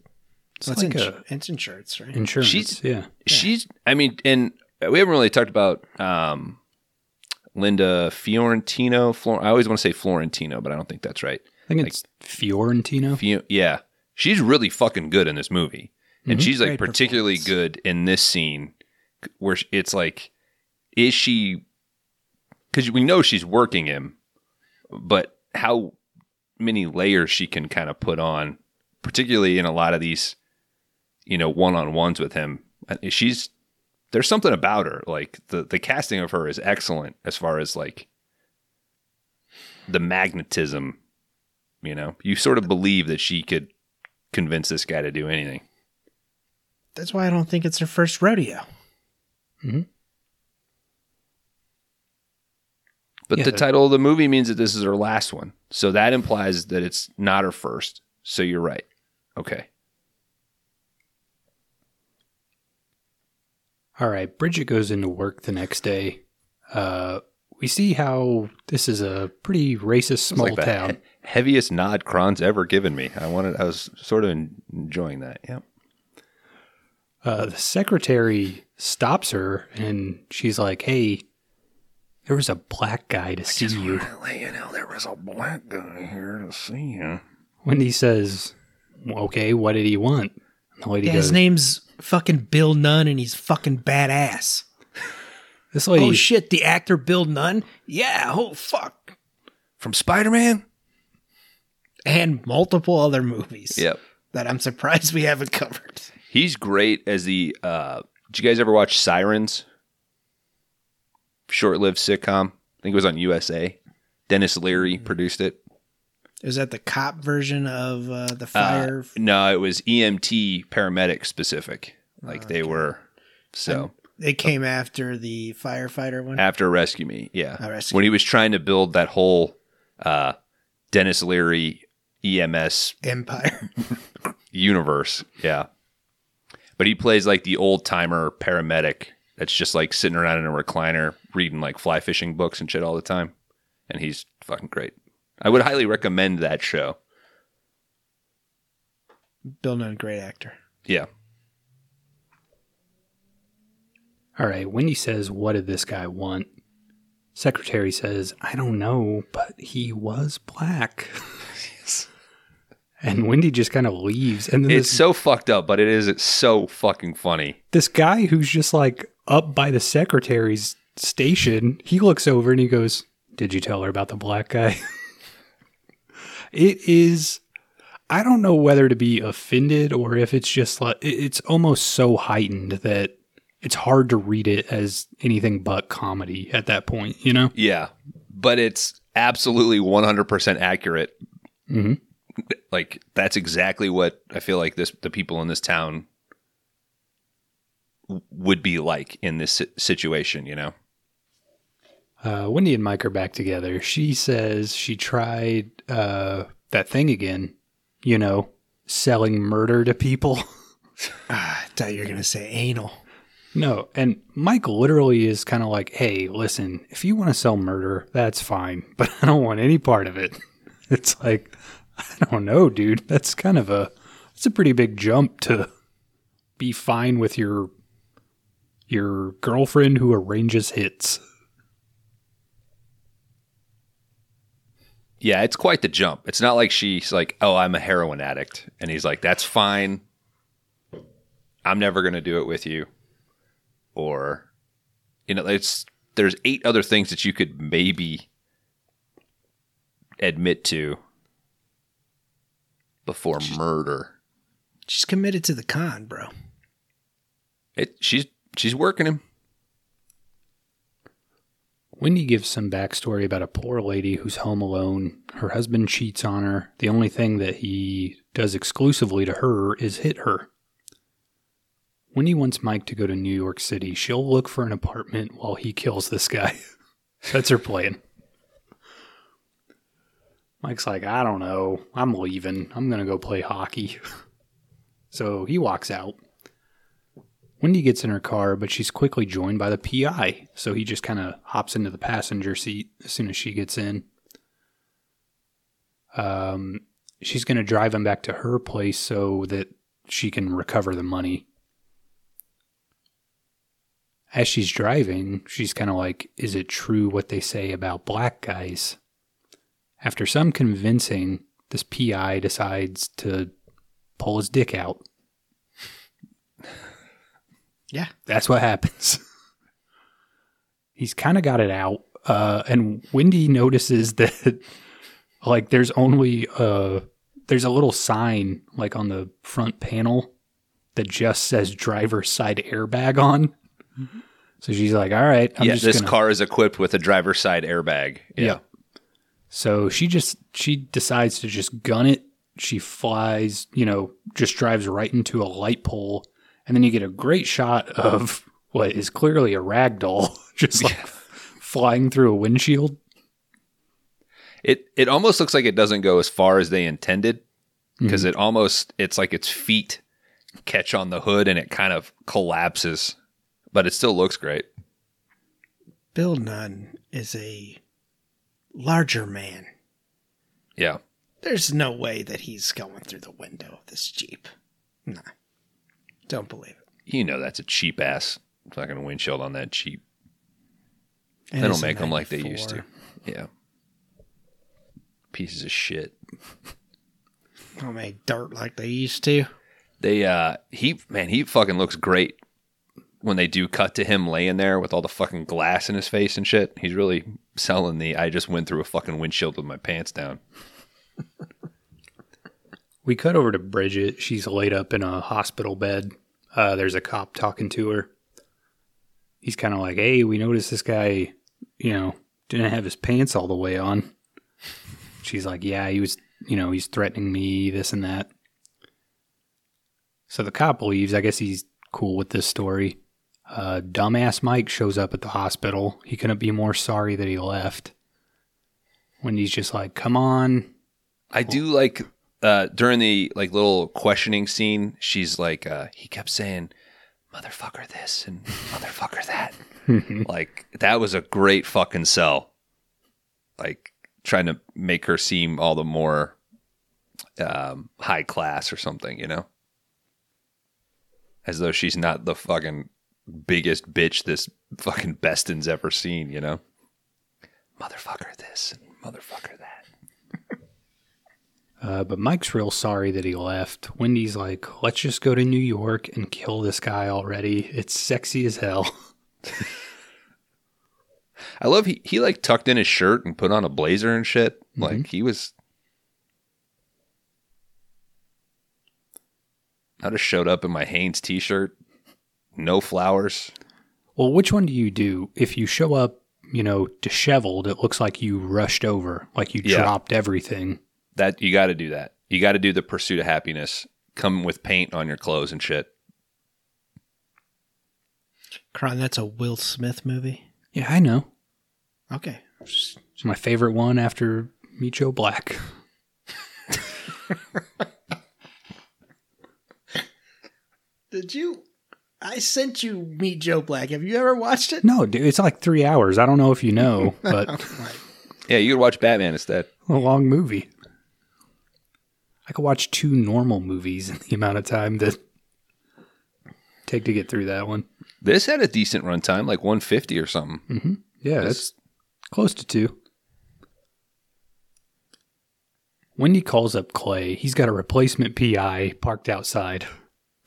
[0.56, 2.14] It's Well, it's, like ins- a it's insurance, right?
[2.14, 2.48] insurance.
[2.50, 3.06] She's- yeah.
[3.26, 6.58] She's I mean and we haven't really talked about um
[7.54, 9.12] Linda Fiorentino.
[9.12, 11.40] Flor- I always want to say Florentino, but I don't think that's right.
[11.64, 13.16] I think it's Fiorentino.
[13.16, 13.80] Fio- yeah,
[14.14, 15.92] she's really fucking good in this movie,
[16.26, 18.74] and she's like Great particularly good in this scene
[19.38, 20.30] where it's like,
[20.96, 21.64] is she?
[22.70, 24.16] Because we know she's working him,
[24.90, 25.92] but how
[26.58, 28.58] many layers she can kind of put on,
[29.02, 30.36] particularly in a lot of these,
[31.26, 32.60] you know, one on ones with him.
[32.88, 33.50] Uh, She's
[34.12, 35.02] there's something about her.
[35.06, 38.06] Like the the casting of her is excellent as far as like
[39.88, 40.98] the magnetism.
[41.82, 43.72] You know, you sort of believe that she could
[44.32, 45.62] convince this guy to do anything.
[46.94, 48.60] That's why I don't think it's her first rodeo.
[49.64, 49.82] Mm-hmm.
[53.28, 55.54] But Yeah, the title of the movie means that this is her last one.
[55.70, 58.02] So that implies that it's not her first.
[58.22, 58.84] So you're right.
[59.38, 59.68] Okay.
[64.02, 66.22] All right, Bridget goes into work the next day.
[66.74, 67.20] Uh,
[67.60, 70.90] we see how this is a pretty racist small like the town.
[70.90, 70.96] he-
[71.28, 73.10] heaviest nod Kron's ever given me.
[73.14, 74.36] I wanted I was sort of
[74.72, 75.38] enjoying that.
[75.48, 75.60] Yeah.
[77.24, 81.20] Uh, the secretary stops her and she's like, "Hey,
[82.26, 84.00] there was a black guy to see you."
[84.34, 87.20] you know there was a black guy here to see you.
[87.64, 88.56] Wendy says,
[89.08, 90.32] "Okay, what did he want?"
[90.74, 94.64] And the lady Yeah, goes, his name's fucking Bill Nunn, and he's fucking badass.
[95.72, 97.64] "This lady, Oh shit, the actor Bill Nunn?
[97.86, 99.16] Yeah, oh fuck.
[99.78, 100.64] From Spider Man?
[102.04, 103.78] And multiple other movies.
[103.78, 103.98] Yep.
[104.32, 106.02] That I'm surprised we haven't covered.
[106.30, 109.64] He's great as the uh did you guys ever watch Sirens?
[111.50, 112.48] Short lived sitcom.
[112.48, 113.78] I think it was on USA.
[114.28, 115.61] Denis Leary produced it.
[116.42, 119.04] Is that the cop version of uh, the Uh, fire?
[119.16, 121.96] no, it was EMT paramedic specific.
[122.20, 122.98] Like they were
[123.52, 126.38] so they came after the firefighter one.
[126.38, 127.56] after Rescue Me, yeah.
[127.60, 129.56] Oh, Rescue when he was trying to build that whole
[130.00, 130.34] uh,
[130.90, 131.82] Denis Leary
[132.24, 133.70] EMS Empire.
[134.50, 135.66] universe, yeah.
[136.78, 139.06] But he plays like the old timer paramedic
[139.36, 142.82] that's just like sitting around in a recliner reading like fly fishing books and shit
[142.82, 143.32] all the time,
[143.90, 144.92] and he's fucking great.
[145.42, 146.98] I would highly recommend that show.
[149.60, 150.52] Bill Nunn, great actor.
[150.86, 151.06] Yeah,
[154.38, 154.70] All right.
[154.70, 156.46] Wendy says, What did this guy want?
[157.34, 161.08] Secretary says, I don't know, but he was black.
[163.04, 164.48] And Wendy just kind of leaves.
[164.48, 167.56] And then it's this, so fucked up, but it is it's so fucking funny.
[167.72, 172.68] this guy who's just like up by the secretary's station, he looks over and he
[172.68, 173.04] goes,
[173.34, 174.76] Did you tell her about the black guy?
[176.52, 177.40] it is.
[178.10, 182.16] I don't know whether to be offended or if it's just like it's almost so
[182.16, 183.16] heightened that
[183.62, 187.50] it's hard to read it as anything but comedy at that point, you know?
[187.54, 187.88] Yeah,
[188.28, 191.12] but it's absolutely 100% accurate.
[191.70, 192.00] Mhm.
[192.70, 196.06] Like that's exactly what I feel like this the people in this town
[198.30, 200.74] would be like in this situation, you know.
[202.24, 203.80] Uh, Wendy and Mike are back together.
[203.80, 207.54] She says she tried uh, that thing again,
[208.04, 208.48] you know,
[208.86, 210.38] selling murder to people.
[211.30, 212.92] Ah, I thought you were gonna say anal.
[213.56, 217.56] no, and Mike literally is kind of like, hey, listen, if you want to sell
[217.56, 220.38] murder, that's fine, but I don't want any part of it.
[220.90, 221.56] It's like,
[221.98, 223.08] I don't know, dude.
[223.08, 223.90] That's kind of a,
[224.34, 225.70] it's a pretty big jump to
[226.58, 227.70] be fine with your
[228.86, 231.18] your girlfriend who arranges hits.
[235.22, 236.22] Yeah, it's quite the jump.
[236.26, 240.00] It's not like she's like, "Oh, I'm a heroin addict." And he's like, "That's fine.
[241.64, 242.86] I'm never going to do it with you."
[243.94, 244.52] Or
[245.28, 245.86] you know, it's
[246.16, 248.30] there's eight other things that you could maybe
[250.18, 250.98] admit to
[253.06, 254.16] before murder.
[254.88, 256.30] She's committed to the con, bro.
[257.76, 258.26] It she's
[258.56, 259.20] she's working him.
[261.94, 265.22] Wendy gives some backstory about a poor lady who's home alone.
[265.34, 266.72] Her husband cheats on her.
[266.78, 270.48] The only thing that he does exclusively to her is hit her.
[272.14, 273.94] Wendy wants Mike to go to New York City.
[273.94, 276.58] She'll look for an apartment while he kills this guy.
[277.32, 278.02] That's her plan.
[280.62, 281.82] Mike's like, I don't know.
[281.94, 282.70] I'm leaving.
[282.74, 283.98] I'm going to go play hockey.
[285.10, 286.14] so he walks out.
[287.62, 291.04] Wendy gets in her car, but she's quickly joined by the PI, so he just
[291.04, 294.02] kind of hops into the passenger seat as soon as she gets in.
[296.16, 296.80] Um,
[297.22, 299.68] she's going to drive him back to her place so that
[300.08, 301.46] she can recover the money.
[304.34, 308.40] As she's driving, she's kind of like, Is it true what they say about black
[308.40, 308.96] guys?
[310.04, 313.50] After some convincing, this PI decides to
[314.18, 315.06] pull his dick out.
[317.92, 318.08] Yeah.
[318.26, 319.20] That's what happens.
[320.94, 322.00] He's kind of got it out.
[322.26, 324.58] Uh, and Wendy notices that,
[325.46, 327.00] like, there's only uh,
[327.46, 330.32] there's a little sign like on the front panel
[330.94, 333.54] that just says driver's side airbag on.
[334.60, 336.98] So she's like, "All right, I'm yeah, just this gonna, car is equipped with a
[336.98, 338.18] driver's side airbag.
[338.36, 338.44] Yeah.
[338.44, 338.58] yeah.
[339.48, 342.24] So she just she decides to just gun it.
[342.58, 346.24] She flies, you know, just drives right into a light pole,
[346.72, 350.82] and then you get a great shot of what is clearly a rag doll just
[350.82, 352.96] like flying through a windshield.
[354.64, 357.40] It it almost looks like it doesn't go as far as they intended
[357.98, 358.30] because mm-hmm.
[358.30, 360.00] it almost it's like its feet
[360.64, 363.16] catch on the hood and it kind of collapses,
[363.70, 364.64] but it still looks great.
[366.14, 367.76] Bill Nunn is a
[368.72, 369.66] larger man.
[370.74, 371.00] Yeah.
[371.42, 374.48] There's no way that he's going through the window of this Jeep.
[375.04, 375.20] Nah.
[376.32, 377.14] Don't believe it.
[377.14, 378.38] You know that's a cheap ass
[378.72, 380.02] fucking windshield on that cheap.
[381.52, 382.84] And They don't make them like they used to.
[383.26, 383.48] Yeah.
[385.32, 386.14] Pieces of shit.
[387.78, 389.44] Don't make dirt like they used to.
[390.00, 392.40] They uh he man, he fucking looks great
[393.20, 396.08] when they do cut to him laying there with all the fucking glass in his
[396.08, 396.72] face and shit.
[396.80, 397.24] He's really
[397.56, 400.40] selling the I just went through a fucking windshield with my pants down.
[403.04, 404.22] We cut over to Bridget.
[404.22, 406.12] She's laid up in a hospital bed.
[406.54, 408.10] Uh, there's a cop talking to her.
[409.40, 411.32] He's kind of like, "Hey, we noticed this guy,
[411.78, 412.14] you know,
[412.48, 414.14] didn't have his pants all the way on."
[415.22, 416.16] She's like, "Yeah, he was
[416.46, 418.30] you know, he's threatening me, this and that.
[420.28, 421.14] So the cop leaves.
[421.14, 422.98] I guess he's cool with this story.
[423.48, 426.00] Uh, dumbass Mike shows up at the hospital.
[426.04, 427.92] He couldn't be more sorry that he left.
[429.20, 430.74] When he's just like, come on.
[431.30, 432.02] I do like
[432.42, 434.96] uh, during the like little questioning scene.
[434.98, 436.70] She's like, uh, he kept saying,
[437.32, 439.54] "Motherfucker this" and "Motherfucker that."
[440.28, 442.52] like that was a great fucking sell.
[443.58, 443.92] Like
[444.24, 446.36] trying to make her seem all the more
[447.40, 449.46] um, high class or something, you know,
[451.46, 452.88] as though she's not the fucking
[453.46, 454.48] biggest bitch this
[454.78, 456.60] fucking Beston's ever seen, you know.
[457.80, 459.71] Motherfucker this and motherfucker that.
[461.82, 463.90] Uh, but Mike's real sorry that he left.
[463.98, 467.64] Wendy's like, let's just go to New York and kill this guy already.
[467.66, 468.94] It's sexy as hell.
[471.60, 474.24] I love he he like tucked in his shirt and put on a blazer and
[474.24, 474.60] shit.
[474.76, 475.52] Like he was
[480.02, 481.76] I just showed up in my Hanes t shirt,
[482.56, 483.50] no flowers.
[484.16, 485.30] Well, which one do you do?
[485.34, 486.20] If you show up,
[486.52, 489.78] you know, disheveled, it looks like you rushed over, like you Yeah.
[489.82, 490.78] dropped everything.
[491.16, 492.14] That you got to do that.
[492.28, 493.86] You got to do the pursuit of happiness.
[494.14, 495.86] Come with paint on your clothes and shit.
[498.74, 500.44] Kron, that's a Will Smith movie.
[500.72, 501.26] Yeah, I know.
[502.10, 502.40] Okay.
[502.60, 504.48] It's my favorite one after
[504.78, 505.58] Meet Joe Black.
[511.10, 511.62] Did you?
[512.20, 513.90] I sent you Meet Joe Black.
[513.90, 514.84] Have you ever watched it?
[514.84, 516.18] No, dude, it's like three hours.
[516.18, 517.92] I don't know if you know, but oh
[518.48, 519.66] Yeah, you could watch Batman instead.
[519.88, 520.68] a long movie.
[522.52, 525.16] I could watch two normal movies in the amount of time that
[526.84, 527.84] take to get through that one.
[528.20, 531.02] This had a decent runtime, like 150 or something.
[531.22, 531.74] Yeah, This- that's
[532.30, 532.98] close to two.
[536.18, 537.36] Wendy calls up Clay.
[537.36, 539.86] He's got a replacement PI parked outside.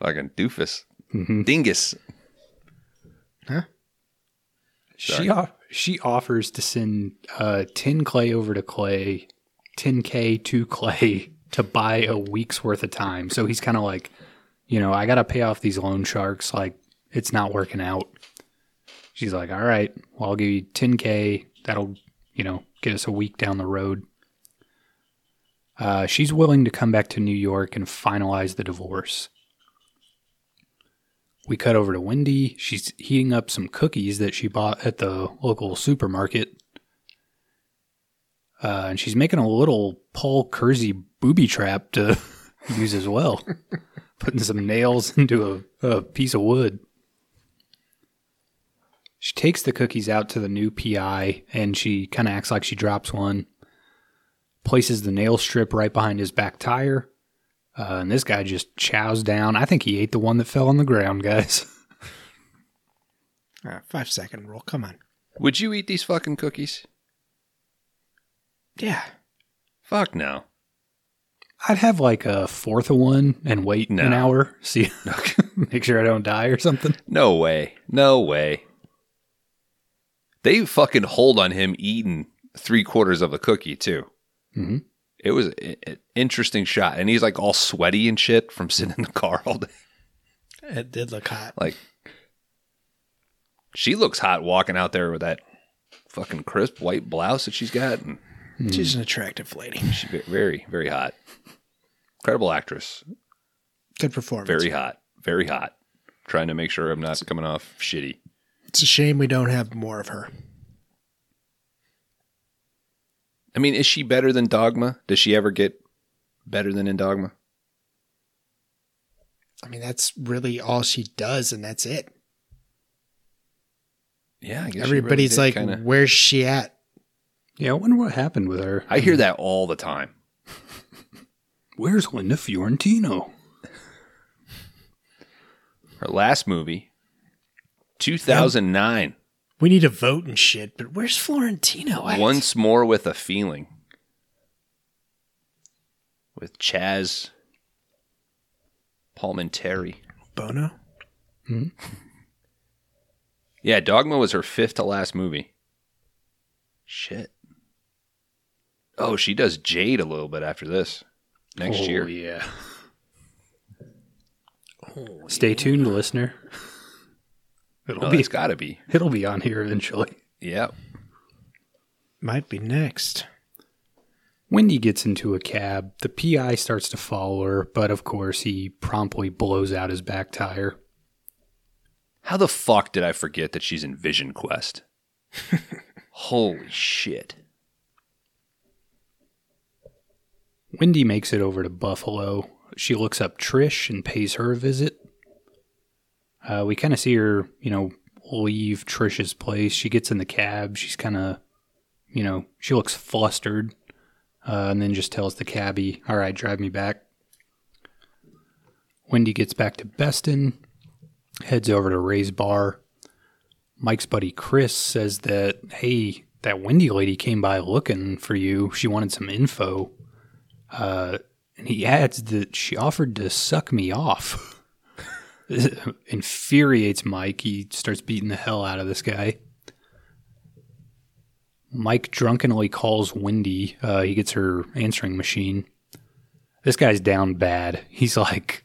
[0.00, 0.84] like a doofus.
[1.12, 1.44] Mhm.
[1.44, 1.96] Dingus.
[4.96, 5.28] She Sorry.
[5.30, 9.26] off- she offers to send uh, 10 Clay over to Clay,
[9.80, 13.30] 10K to Clay to buy a week's worth of time.
[13.30, 14.10] So he's kind of like,
[14.66, 16.54] you know, I got to pay off these loan sharks.
[16.54, 16.78] Like,
[17.10, 18.08] it's not working out.
[19.14, 21.46] She's like, all right, well, I'll give you 10K.
[21.64, 21.94] That'll,
[22.34, 24.04] you know, get us a week down the road.
[25.78, 29.30] Uh, she's willing to come back to New York and finalize the divorce.
[31.48, 32.54] We cut over to Wendy.
[32.58, 36.62] She's heating up some cookies that she bought at the local supermarket.
[38.62, 42.18] Uh, and she's making a little Paul Kersey booby trap to
[42.76, 43.42] use as well,
[44.18, 46.78] putting some nails into a, a piece of wood.
[49.18, 52.64] She takes the cookies out to the new PI and she kind of acts like
[52.64, 53.46] she drops one,
[54.64, 57.10] places the nail strip right behind his back tire,
[57.78, 59.56] uh, and this guy just chows down.
[59.56, 61.66] I think he ate the one that fell on the ground, guys.
[63.64, 64.62] All right, five second rule.
[64.66, 64.98] Come on.
[65.38, 66.86] Would you eat these fucking cookies?
[68.82, 69.02] Yeah.
[69.82, 70.44] Fuck no.
[71.68, 74.90] I'd have like a fourth of one and wait an hour, see,
[75.56, 76.94] make sure I don't die or something.
[77.06, 77.74] No way.
[77.90, 78.64] No way.
[80.42, 84.10] They fucking hold on him eating three quarters of a cookie too.
[84.56, 84.84] Mhm.
[85.22, 85.76] It was an
[86.14, 89.58] interesting shot, and he's like all sweaty and shit from sitting in the car all
[89.58, 89.66] day.
[90.62, 91.52] It did look hot.
[91.60, 91.76] Like,
[93.74, 95.40] she looks hot walking out there with that
[96.08, 98.16] fucking crisp white blouse that she's got, and
[98.70, 99.78] She's an attractive lady.
[99.78, 101.14] she's very, very hot.
[102.20, 103.02] Incredible actress.
[103.98, 104.48] Good performance.
[104.48, 105.00] Very hot.
[105.22, 105.76] Very hot.
[106.28, 108.18] Trying to make sure I'm not coming off shitty.
[108.66, 110.30] It's a shame we don't have more of her.
[113.56, 114.98] I mean, is she better than Dogma?
[115.06, 115.80] Does she ever get
[116.46, 117.32] better than in Dogma?
[119.64, 122.14] I mean, that's really all she does, and that's it.
[124.40, 125.80] Yeah, I guess Everybody's like, kind of.
[125.80, 126.78] "Where's she at?"
[127.60, 128.86] Yeah, I wonder what happened with her.
[128.88, 130.14] I hear that all the time.
[131.76, 133.32] Where's Linda Fiorentino?
[135.98, 136.90] Her last movie,
[137.98, 139.14] 2009,
[139.60, 142.18] We need to vote and shit, but where's Fiorentino at?
[142.18, 143.66] Once More with a Feeling,
[146.34, 147.28] with Chazz
[149.18, 149.96] Palminteri.
[150.34, 150.70] Bono.
[151.46, 151.64] Hmm?
[153.62, 155.52] Yeah, Dogma was her fifth to last movie.
[156.86, 157.30] Shit.
[159.00, 161.02] Oh, she does Jade a little bit after this.
[161.58, 162.08] Next oh, year.
[162.08, 162.44] yeah.
[165.28, 166.34] Stay tuned, listener.
[167.88, 168.78] It'll Oh, be It's got to be.
[168.90, 170.10] it'll be on here eventually.
[170.40, 170.68] Yeah.
[172.20, 173.26] Might be next.
[174.50, 175.92] Wendy gets into a cab.
[176.02, 180.32] The PI starts to follow her, but of course he promptly blows out his back
[180.32, 180.76] tire.
[182.22, 184.82] How the fuck did I forget that she's in Vision Quest?
[186.10, 187.36] Holy shit.
[190.78, 192.48] Wendy makes it over to Buffalo.
[192.76, 194.98] She looks up Trish and pays her a visit.
[196.46, 197.90] Uh, we kind of see her, you know,
[198.30, 199.72] leave Trish's place.
[199.72, 200.76] She gets in the cab.
[200.76, 201.40] She's kind of,
[202.08, 203.74] you know, she looks flustered,
[204.46, 207.02] uh, and then just tells the cabbie, "All right, drive me back."
[209.10, 210.58] Wendy gets back to Beston,
[211.42, 212.80] heads over to Ray's bar.
[213.76, 218.70] Mike's buddy Chris says that, "Hey, that Wendy lady came by looking for you.
[218.72, 219.90] She wanted some info."
[220.72, 221.18] Uh,
[221.56, 224.62] and he adds that she offered to suck me off.
[226.06, 227.40] infuriates Mike.
[227.40, 229.38] He starts beating the hell out of this guy.
[231.72, 233.76] Mike drunkenly calls Wendy.
[233.82, 235.64] Uh, he gets her answering machine.
[236.64, 237.84] This guy's down bad.
[237.88, 238.64] He's like,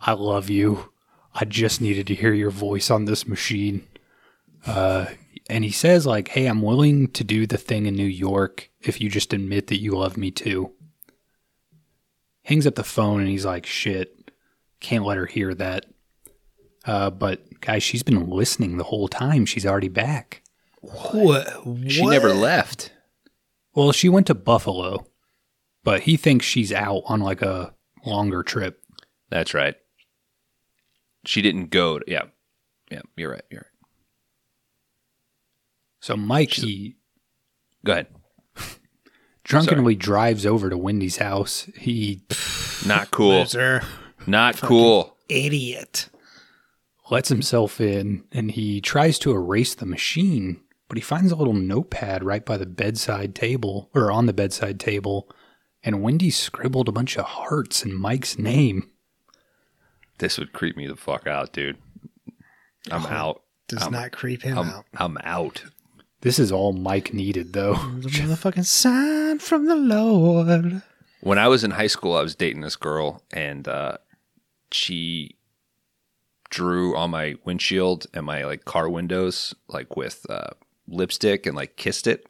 [0.00, 0.90] I love you.
[1.34, 3.86] I just needed to hear your voice on this machine.
[4.66, 5.06] Uh,
[5.48, 9.00] and he says, like, hey, I'm willing to do the thing in New York if
[9.00, 10.72] you just admit that you love me too.
[12.44, 14.30] Hangs up the phone and he's like, shit,
[14.80, 15.86] can't let her hear that.
[16.84, 19.46] Uh, but guys, she's been listening the whole time.
[19.46, 20.42] She's already back.
[20.80, 21.48] What?
[21.88, 22.92] She never left.
[23.74, 25.06] Well, she went to Buffalo,
[25.82, 28.82] but he thinks she's out on like a longer trip.
[29.30, 29.74] That's right.
[31.24, 31.98] She didn't go.
[31.98, 32.24] To, yeah.
[32.90, 33.44] Yeah, you're right.
[33.50, 33.88] You're right.
[36.00, 36.96] So Mike, he
[37.84, 38.06] Go ahead.
[39.44, 41.68] Drunkenly drives over to Wendy's house.
[41.76, 42.22] He
[42.86, 43.40] Not cool.
[43.40, 43.82] Loser.
[44.26, 45.16] Not cool.
[45.28, 46.08] Idiot.
[47.10, 51.54] lets himself in and he tries to erase the machine, but he finds a little
[51.54, 55.30] notepad right by the bedside table or on the bedside table.
[55.82, 58.90] And Wendy scribbled a bunch of hearts in Mike's name.
[60.18, 61.76] This would creep me the fuck out, dude.
[62.90, 63.42] I'm oh, out.
[63.68, 64.84] Does I'm- not creep him I'm, out.
[64.96, 65.64] I'm out.
[66.24, 67.74] This is all Mike needed, though.
[68.00, 70.82] The motherfucking sign from the Lord.
[71.20, 73.98] When I was in high school, I was dating this girl, and uh,
[74.72, 75.36] she
[76.50, 80.50] drew on my windshield and my like car windows like with uh,
[80.86, 82.26] lipstick and like kissed it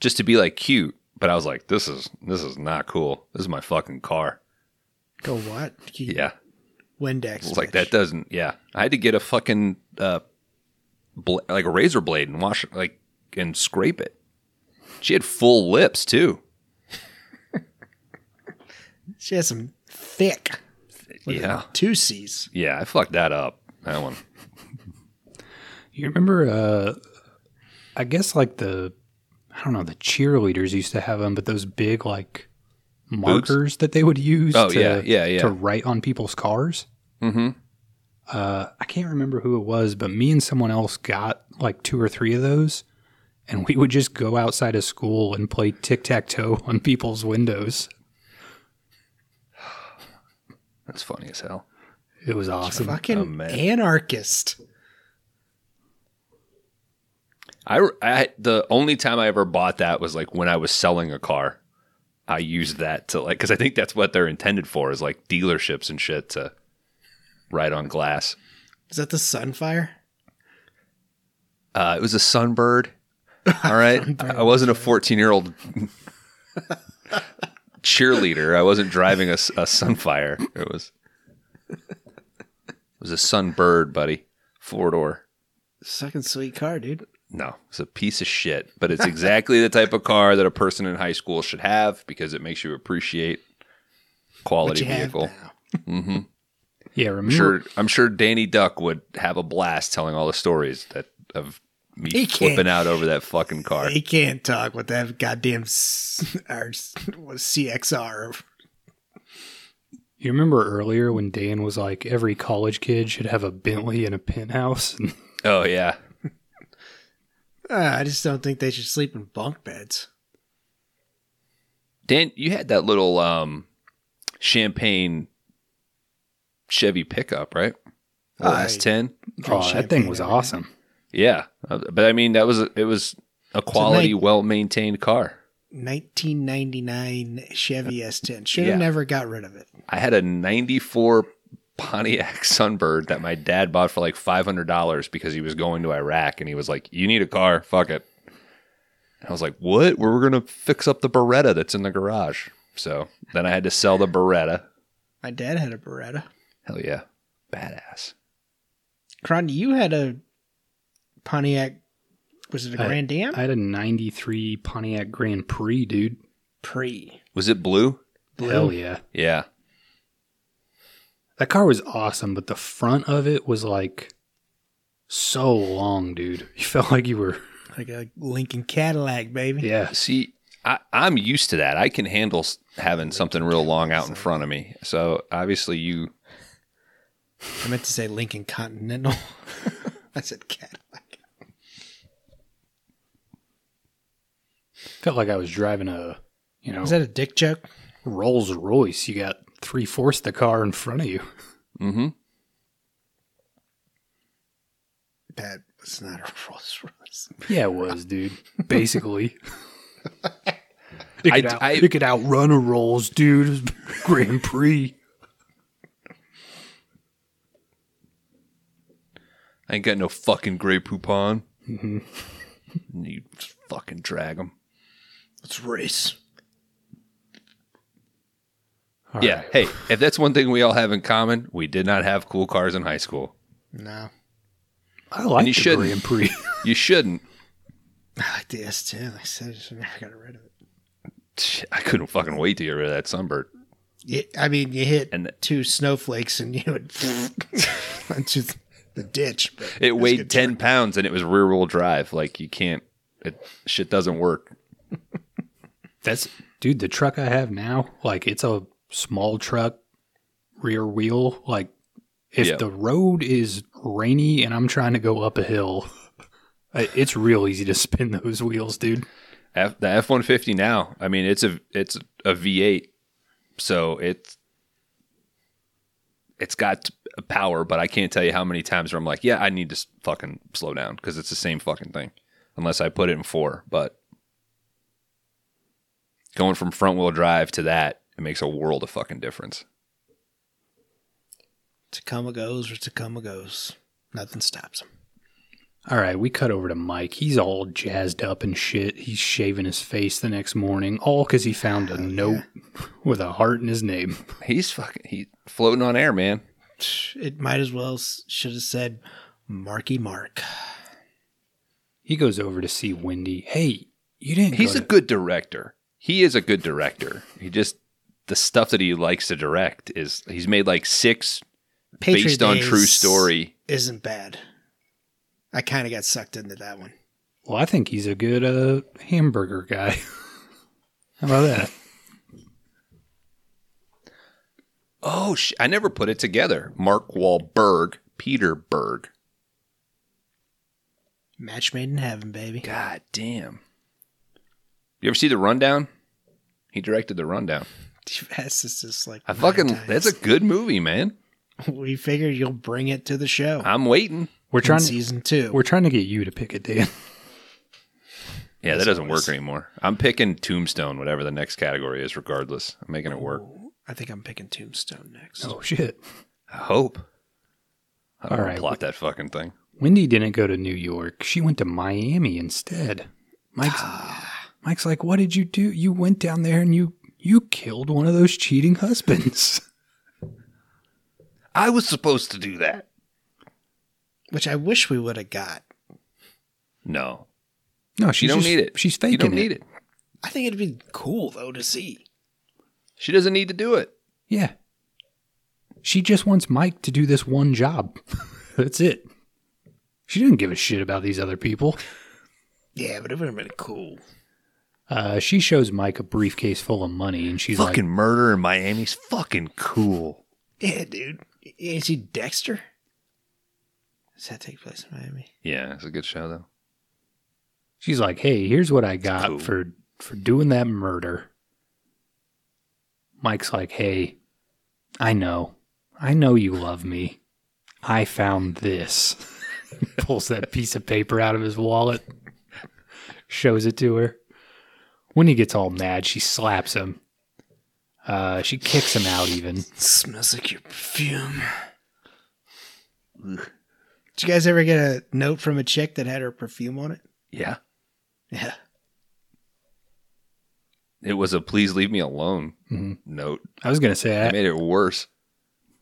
[0.00, 0.94] just to be like cute.
[1.18, 3.26] But I was like, this is this is not cool.
[3.32, 4.40] This is my fucking car.
[5.22, 5.74] Go what?
[5.98, 6.30] You Yeah,
[7.00, 7.56] Windex.
[7.56, 7.72] like bitch.
[7.72, 8.28] that doesn't.
[8.30, 10.20] Yeah, I had to get a fucking uh,
[11.24, 12.98] bla- like a razor blade and wash like
[13.36, 14.18] and scrape it.
[15.00, 16.40] She had full lips too.
[19.18, 20.60] She has some thick.
[21.26, 22.48] Yeah, Two C's.
[22.52, 23.60] yeah, I fucked that up.
[23.82, 24.16] That one.
[25.92, 26.94] You remember, uh,
[27.96, 28.92] I guess like the,
[29.54, 32.48] I don't know, the cheerleaders used to have them, but those big like
[33.10, 35.40] markers that they would use Oh, to, yeah, yeah, yeah.
[35.40, 36.86] to write on people's cars.
[37.20, 37.50] Mm-hmm.
[38.32, 42.00] Uh, I can't remember who it was, but me and someone else got like two
[42.00, 42.84] or three of those.
[43.50, 47.24] And we would just go outside of school and play tic tac toe on people's
[47.24, 47.88] windows.
[50.86, 51.66] That's funny as hell.
[52.26, 52.86] It was awesome.
[52.86, 54.60] Fucking Oh, anarchist.
[57.66, 61.12] I, I the only time I ever bought that was like when I was selling
[61.12, 61.60] a car.
[62.26, 65.28] I used that to like because I think that's what they're intended for is like
[65.28, 66.52] dealerships and shit to
[67.50, 68.36] write on glass.
[68.90, 69.90] Is that the Sunfire?
[71.74, 72.88] Uh, it was a Sunbird.
[73.64, 74.02] All right,
[74.34, 75.54] I wasn't a fourteen-year-old
[77.82, 78.56] cheerleader.
[78.56, 80.40] I wasn't driving a Sunfire.
[80.54, 80.92] It was
[81.68, 81.78] it
[83.00, 84.24] was a Sunbird, buddy,
[84.60, 85.22] four door.
[85.84, 87.06] Fucking sweet car, dude.
[87.30, 90.50] No, it's a piece of shit, but it's exactly the type of car that a
[90.50, 93.40] person in high school should have because it makes you appreciate
[94.38, 95.30] What quality you have vehicle.
[95.86, 96.24] now.
[96.98, 97.30] Yeah, remember?
[97.32, 101.60] Sure, I'm sure Danny Duck would have a blast telling all the stories that of
[101.96, 103.88] me He flipping out over that fucking car.
[103.88, 108.42] He can't talk with that goddamn s- or CXR.
[110.20, 114.14] You remember earlier when Dan was like, every college kid should have a Bentley and
[114.14, 114.96] a penthouse?
[115.44, 115.94] Oh yeah,
[117.70, 120.08] Uh, I just don't think they should sleep in bunk beds.
[122.04, 123.66] Dan, you had that little um,
[124.40, 125.28] champagne
[126.68, 127.74] Chevy pickup, right?
[128.40, 129.12] Or I- S10.
[129.48, 130.68] oh, that thing was awesome.
[131.12, 133.16] Yeah, Uh, but I mean that was a, it was
[133.54, 135.34] a quality, nice- well maintained car.
[135.70, 138.46] 1999 Chevy S10.
[138.46, 138.76] Should have Yeah.
[138.78, 139.66] never got rid of it.
[139.88, 141.26] I had a 94
[141.76, 146.40] Pontiac Sunbird that my dad bought for like $500 because he was going to Iraq
[146.40, 147.62] and he was like, You need a car?
[147.62, 148.04] Fuck it.
[149.26, 149.98] I was like, what?
[149.98, 152.48] We're going to fix up the Beretta that's in the garage.
[152.76, 154.62] So then I had to sell the Beretta.
[155.24, 156.22] My dad had a Beretta.
[156.68, 157.00] Hell yeah.
[157.52, 158.12] Badass.
[159.24, 160.16] Kron, you had a
[161.24, 161.80] Pontiac.
[162.52, 163.34] Was it a I- Grand Am?
[163.34, 166.16] I had a 93 Pontiac Grand Prix, dude.
[166.62, 167.20] Pre.
[167.34, 167.98] Was it blue?
[168.38, 168.98] Hell yeah.
[169.12, 169.44] Yeah.
[171.38, 174.12] That car was awesome, but the front of it was like
[175.08, 176.48] so long, dude.
[176.56, 177.38] You felt like you were,
[177.76, 179.62] Like a Lincoln Cadillac, baby.
[179.62, 179.90] yeah.
[179.92, 180.34] See,
[180.64, 181.76] I, I'm used to that.
[181.76, 182.44] I can handle
[182.76, 184.74] having something real long out in front of me.
[184.82, 186.12] So obviously, you.
[187.64, 189.12] I meant to say Lincoln Continental.
[190.14, 191.18] I said Cadillac.
[194.74, 196.18] Felt like I was driving a,
[196.60, 197.68] you know, is that a dick joke?
[198.04, 199.08] Rolls Royce.
[199.08, 201.20] You got three fourths the car in front of you.
[201.80, 202.08] Mm-hmm.
[205.36, 207.28] That was not a Rolls Royce.
[207.48, 208.32] Yeah, it was, dude.
[208.68, 209.36] Basically.
[211.24, 213.72] It I- could, out, I- it could outrun a Rolls, dude.
[214.04, 214.94] Grand Prix.
[219.68, 221.42] I ain't got no fucking Grey Poupon.
[221.68, 221.98] Mm-hmm.
[223.02, 224.52] You just fucking drag them.
[225.42, 226.16] Let's race.
[229.14, 229.36] All yeah.
[229.36, 229.46] right.
[229.52, 232.46] Hey, if that's one thing we all have in common, we did not have cool
[232.46, 233.34] cars in high school.
[233.72, 234.10] No.
[235.10, 235.86] I like you the shouldn't.
[235.88, 236.30] Grand Prix.
[236.64, 237.22] You shouldn't.
[238.18, 239.18] I like the S10.
[239.18, 241.64] I said I just never got rid of it.
[241.72, 243.44] I couldn't fucking wait to get rid of that Sunbird.
[244.04, 246.92] Yeah, I mean, you hit And the- two snowflakes and you would
[248.14, 248.44] into
[248.98, 249.56] the ditch.
[249.56, 250.56] but It weighed 10 turn.
[250.56, 252.12] pounds and it was rear wheel drive.
[252.12, 252.82] Like, you can't,
[253.24, 254.52] it, shit doesn't work.
[256.02, 256.28] That's
[256.60, 259.76] dude, the truck I have now, like it's a small truck,
[260.62, 261.42] rear wheel.
[261.46, 261.68] Like
[262.32, 262.56] if Yeah.
[262.56, 265.88] the road is rainy and I'm trying to go up a hill,
[266.74, 269.04] it's real easy to spin those wheels, dude.
[269.54, 270.94] F, the F one fifty now.
[271.00, 272.92] I mean, it's a it's a V eight,
[273.58, 274.36] so it's
[276.38, 276.92] it's got a
[277.22, 279.70] power, but I can't tell you how many times where I'm like, yeah, I need
[279.70, 282.10] to fucking slow down because it's the same fucking thing,
[282.56, 283.64] unless I put it in four.
[283.68, 283.98] But
[286.34, 289.64] going from front wheel drive to that, it makes a world of fucking difference.
[291.90, 293.72] Tacoma goes where Tacoma goes.
[294.12, 294.88] Nothing stops him.
[295.90, 297.14] All right, we cut over to Mike.
[297.14, 298.98] He's all jazzed up and shit.
[298.98, 302.42] He's shaving his face the next morning, all because he found a note
[303.04, 304.18] with a heart in his name.
[304.44, 306.42] He's fucking he floating on air, man.
[307.16, 309.00] It might as well should have said
[309.46, 310.42] Marky Mark.
[312.02, 313.42] He goes over to see Wendy.
[313.42, 313.86] Hey,
[314.18, 314.54] you didn't.
[314.54, 315.74] He's go a to- good director.
[315.98, 317.22] He is a good director.
[317.40, 317.76] He just
[318.28, 321.40] the stuff that he likes to direct is he's made like six
[322.00, 323.56] Patriot based on Days true story.
[323.66, 324.38] Isn't bad.
[325.52, 326.92] I kind of got sucked into that one.
[327.44, 329.92] Well, I think he's a good uh, hamburger guy.
[331.20, 331.70] How about that?
[335.10, 336.72] Oh, sh- I never put it together.
[336.76, 339.08] Mark Wahlberg, Peter Berg.
[341.38, 342.60] Match made in heaven, baby.
[342.60, 343.60] God damn.
[345.00, 345.88] You ever see the rundown?
[346.72, 347.64] He directed the rundown.
[348.36, 351.16] That's just, just like I fucking nine that's a good movie, man.
[351.66, 353.62] we figured you'll bring it to the show.
[353.64, 354.28] I'm waiting.
[354.50, 354.78] We're trying.
[354.80, 355.52] To, season two.
[355.52, 356.88] we're trying to get you to pick it, Dan.
[358.62, 359.68] Yeah, that doesn't work anymore.
[359.82, 362.76] I'm picking Tombstone, whatever the next category is, regardless.
[362.80, 363.42] I'm making it work.
[363.88, 365.46] I think I'm picking Tombstone next.
[365.46, 365.98] Oh shit!
[366.52, 366.98] I hope.
[368.20, 369.52] I don't All wanna plot that fucking thing.
[369.80, 371.22] Wendy didn't go to New York.
[371.22, 373.06] She went to Miami instead.
[373.54, 374.50] Mike's ah.
[374.62, 375.72] Mike's like, "What did you do?
[375.72, 379.60] You went down there and you you killed one of those cheating husbands."
[381.54, 382.88] I was supposed to do that.
[384.30, 385.64] Which I wish we would have got.
[386.84, 387.26] No,
[387.98, 388.78] No, she don't need it.
[388.78, 389.62] She's faking You don't need it.
[390.22, 392.04] I think it'd be cool though to see.
[392.98, 393.92] She doesn't need to do it.
[394.28, 394.52] Yeah.
[395.82, 397.98] She just wants Mike to do this one job.
[398.56, 399.06] That's it.
[400.06, 401.76] She didn't give a shit about these other people.
[402.74, 403.98] Yeah, but it would have been cool.
[404.90, 408.40] Uh, she shows Mike a briefcase full of money, and she's fucking like, murder in
[408.40, 410.24] Miami's fucking cool.
[410.60, 411.20] Yeah, dude.
[411.58, 412.60] Is he Dexter?
[414.16, 415.26] Does that take place in Miami?
[415.42, 416.46] Yeah, it's a good show though.
[417.78, 419.38] "She's like, hey, here's what I got cool.
[419.38, 421.30] for for doing that murder."
[423.20, 424.18] Mike's like, "Hey,
[425.00, 425.54] I know,
[426.00, 427.20] I know you love me.
[427.82, 429.16] I found this."
[429.98, 432.02] Pulls that piece of paper out of his wallet,
[433.26, 434.16] shows it to her.
[435.14, 437.00] When he gets all mad, she slaps him.
[438.06, 439.58] Uh, she kicks him out even.
[439.76, 441.42] smells like your perfume.
[443.22, 446.92] Did you guys ever get a note from a chick that had her perfume on
[446.92, 447.00] it?
[447.30, 447.56] Yeah.
[448.30, 448.54] Yeah.
[451.02, 452.98] It was a please leave me alone Mhm.
[453.06, 453.40] note.
[453.62, 455.06] I was gonna say It I, made it worse.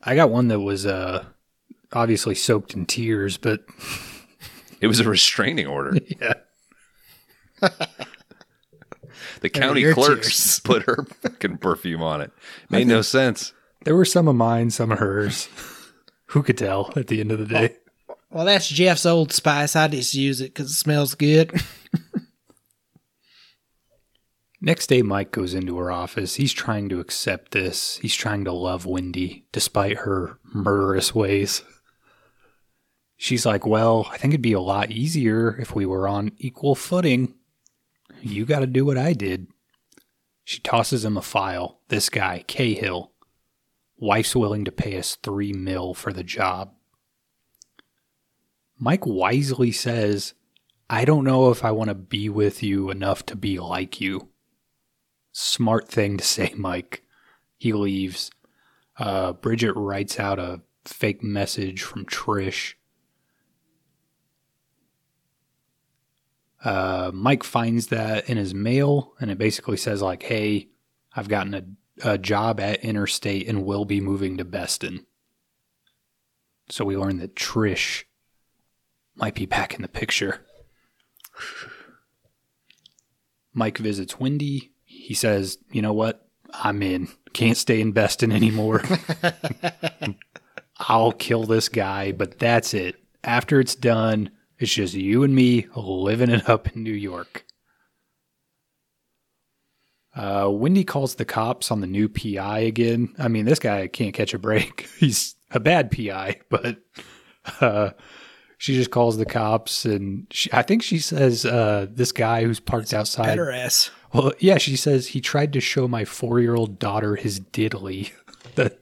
[0.02, 1.24] I got one that was uh
[1.92, 3.60] obviously soaked in tears, but
[4.80, 5.96] It was a restraining order.
[6.20, 6.34] yeah.
[9.40, 10.60] The county your clerks tears.
[10.60, 12.30] put her fucking perfume on it.
[12.70, 13.52] Made no sense.
[13.84, 15.48] There were some of mine, some of hers.
[16.26, 17.76] Who could tell at the end of the day?
[18.30, 19.76] Well, that's Jeff's old spice.
[19.76, 21.52] I just use it because it smells good.
[24.60, 26.36] Next day, Mike goes into her office.
[26.36, 27.98] He's trying to accept this.
[27.98, 31.62] He's trying to love Wendy despite her murderous ways.
[33.16, 36.74] She's like, Well, I think it'd be a lot easier if we were on equal
[36.74, 37.34] footing.
[38.22, 39.48] You got to do what I did.
[40.44, 41.80] She tosses him a file.
[41.88, 43.12] This guy, Cahill.
[43.98, 46.72] Wife's willing to pay us three mil for the job.
[48.78, 50.34] Mike wisely says,
[50.88, 54.28] I don't know if I want to be with you enough to be like you.
[55.38, 57.02] Smart thing to say, Mike.
[57.58, 58.30] He leaves.
[58.98, 62.72] Uh, Bridget writes out a fake message from Trish.
[66.64, 70.70] Uh, Mike finds that in his mail, and it basically says like, "Hey,
[71.14, 75.04] I've gotten a, a job at Interstate and will be moving to Beston."
[76.70, 78.04] So we learn that Trish
[79.14, 80.46] might be back in the picture.
[83.52, 84.72] Mike visits Wendy.
[85.06, 86.26] He says, "You know what?
[86.52, 87.06] I'm in.
[87.32, 88.82] Can't stay in Beston anymore.
[90.78, 92.96] I'll kill this guy, but that's it.
[93.22, 97.44] After it's done, it's just you and me living it up in New York."
[100.12, 103.14] Uh, Wendy calls the cops on the new PI again.
[103.16, 104.88] I mean, this guy can't catch a break.
[104.98, 106.78] He's a bad PI, but
[107.60, 107.90] uh,
[108.58, 112.60] she just calls the cops, and she, I think she says uh, this guy who's
[112.60, 113.26] parked outside.
[113.26, 113.90] Better ass.
[114.12, 118.12] Well, yeah, she says he tried to show my four-year-old daughter his diddly.
[118.54, 118.78] that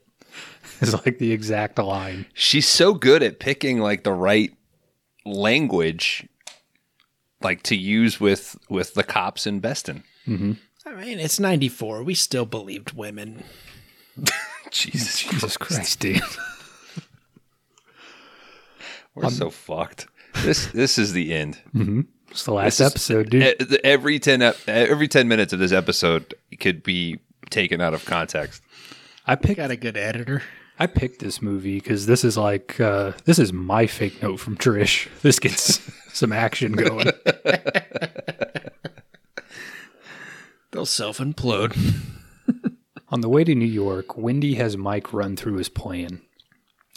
[0.80, 2.26] is like the exact line.
[2.34, 4.52] She's so good at picking like the right
[5.24, 6.28] language
[7.40, 10.04] like to use with with the cops in Beston.
[10.86, 12.02] I mean, it's 94.
[12.02, 13.44] We still believed women.
[14.70, 16.20] Jesus, Jesus Christ, dude.
[19.14, 20.06] we're so fucked.
[20.42, 21.58] This this is the end.
[22.30, 23.42] It's the last This is- episode, dude.
[23.62, 27.20] E- Every ten every ten minutes of this episode could be
[27.50, 28.62] taken out of context.
[29.26, 30.42] I picked out a good editor.
[30.78, 34.56] I picked this movie because this is like uh, this is my fake note from
[34.56, 35.08] Trish.
[35.22, 35.80] This gets
[36.12, 37.06] some action going.
[40.72, 41.76] They'll self implode.
[43.10, 46.20] On the way to New York, Wendy has Mike run through his plan.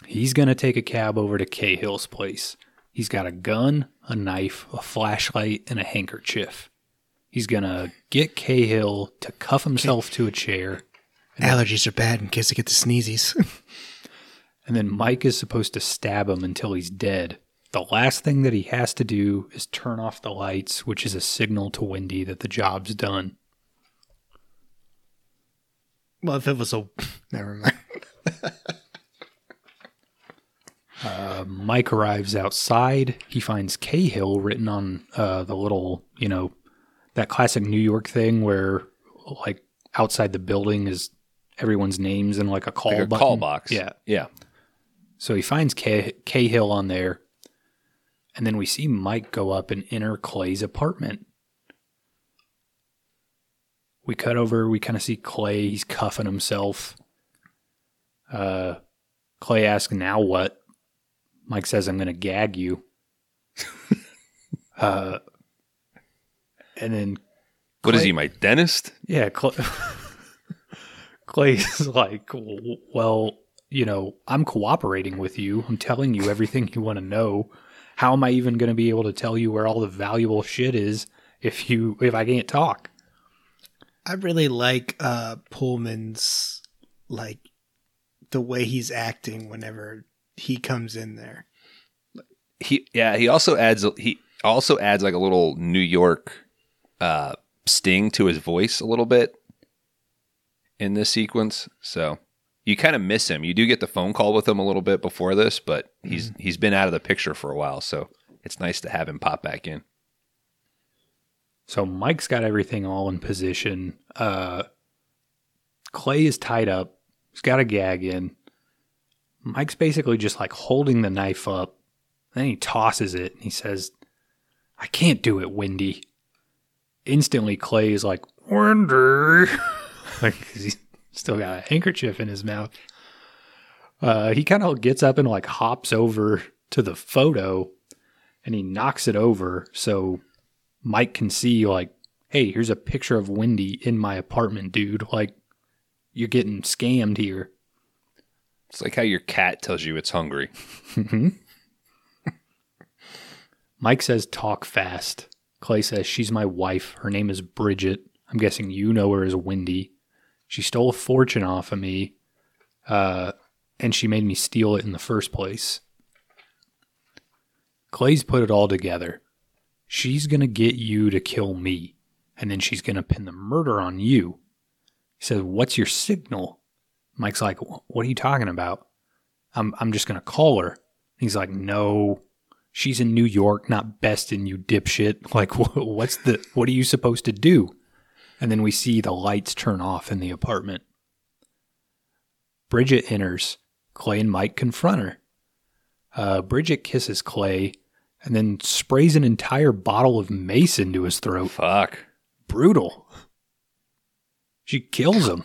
[0.07, 2.57] He's going to take a cab over to Cahill's place.
[2.91, 6.69] He's got a gun, a knife, a flashlight, and a handkerchief.
[7.29, 10.83] He's going to get Cahill to cuff himself to a chair,
[11.39, 13.35] Allergies are bad in case I get the sneezies.
[14.67, 17.37] and then Mike is supposed to stab him until he's dead.
[17.73, 21.13] The last thing that he has to do is turn off the lights, which is
[21.13, 23.37] a signal to Wendy that the job's done.
[26.23, 26.87] well, if it was a.
[27.31, 27.77] Never mind.
[31.47, 33.23] Mike arrives outside.
[33.27, 36.53] He finds Cahill written on uh, the little, you know,
[37.13, 38.83] that classic New York thing where,
[39.45, 39.63] like,
[39.95, 41.09] outside the building is
[41.59, 43.71] everyone's names in like a call Like a call box.
[43.71, 43.91] Yeah.
[44.05, 44.27] yeah.
[45.17, 47.21] So he finds Cah- Cahill on there,
[48.35, 51.25] and then we see Mike go up and enter Clay's apartment.
[54.05, 54.69] We cut over.
[54.69, 55.69] We kind of see Clay.
[55.69, 56.95] He's cuffing himself.
[58.31, 58.75] Uh,
[59.41, 60.56] Clay asks, "Now what?"
[61.47, 62.83] Mike says, "I'm going to gag you."
[64.77, 65.19] uh,
[66.79, 67.17] and then
[67.81, 68.91] What is he, my dentist?
[69.07, 69.55] yeah, Clay,
[71.25, 72.29] Clay's like,
[72.93, 73.37] well,
[73.69, 75.65] you know, I'm cooperating with you.
[75.67, 77.49] I'm telling you everything you want to know.
[77.95, 80.43] How am I even going to be able to tell you where all the valuable
[80.43, 81.07] shit is
[81.41, 82.91] if you if I can't talk?
[84.05, 86.61] I really like uh Pullman's
[87.09, 87.39] like
[88.31, 90.05] the way he's acting whenever
[90.37, 91.45] he comes in there.
[92.59, 93.17] He yeah.
[93.17, 96.31] He also adds he also adds like a little New York
[97.01, 97.33] uh,
[97.65, 99.35] sting to his voice a little bit
[100.79, 101.67] in this sequence.
[101.81, 102.19] So
[102.65, 103.43] you kind of miss him.
[103.43, 106.31] You do get the phone call with him a little bit before this, but he's
[106.39, 107.81] he's been out of the picture for a while.
[107.81, 108.09] So
[108.43, 109.83] it's nice to have him pop back in.
[111.67, 113.97] So Mike's got everything all in position.
[114.15, 114.63] Uh,
[115.91, 116.99] Clay is tied up.
[117.31, 118.36] He's got a gag in.
[119.53, 121.75] Mike's basically just like holding the knife up.
[122.33, 123.91] Then he tosses it and he says,
[124.77, 126.03] I can't do it, Wendy.
[127.05, 129.51] instantly Clay is like, Wendy.
[130.21, 130.77] like, he's
[131.11, 132.69] still got a handkerchief in his mouth.
[134.01, 137.71] Uh, he kind of gets up and like hops over to the photo
[138.45, 140.19] and he knocks it over so
[140.83, 141.93] Mike can see, like,
[142.29, 145.07] hey, here's a picture of Wendy in my apartment, dude.
[145.11, 145.33] Like,
[146.13, 147.51] you're getting scammed here.
[148.77, 150.49] It's like how your cat tells you it's hungry.
[153.79, 155.35] Mike says, talk fast.
[155.61, 156.93] Clay says, she's my wife.
[156.99, 158.01] Her name is Bridget.
[158.29, 159.93] I'm guessing you know her as Wendy.
[160.47, 162.17] She stole a fortune off of me,
[162.87, 163.31] uh,
[163.79, 165.81] and she made me steal it in the first place.
[167.89, 169.23] Clay's put it all together.
[169.87, 171.95] She's going to get you to kill me,
[172.37, 174.37] and then she's going to pin the murder on you.
[175.17, 176.56] He says, What's your signal?
[177.17, 178.87] Mike's like, What are you talking about?
[179.53, 180.77] I'm, I'm just going to call her.
[181.17, 182.21] He's like, No,
[182.71, 185.33] she's in New York, not besting you, dipshit.
[185.33, 187.75] Like, what's the, what are you supposed to do?
[188.39, 190.83] And then we see the lights turn off in the apartment.
[192.69, 193.57] Bridget enters.
[193.93, 195.17] Clay and Mike confront her.
[196.15, 197.73] Uh, Bridget kisses Clay
[198.23, 201.49] and then sprays an entire bottle of mace into his throat.
[201.49, 202.05] Fuck.
[202.47, 203.07] Brutal.
[204.65, 205.43] She kills him.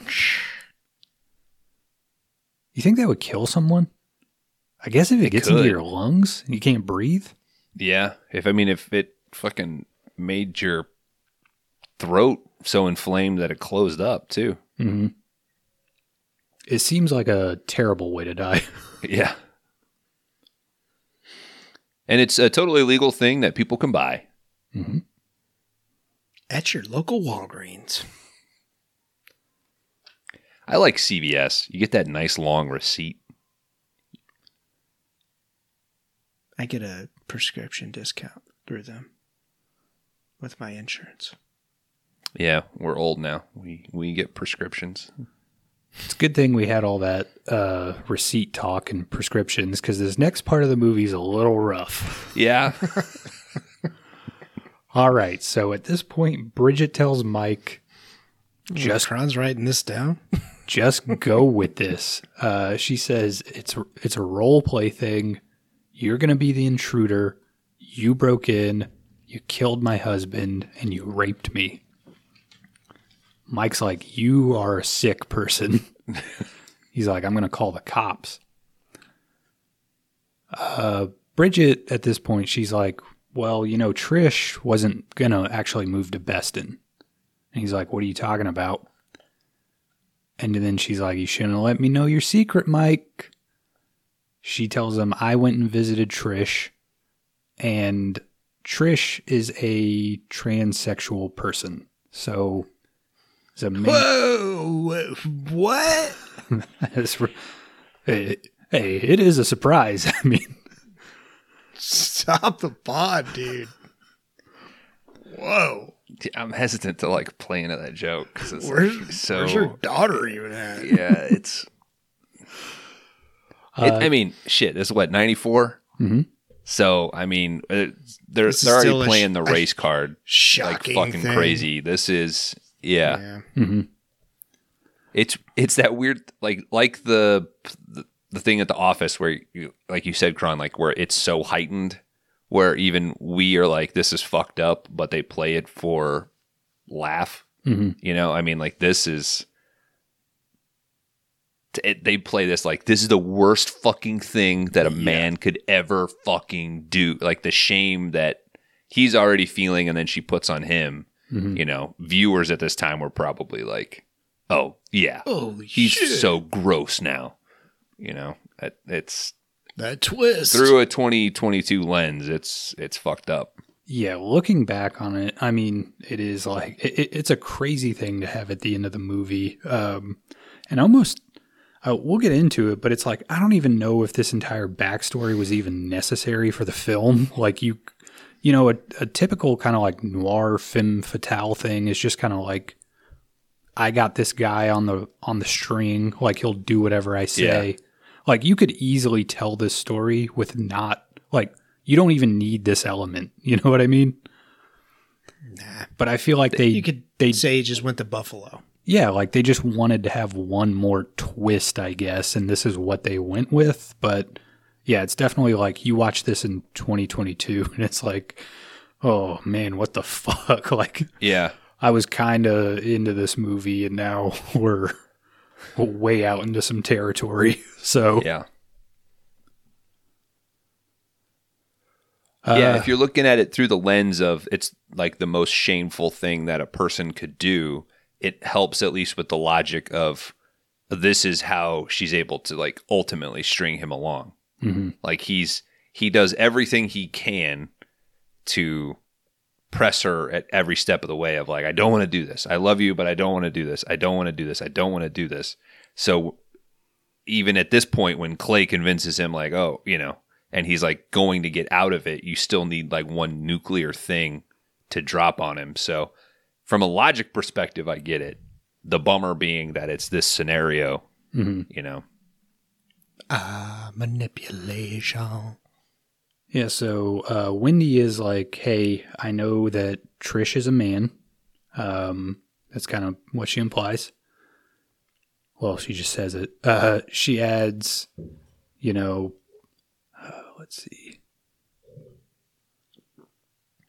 [2.74, 3.88] You think that would kill someone?
[4.84, 7.26] I guess if it, gets into your lungs and you can't breathe.
[7.76, 8.14] Yeah.
[8.32, 9.86] If I mean, if it fucking
[10.16, 10.88] made your
[11.98, 14.56] throat so inflamed that it closed up too.
[14.78, 15.08] hmm
[16.66, 18.62] It seems like a terrible way to die.
[19.08, 19.34] Yeah.
[22.06, 24.26] And it's a totally legal thing that people can buy.
[24.72, 24.98] hmm
[26.50, 28.04] At your local Walgreens.
[30.66, 31.66] I like CVS.
[31.70, 33.18] You get that nice long receipt.
[36.58, 39.10] I get a prescription discount through them
[40.40, 41.34] with my insurance.
[42.38, 43.44] Yeah, we're old now.
[43.54, 45.10] We we get prescriptions.
[46.04, 50.18] It's a good thing we had all that uh, receipt talk and prescriptions because this
[50.18, 52.32] next part of the movie is a little rough.
[52.34, 52.72] Yeah.
[54.94, 57.82] All right, so at this point, Bridget tells Mike,
[58.72, 60.18] Just Kron's writing this down.
[60.72, 65.40] "Just go with this." Uh, she says, "It's it's a role play thing.
[65.92, 67.38] You're gonna be the intruder.
[67.78, 68.88] You broke in.
[69.26, 71.82] You killed my husband, and you raped me."
[73.46, 75.84] Mike's like, "You are a sick person."
[76.90, 78.40] He's like, "I'm gonna call the cops."
[80.54, 83.00] Uh, Bridget, at this point, she's like,
[83.34, 86.78] well, you know, Trish wasn't going to actually move to Beston.
[87.54, 88.86] And he's like, what are you talking about?
[90.42, 93.30] And then she's like, you shouldn't have let me know your secret, Mike.
[94.40, 96.70] She tells him, I went and visited Trish,
[97.58, 98.18] and
[98.64, 101.86] Trish is a transsexual person.
[102.10, 102.66] So,
[103.52, 103.84] it's a man.
[103.84, 105.14] Whoa!
[105.50, 106.16] What?
[108.04, 108.38] Hey,
[108.68, 110.12] hey, it is a surprise.
[110.24, 110.56] I mean,
[111.74, 113.68] Stop the pod, dude.
[115.36, 115.94] Whoa!
[116.34, 119.36] I'm hesitant to like play into that joke because it's Where's, like, so.
[119.38, 120.84] where's your daughter even at?
[120.86, 121.66] yeah, it's.
[123.74, 124.74] Uh, it, I mean, shit.
[124.74, 126.26] This is what ninety Mhm.
[126.64, 127.86] So I mean, uh,
[128.28, 130.16] they're This they're already playing sh- the race card
[130.58, 131.32] like fucking thing.
[131.34, 131.80] crazy.
[131.80, 133.40] This is yeah.
[133.56, 133.64] Yeah.
[133.64, 133.88] mhm.
[135.14, 137.48] It's it's that weird like like the
[137.88, 141.14] the, the thing at the office where you like you said, Kron, like where it's
[141.14, 141.98] so heightened,
[142.52, 146.30] where even we are like this is fucked up, but they play it for
[146.88, 147.46] laugh.
[147.66, 147.96] Mhm.
[148.00, 149.46] You know, I mean, like this is.
[151.82, 155.58] It, they play this like this is the worst fucking thing that a man could
[155.66, 157.16] ever fucking do.
[157.22, 158.42] Like the shame that
[158.88, 161.06] he's already feeling, and then she puts on him.
[161.32, 161.56] Mhm.
[161.56, 164.04] You know, viewers at this time were probably like,
[164.50, 166.10] "Oh yeah, Holy he's shit!
[166.20, 167.36] so gross now."
[167.96, 169.32] You know, it, it's
[169.76, 170.52] that twist.
[170.52, 172.28] through a 2022 lens.
[172.28, 173.54] It's it's fucked up.
[173.86, 177.92] Yeah, looking back on it, I mean, it is like it, it- it's a crazy
[177.92, 180.18] thing to have at the end of the movie, um,
[180.70, 181.20] and almost
[181.84, 184.68] uh, we'll get into it, but it's like I don't even know if this entire
[184.68, 187.30] backstory was even necessary for the film.
[187.36, 187.78] Like you,
[188.40, 192.32] you know, a, a typical kind of like noir femme fatale thing is just kind
[192.32, 192.76] of like
[193.76, 197.76] I got this guy on the on the string, like he'll do whatever I say.
[198.26, 201.54] Like you could easily tell this story with not like
[201.84, 203.30] you don't even need this element.
[203.42, 204.14] You know what I mean?
[205.56, 205.84] Nah.
[205.98, 208.62] But I feel like they You could they say he just went to Buffalo.
[208.84, 212.76] yeah, like they just wanted to have one more twist, I guess, and this is
[212.78, 213.94] what they went with.
[214.00, 214.38] But
[214.84, 218.40] yeah, it's definitely like you watch this in 2022, and it's like,
[219.02, 220.70] oh man, what the fuck?
[220.72, 221.52] Like, Yeah.
[221.84, 224.92] I was kind of into this movie, and now we're
[225.76, 227.60] way out into some territory.
[227.84, 228.44] So, Yeah.
[232.46, 235.50] uh, yeah, if you're looking at it through the lens of it's like the most
[235.50, 237.86] shameful thing that a person could do,
[238.20, 240.34] it helps at least with the logic of
[240.90, 244.32] this is how she's able to like ultimately string him along.
[244.62, 244.94] mhm.
[245.02, 245.62] Like he's
[245.92, 247.68] he does everything he can
[248.46, 248.96] to
[249.72, 252.24] press her at every step of the way of like I don't want to do
[252.24, 252.46] this.
[252.48, 253.84] I love you, but I don't want to do this.
[253.88, 254.62] I don't want to do this.
[254.62, 255.56] I don't want to do this.
[255.96, 256.38] So
[257.26, 260.18] even at this point when Clay convinces him like, "Oh, you know,
[260.52, 263.92] and he's like going to get out of it, you still need like one nuclear
[263.92, 264.44] thing
[264.90, 265.74] to drop on him.
[265.76, 266.12] So
[266.64, 268.38] from a logic perspective, I get it.
[268.84, 271.02] The bummer being that it's this scenario,
[271.34, 271.66] Mhm.
[271.70, 272.04] you know.
[273.30, 275.56] Ah, manipulation.
[276.52, 276.68] Yeah.
[276.68, 281.10] So uh, Wendy is like, "Hey, I know that Trish is a man."
[281.76, 284.12] Um, that's kind of what she implies.
[285.60, 286.50] Well, she just says it.
[286.64, 288.08] Uh, she adds,
[288.78, 289.34] you know,
[290.20, 291.20] uh, let's see.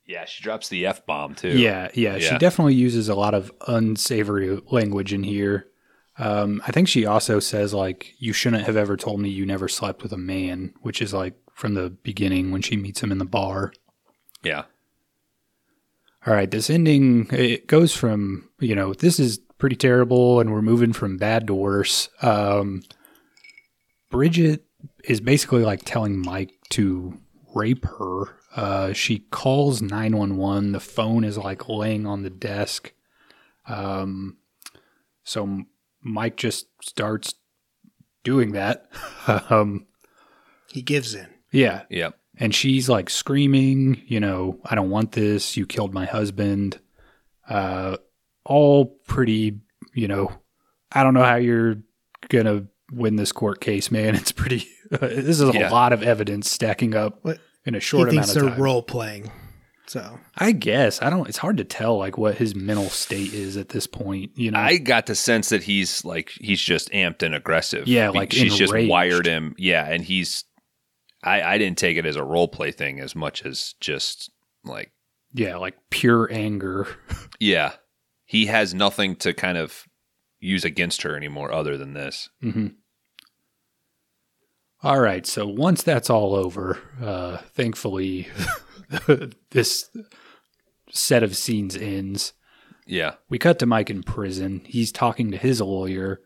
[0.06, 1.58] Yeah, she drops the F bomb too.
[1.58, 5.68] Yeah, yeah, She definitely uses a lot of unsavory language in here.
[6.20, 9.68] Um, I think she also says like, "You shouldn't have ever told me you never
[9.68, 13.18] slept with a man," which is like from the beginning when she meets him in
[13.18, 13.74] the bar.
[14.44, 14.64] Yeah.
[16.26, 20.62] All right, this ending it goes from you know this is pretty terrible, and we're
[20.62, 22.10] moving from bad to worse.
[22.22, 22.84] Um,
[24.10, 24.66] Bridget
[25.04, 27.20] is basically like telling Mike to
[27.54, 28.38] rape her.
[28.56, 30.72] Uh, she calls nine one one.
[30.72, 32.94] The phone is like laying on the desk.
[33.68, 34.38] Um,
[35.24, 35.64] so
[36.02, 37.34] Mike just starts
[38.24, 38.86] doing that.
[39.50, 39.88] um,
[40.72, 41.28] He gives in.
[41.54, 42.18] Yeah, Yep.
[42.38, 45.56] and she's like screaming, you know, I don't want this.
[45.56, 46.80] You killed my husband.
[47.50, 47.98] Uh,
[48.46, 49.60] all pretty,
[49.94, 50.32] you know,
[50.92, 51.78] I don't know how you're
[52.30, 54.16] gonna win this court case, man.
[54.16, 54.68] It's pretty.
[54.92, 55.70] this is a Yeah.
[55.72, 57.40] lot of evidence stacking up What?
[57.66, 58.62] in a short he amount thinks of they're time.
[58.62, 59.32] role playing.
[59.86, 61.28] So I guess I don't.
[61.28, 64.32] It's hard to tell like what his mental state is at this point.
[64.36, 67.88] You know, I got the sense that he's like he's just amped and aggressive.
[67.88, 69.56] Yeah, like she's just wired him.
[69.58, 70.46] Yeah, and he's
[71.24, 74.32] I I didn't take it as a role play thing as much as just
[74.64, 74.92] like
[75.34, 76.88] yeah, like pure anger.
[77.40, 77.74] yeah,
[78.26, 79.86] he has nothing to kind of
[80.40, 82.30] use against her anymore other than this.
[82.42, 82.68] hmm
[84.82, 85.26] All right.
[85.26, 88.28] So once that's all over, uh, thankfully,
[89.52, 89.90] this
[90.92, 92.34] set of scenes ends.
[92.86, 93.16] Yeah.
[93.30, 94.62] We cut to Mike in prison.
[94.66, 96.20] He's talking to his lawyer.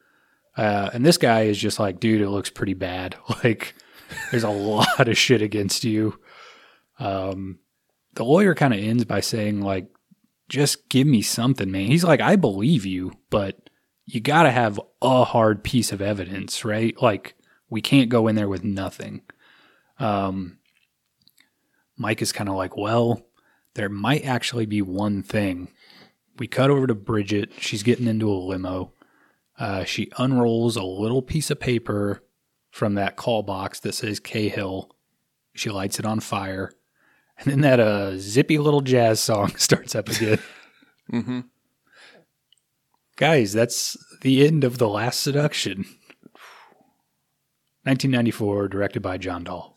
[0.57, 3.15] Uh, and this guy is just like, dude, it looks pretty bad.
[3.43, 3.75] Like,
[4.31, 6.19] there's a lot of shit against you.
[6.99, 7.59] Um,
[8.15, 9.87] the lawyer kind of ends by saying, like,
[10.49, 11.87] just give me something, man.
[11.87, 13.69] He's like, I believe you, but
[14.05, 16.99] you got to have a hard piece of evidence, right?
[17.01, 17.35] Like,
[17.69, 19.21] we can't go in there with nothing.
[19.99, 20.59] Um,
[21.97, 23.27] Mike is kind of like, well,
[23.73, 25.69] there might actually be one thing.
[26.39, 27.51] We cut over to Bridget.
[27.59, 28.93] She's getting into a limo.
[29.59, 32.23] Uh, she unrolls a little piece of paper
[32.77, 34.91] from that call box that says Cahill.
[35.55, 36.71] She lights it on fire.
[37.39, 40.39] And then that uh, zippy little jazz song starts up again.
[41.09, 41.39] Mm-hmm.
[43.15, 45.85] Guys, that's the end of The Last Seduction.
[47.83, 49.73] 1994, directed by John Dahl.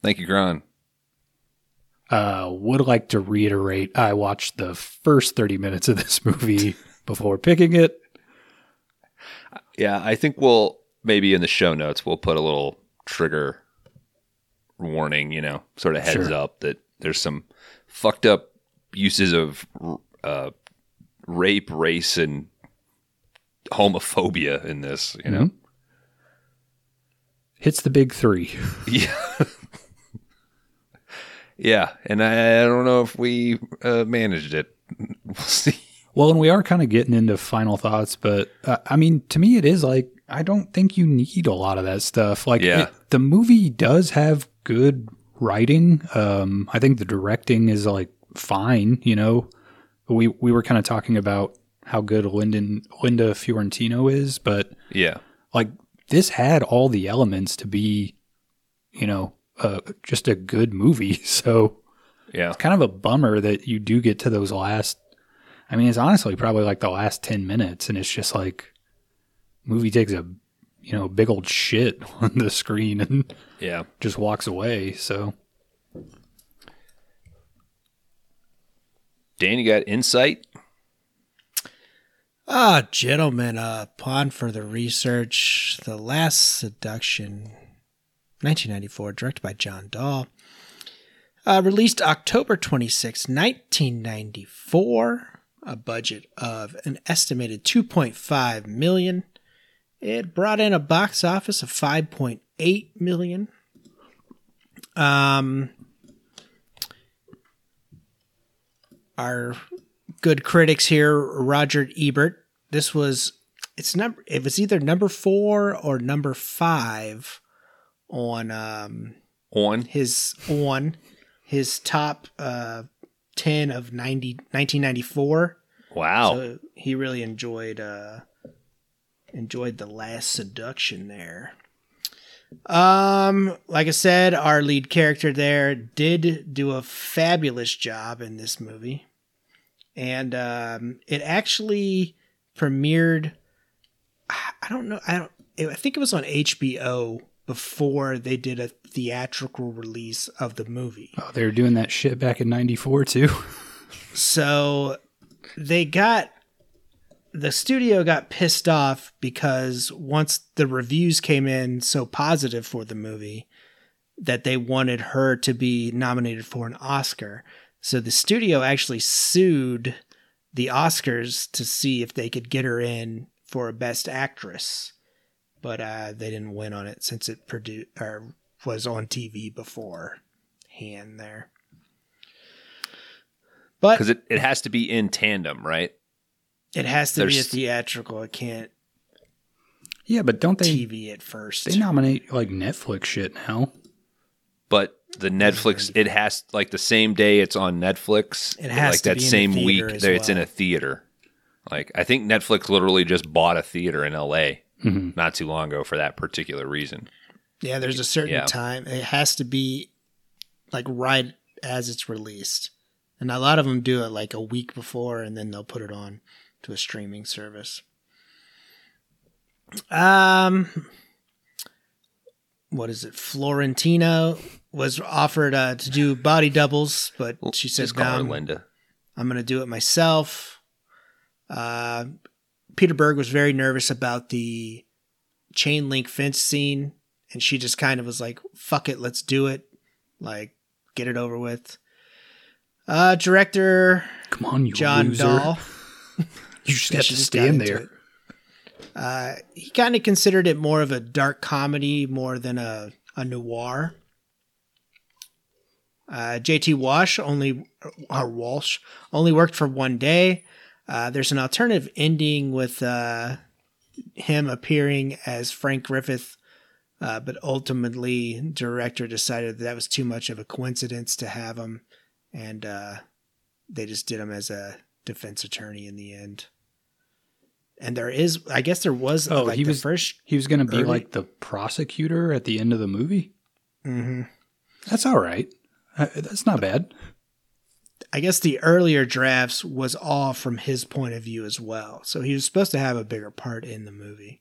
[0.00, 0.62] Thank you, Kron.
[2.08, 7.36] Uh, would like to reiterate I watched the first 30 minutes of this movie before
[7.36, 8.00] picking it.
[9.76, 13.60] Yeah, I think we'll maybe in the show notes we'll put a little trigger
[14.78, 16.34] warning, you know, sort of heads Sure.
[16.34, 17.44] up that there's some
[17.86, 18.50] fucked up
[18.94, 19.66] uses of
[20.24, 20.50] uh,
[21.26, 22.46] rape, race, and
[23.72, 25.16] homophobia in this.
[25.24, 25.50] You know,
[27.58, 28.50] Hits the big three.
[28.88, 29.14] yeah,
[31.56, 34.74] yeah, and I, I don't know if we uh, managed it.
[35.24, 35.80] We'll see.
[36.14, 39.38] Well, and we are kind of getting into final thoughts, but uh, I mean, to
[39.40, 42.46] me, it is like I don't think you need a lot of that stuff.
[42.46, 42.84] Like, Yeah.
[42.84, 45.08] it- the movie does have good
[45.40, 46.00] writing.
[46.14, 48.98] Um, I think the directing is like fine.
[49.02, 49.50] You know,
[50.08, 51.56] we we were kind of talking about
[51.86, 55.18] how good Lyndon Linda Fiorentino is, but Yeah,
[55.52, 55.68] like
[56.08, 58.16] this had all the elements to be,
[58.92, 61.14] you know, uh, just a good movie.
[61.24, 61.80] So
[62.32, 64.98] yeah, it's kind of a bummer that you do get to those last.
[65.70, 68.72] I mean, it's honestly probably like the last ten minutes, and it's just like
[69.64, 70.26] movie takes a
[70.80, 73.84] you know big old shit on the screen and yeah.
[74.00, 74.92] just walks away.
[74.92, 75.34] So
[79.38, 80.46] Dan, you got insight?
[82.46, 87.44] Ah, gentlemen, uh, upon further research, The Last Seduction,
[88.42, 90.26] 1994, directed by John Dahl,
[91.46, 99.24] uh, released October 26, 1994, a budget of an estimated 2.5 million.
[100.04, 103.48] It brought in a box office of 5.8 million.
[104.94, 105.70] Um,
[109.16, 109.56] our
[110.20, 112.44] good critics here, Roger Ebert.
[112.70, 113.32] This was
[113.78, 117.40] it's number it was either number four or number five
[118.10, 119.14] on um
[119.52, 119.82] On.
[119.82, 120.96] his on
[121.42, 122.82] his top uh
[123.36, 125.56] 10 of 90 1994
[125.94, 126.34] Wow.
[126.34, 128.20] so he really enjoyed uh
[129.34, 131.52] enjoyed the last seduction there.
[132.66, 138.60] Um like i said our lead character there did do a fabulous job in this
[138.60, 139.06] movie.
[139.96, 142.16] And um it actually
[142.56, 143.32] premiered
[144.30, 148.68] i don't know i don't i think it was on hbo before they did a
[148.68, 151.10] theatrical release of the movie.
[151.18, 153.28] Oh, they were doing that shit back in '94 too.
[154.14, 154.96] so
[155.56, 156.30] they got
[157.34, 162.94] the studio got pissed off because once the reviews came in so positive for the
[162.94, 163.48] movie
[164.16, 167.42] that they wanted her to be nominated for an Oscar.
[167.80, 169.96] So the studio actually sued
[170.54, 174.92] the Oscars to see if they could get her in for a best actress.
[175.60, 178.28] But uh, they didn't win on it since it produced or
[178.64, 180.18] was on TV before
[180.68, 181.50] hand there.
[183.80, 185.90] But Because it, it has to be in tandem, right?
[186.74, 188.22] It has to be a theatrical.
[188.22, 188.70] It can't
[190.06, 190.76] Yeah, but don't they?
[190.76, 191.64] TV at first.
[191.66, 193.72] They nominate like Netflix shit now.
[194.68, 198.58] But the Netflix, it has like the same day it's on Netflix.
[198.58, 200.38] It has like to that be in a same week theater as that it's in
[200.38, 201.04] a theater.
[201.70, 204.62] Like I think Netflix literally just bought a theater in L.A.
[204.84, 205.10] Mm-hmm.
[205.16, 207.08] not too long ago for that particular reason.
[207.62, 208.44] yeah, there's a certain Yeah.
[208.44, 208.86] time.
[208.86, 209.90] It has to be
[210.72, 211.32] like right
[211.62, 212.70] as it's released,
[213.18, 215.80] and a lot of them do it like a week before, and then they'll put
[215.80, 216.20] it on
[216.64, 217.82] to a streaming service.
[219.90, 220.86] Um,
[222.70, 223.14] what is it?
[223.14, 224.38] Fiorentino
[224.72, 228.30] was offered uh, to do body doubles, but she said Just call her no.
[228.30, 228.64] Linda.
[229.16, 230.60] I'm going to do it myself.
[231.48, 232.06] Uh,
[232.76, 234.84] Peter Berg was very nervous about the
[235.54, 236.92] chain link fence scene,
[237.32, 239.62] and she just kind of was like, fuck it, let's do it.
[240.20, 240.56] Like,
[240.94, 241.78] get it over with.
[242.86, 245.22] Uh, director Come on, you John loser!
[245.22, 245.58] Dahl.
[246.64, 247.90] You just have to got stand there.
[248.94, 253.24] Uh, he kind of considered it more of a dark comedy more than a, a
[253.24, 253.94] noir.
[256.08, 257.66] Uh, JT Walsh only
[258.10, 258.78] or Walsh
[259.12, 260.44] only worked for one day.
[260.86, 263.36] Uh, there's an alternative ending with uh,
[264.14, 266.36] him appearing as Frank Griffith,
[267.00, 271.56] uh, but ultimately director decided that, that was too much of a coincidence to have
[271.56, 271.80] him,
[272.34, 272.96] and uh,
[273.68, 274.76] they just did him as a
[275.06, 276.46] defense attorney in the end.
[277.84, 279.30] And there is, I guess, there was.
[279.30, 280.14] Oh, like he the was- first.
[280.24, 283.32] He was going to be Early- like the prosecutor at the end of the movie.
[283.84, 284.22] Mm-hmm.
[284.90, 285.52] That's all right.
[285.98, 286.94] Uh, that's not bad.
[288.12, 292.00] I guess the earlier drafts was all from his point of view as well.
[292.04, 294.40] So he was supposed to have a bigger part in the movie.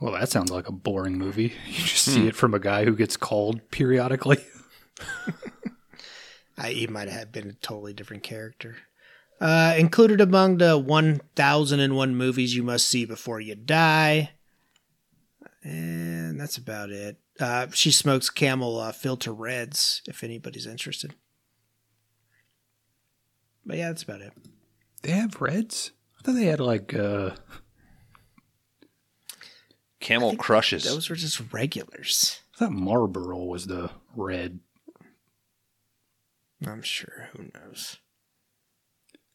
[0.00, 1.54] Well, that sounds like a boring movie.
[1.66, 2.12] You just Hmm.
[2.14, 4.38] see it from a guy who gets called periodically.
[6.58, 8.76] I, he might have been a totally different character.
[9.40, 14.30] Uh, included among the 1001 movies you must see before you die.
[15.62, 17.18] And that's about it.
[17.38, 21.14] Uh, she smokes camel uh, filter reds, if anybody's interested.
[23.64, 24.32] But yeah, that's about it.
[25.02, 25.92] They have reds.
[26.18, 27.30] I thought they had like uh
[30.00, 30.84] Camel crushes.
[30.84, 32.40] Those were just regulars.
[32.54, 34.60] I thought Marlboro was the red.
[36.64, 37.28] I'm sure.
[37.32, 37.98] Who knows?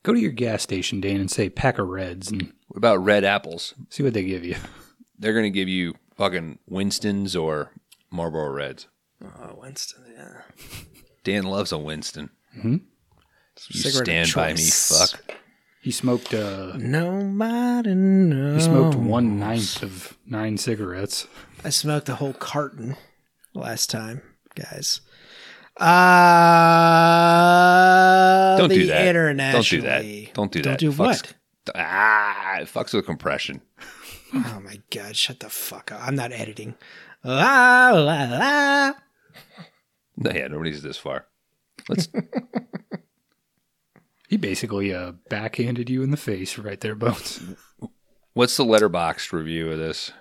[0.04, 3.24] Go to your gas station, Dane, and say pack of reds and what about red
[3.24, 3.74] apples?
[3.90, 4.56] see what they give you.
[5.18, 7.72] They're gonna give you fucking Winston's or
[8.12, 8.88] Marlboro Reds.
[9.24, 10.42] Oh, Winston, yeah.
[11.24, 12.30] Dan loves a Winston.
[12.58, 12.82] Mhm.
[13.70, 15.12] You Cigarette of stand by me, choice.
[15.12, 15.36] fuck.
[15.82, 18.64] He smoked uh Nobody knows.
[18.66, 21.28] he smoked one ninth of nine cigarettes.
[21.64, 22.98] I smoked a whole carton
[23.54, 24.22] last time,
[24.56, 25.00] guys.
[25.78, 25.88] Uh,
[28.58, 29.14] Don't the do that.
[29.14, 30.34] Don't do that.
[30.34, 30.70] Don't do that.
[30.70, 31.34] Don't do Fucks- what?
[31.76, 33.62] Ah, it fucks with compression.
[34.34, 35.16] Oh my god!
[35.16, 36.02] Shut the fuck up!
[36.06, 36.76] I'm not editing.
[37.24, 38.94] La la la.
[40.18, 41.28] No, yeah, nobody's this far.
[41.88, 42.10] Let's.
[44.30, 47.40] He basically uh, backhanded you in the face right there, Bones.
[48.34, 50.12] What's the Letterboxd review of this?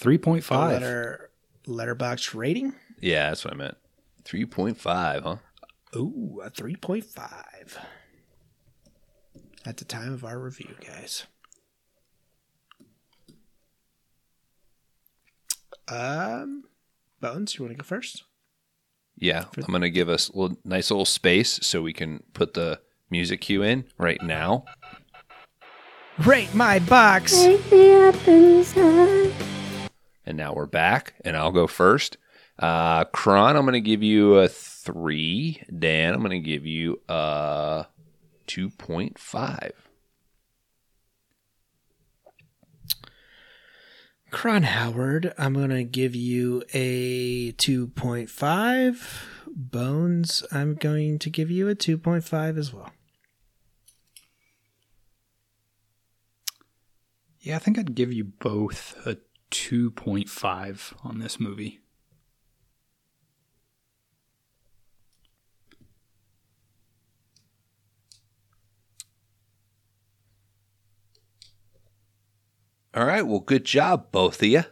[0.00, 0.50] 3.5.
[0.70, 1.30] Letter
[1.66, 2.74] Letterboxd rating.
[2.98, 3.76] Yeah, that's what I meant.
[4.28, 5.36] 3.5, huh?
[5.96, 7.78] Ooh, a three point five.
[9.64, 11.24] At the time of our review, guys.
[15.88, 16.64] Um,
[17.20, 18.24] Bones, you want to go first?
[19.16, 22.54] Yeah, I'm going to give us a little, nice little space so we can put
[22.54, 22.80] the
[23.10, 24.64] music cue in right now.
[26.18, 27.32] Rate my box.
[27.32, 29.32] Take me up inside.
[30.26, 32.18] And now we're back, and I'll go first.
[32.58, 35.62] Uh, Kron, I'm going to give you a three.
[35.76, 37.86] Dan, I'm going to give you a
[38.48, 39.70] 2.5.
[44.30, 49.22] Kron Howard, I'm going to give you a 2.5.
[49.50, 52.90] Bones, I'm going to give you a 2.5 as well.
[57.40, 59.16] Yeah, I think I'd give you both a
[59.50, 61.80] 2.5 on this movie.
[72.98, 73.24] All right.
[73.24, 74.64] Well, good job, both of you.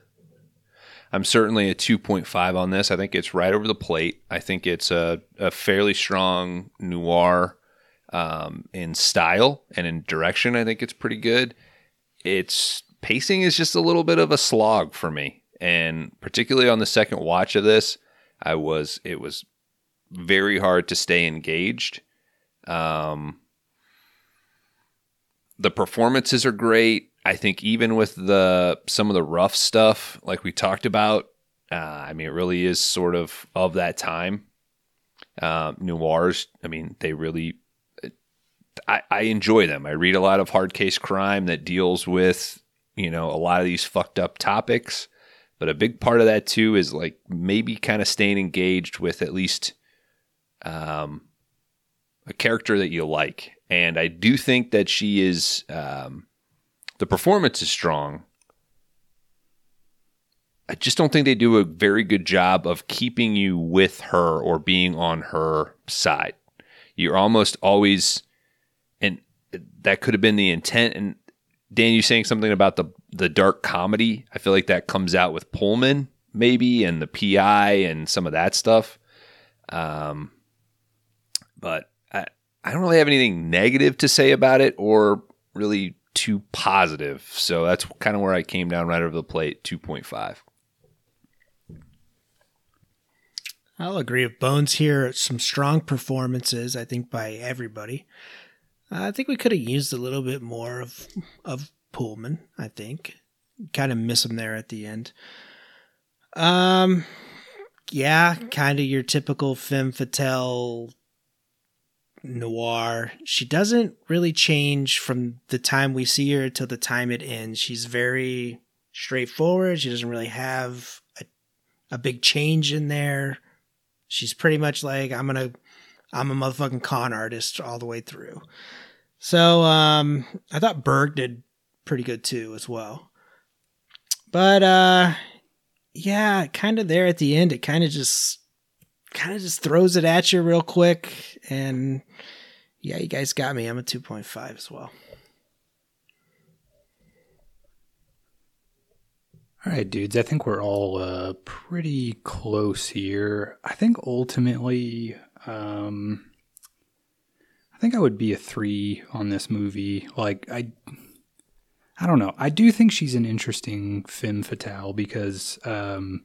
[1.13, 2.91] I'm certainly a 2.5 on this.
[2.91, 4.25] I think it's right over the plate.
[4.29, 7.57] I think it's a, a fairly strong noir
[8.13, 10.57] um, in style and in direction.
[10.57, 11.55] I think it's pretty good.
[12.25, 15.45] Its pacing is just a little bit of a slog for me.
[15.61, 17.97] And particularly on the second watch of this,
[18.43, 19.45] I was, it was
[20.11, 22.01] very hard to stay engaged.
[22.67, 23.39] Um,
[25.61, 27.13] the performances are great.
[27.27, 31.27] I think even with the some of the rough stuff, like we talked about,
[31.73, 34.47] uh, I mean, it really is sort of of that time.
[35.43, 37.57] Uh, noirs, I mean, they really,
[38.87, 39.87] I, I enjoy them.
[39.87, 42.63] I read a lot of hard case crime that deals with,
[42.95, 45.09] you know, a lot of these fucked up topics.
[45.59, 49.21] But a big part of that too is like maybe kind of staying engaged with
[49.21, 49.75] at least
[50.65, 51.23] um,
[52.25, 53.51] a character that you like.
[53.69, 55.65] And I do think that she is.
[55.69, 56.26] Um,
[56.99, 58.25] the performance is strong.
[60.69, 64.41] I just don't think they do a very good job of keeping you with her
[64.41, 66.35] or being on her side.
[66.97, 68.23] You're almost always,
[69.01, 69.21] and
[69.83, 70.95] that could have been the intent.
[70.97, 71.15] And
[71.73, 74.27] Dan, you saying something about the the dark comedy?
[74.33, 78.33] I feel like that comes out with Pullman maybe, and the PI and some of
[78.33, 78.99] that stuff.
[79.71, 80.31] Um,
[81.59, 82.27] but I
[82.63, 85.25] I don't really have anything negative to say about it, or
[85.55, 87.29] really too positive.
[87.31, 90.39] So that's kind of where I came down right over the plate, 2.5.
[93.79, 95.13] I'll agree with Bones here.
[95.13, 98.07] Some strong performances, I think, by everybody.
[98.91, 101.07] I think we could have used a little bit more of
[101.45, 102.39] of Pullman.
[102.57, 103.17] I think
[103.73, 105.13] kind of miss him there at the end.
[106.35, 107.05] Um,
[107.91, 110.91] yeah, kind of your typical femme fatale
[112.23, 113.13] noir.
[113.25, 117.59] She doesn't really change from the time we see her till the time it ends.
[117.59, 118.61] She's very
[118.93, 119.81] straightforward.
[119.81, 121.25] She doesn't really have a,
[121.93, 123.39] a big change in there.
[124.09, 125.53] She's pretty much like I'm gonna
[126.13, 128.41] I'm a motherfucking con artist all the way through.
[129.19, 131.43] So um I thought Berg did
[131.85, 133.11] pretty good too as well.
[134.31, 135.13] But uh
[135.93, 138.39] yeah, kind of there at the end it kind of just
[139.13, 142.03] kind of just throws it at you real quick and
[142.81, 143.67] yeah, you guys got me.
[143.67, 144.91] I'm a 2.5 as well.
[149.67, 150.17] All right, dudes.
[150.17, 153.59] I think we're all uh, pretty close here.
[153.65, 156.27] I think ultimately, um,
[157.75, 160.09] I think I would be a three on this movie.
[160.17, 160.71] Like I,
[161.99, 162.33] I don't know.
[162.39, 166.23] I do think she's an interesting femme fatale because um,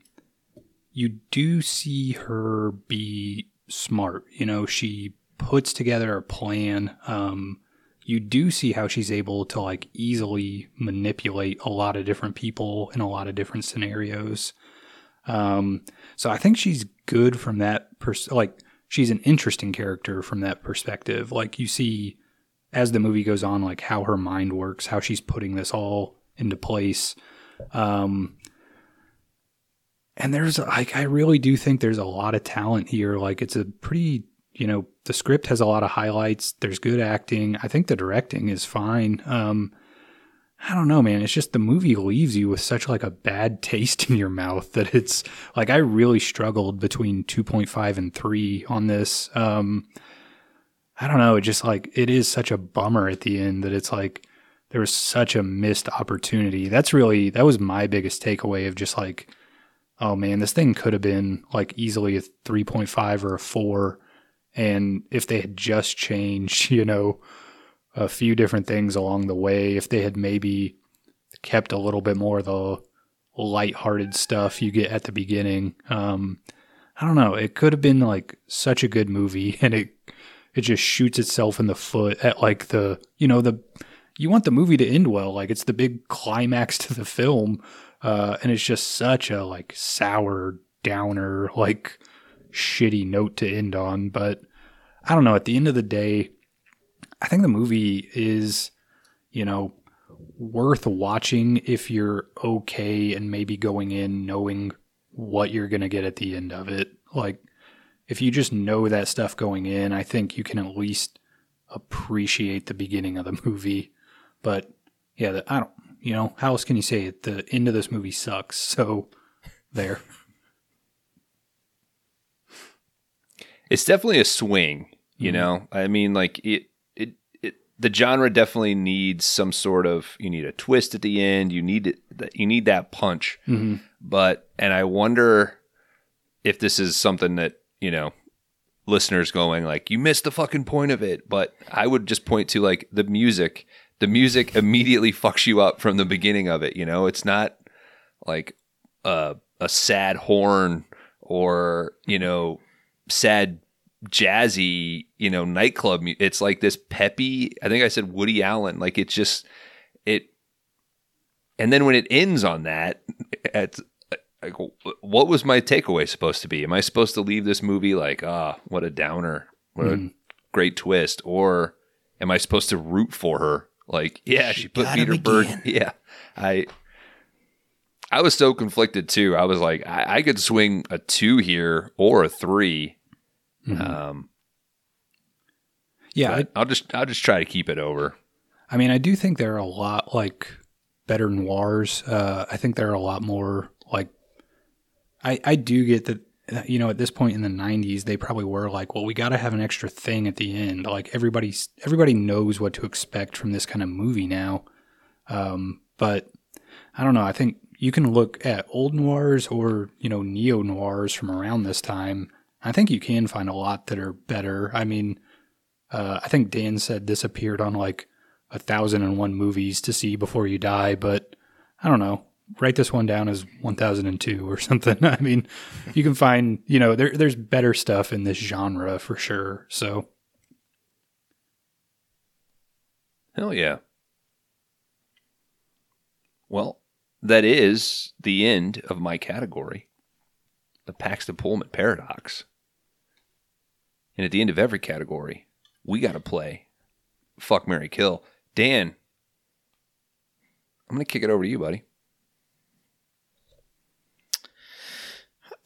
[0.92, 4.26] you do see her be smart.
[4.32, 6.96] You know, she puts together a plan.
[7.08, 7.60] Um,
[8.04, 12.92] you do see how she's able to like easily manipulate a lot of different people
[12.94, 14.54] in a lot of different scenarios.
[15.28, 15.84] Um,
[16.16, 20.64] so I think she's good from that pers- like she's an interesting character from that
[20.64, 21.32] perspective.
[21.32, 22.18] Like you see
[22.74, 26.16] as the movie goes on, like how her mind works, how she's putting this all
[26.38, 27.16] into place.
[27.74, 28.38] Um,
[30.18, 33.18] and there's like I really do think there's a lot of talent here.
[33.18, 34.24] Like it's a pretty
[34.54, 36.54] you know the script has a lot of highlights.
[36.60, 37.58] There's good acting.
[37.64, 39.22] I think the directing is fine.
[39.26, 39.74] Um,
[40.70, 41.24] I don't know, man.
[41.24, 44.74] It's just the movie leaves you with such like a bad taste in your mouth
[44.74, 45.24] that it's
[45.56, 49.30] like I really struggled between 2.5 and 3 on this.
[49.34, 49.88] Um,
[51.00, 51.36] I don't know.
[51.36, 54.28] It just like it is such a bummer at the end that it's like
[54.70, 56.70] there was such a missed opportunity.
[56.70, 59.34] That's really that was my biggest takeaway of just like,
[60.02, 63.40] oh man, this thing could have been like easily a three point five or a
[63.40, 64.00] four,
[64.56, 67.22] and if they had just changed, you know,
[67.96, 70.76] a few different things along the way, if they had maybe
[71.44, 72.78] kept a little bit more of the
[73.38, 76.40] lighthearted stuff you get at the beginning, um,
[77.00, 77.36] I don't know.
[77.36, 79.96] It could have been like such a good movie, and it
[80.56, 83.62] it just shoots itself in the foot at like the you know the
[84.18, 87.64] you want the movie to end well like it's the big climax to the film
[88.04, 92.00] uh and it's just such a like sour downer like
[92.52, 94.42] shitty note to end on but
[95.06, 96.30] i don't know at the end of the day
[97.22, 98.72] i think the movie is
[99.32, 99.74] you know
[100.38, 104.72] worth watching if you're okay and maybe going in knowing
[105.12, 107.42] what you're going to get at the end of it like
[108.12, 111.18] if you just know that stuff going in, I think you can at least
[111.70, 113.94] appreciate the beginning of the movie.
[114.44, 114.70] But
[115.16, 115.72] yeah, I don't,
[116.02, 117.24] you know, how else can you say it?
[117.24, 118.58] The end of this movie sucks.
[118.76, 119.08] So
[119.72, 120.02] there.
[123.70, 125.34] It's definitely a swing, you Mhm.
[125.34, 125.68] know.
[125.72, 126.64] I mean, like it,
[126.96, 130.18] it, it, the genre definitely needs some sort of.
[130.20, 131.52] You need a twist at the end.
[131.54, 132.00] You need it.
[132.34, 133.40] You need that punch.
[133.48, 133.76] Mm-hmm.
[134.02, 135.58] But and I wonder
[136.44, 138.12] if this is something that you know
[138.88, 141.30] listeners going like you missed the fucking point of it.
[141.30, 143.66] But I would just point to like the music.
[144.02, 146.76] The music immediately fucks you up from the beginning of it.
[146.76, 147.56] You know, it's not
[148.28, 148.56] like
[149.06, 150.84] a a sad horn
[151.22, 152.60] or you know
[153.10, 153.60] sad
[154.10, 158.80] jazzy you know nightclub mu- it's like this peppy i think i said woody allen
[158.80, 159.46] like it's just
[160.08, 160.24] it
[161.60, 163.04] and then when it ends on that
[163.54, 163.80] it's
[164.42, 164.54] like
[165.02, 168.24] what was my takeaway supposed to be am i supposed to leave this movie like
[168.24, 170.14] ah what a downer what a Mm.
[170.52, 171.76] great twist or
[172.20, 175.92] am i supposed to root for her like yeah she, She put peter berg yeah
[176.36, 176.66] i
[178.14, 179.38] I was so conflicted too.
[179.38, 182.98] I was like, I, I could swing a two here or a 3
[183.68, 183.80] Mhm.
[183.90, 184.30] Um,
[186.14, 188.16] yeah, I, i'll just I'll just try to keep it over.
[188.70, 190.52] I mean, I do think there are a lot like
[191.08, 192.04] better noirs.
[192.06, 194.10] Uh, I think there are a lot more like.
[195.24, 196.20] I I do get that.
[196.66, 199.30] You know, at this point in the '90s, they probably were like, "Well, we got
[199.30, 203.38] to have an extra thing at the end." Like everybody's everybody knows what to expect
[203.38, 204.66] from this kind of movie now.
[205.30, 206.30] Um, but
[206.98, 207.24] I don't know.
[207.24, 211.64] I think you can look at old noirs or you know neo noirs from around
[211.64, 212.30] this time.
[212.64, 214.72] I think you can find a lot that are better.
[214.74, 215.20] I mean,
[215.92, 218.08] uh, I think Dan said this appeared on like
[218.52, 221.36] a thousand and one movies to see before you die, but
[221.82, 222.26] I don't know.
[222.60, 224.98] Write this one down as one thousand and two or something.
[225.06, 225.48] I mean,
[225.94, 229.66] you can find you know there there's better stuff in this genre for sure.
[229.70, 230.08] So
[233.34, 233.78] Hell yeah.
[236.50, 236.80] Well,
[237.22, 239.88] that is the end of my category,
[240.86, 242.44] the Paxton Pullman paradox.
[244.18, 245.48] And at the end of every category,
[245.86, 246.68] we got to play
[247.40, 248.24] Fuck Mary Kill.
[248.54, 248.96] Dan,
[250.90, 251.84] I'm going to kick it over to you, buddy.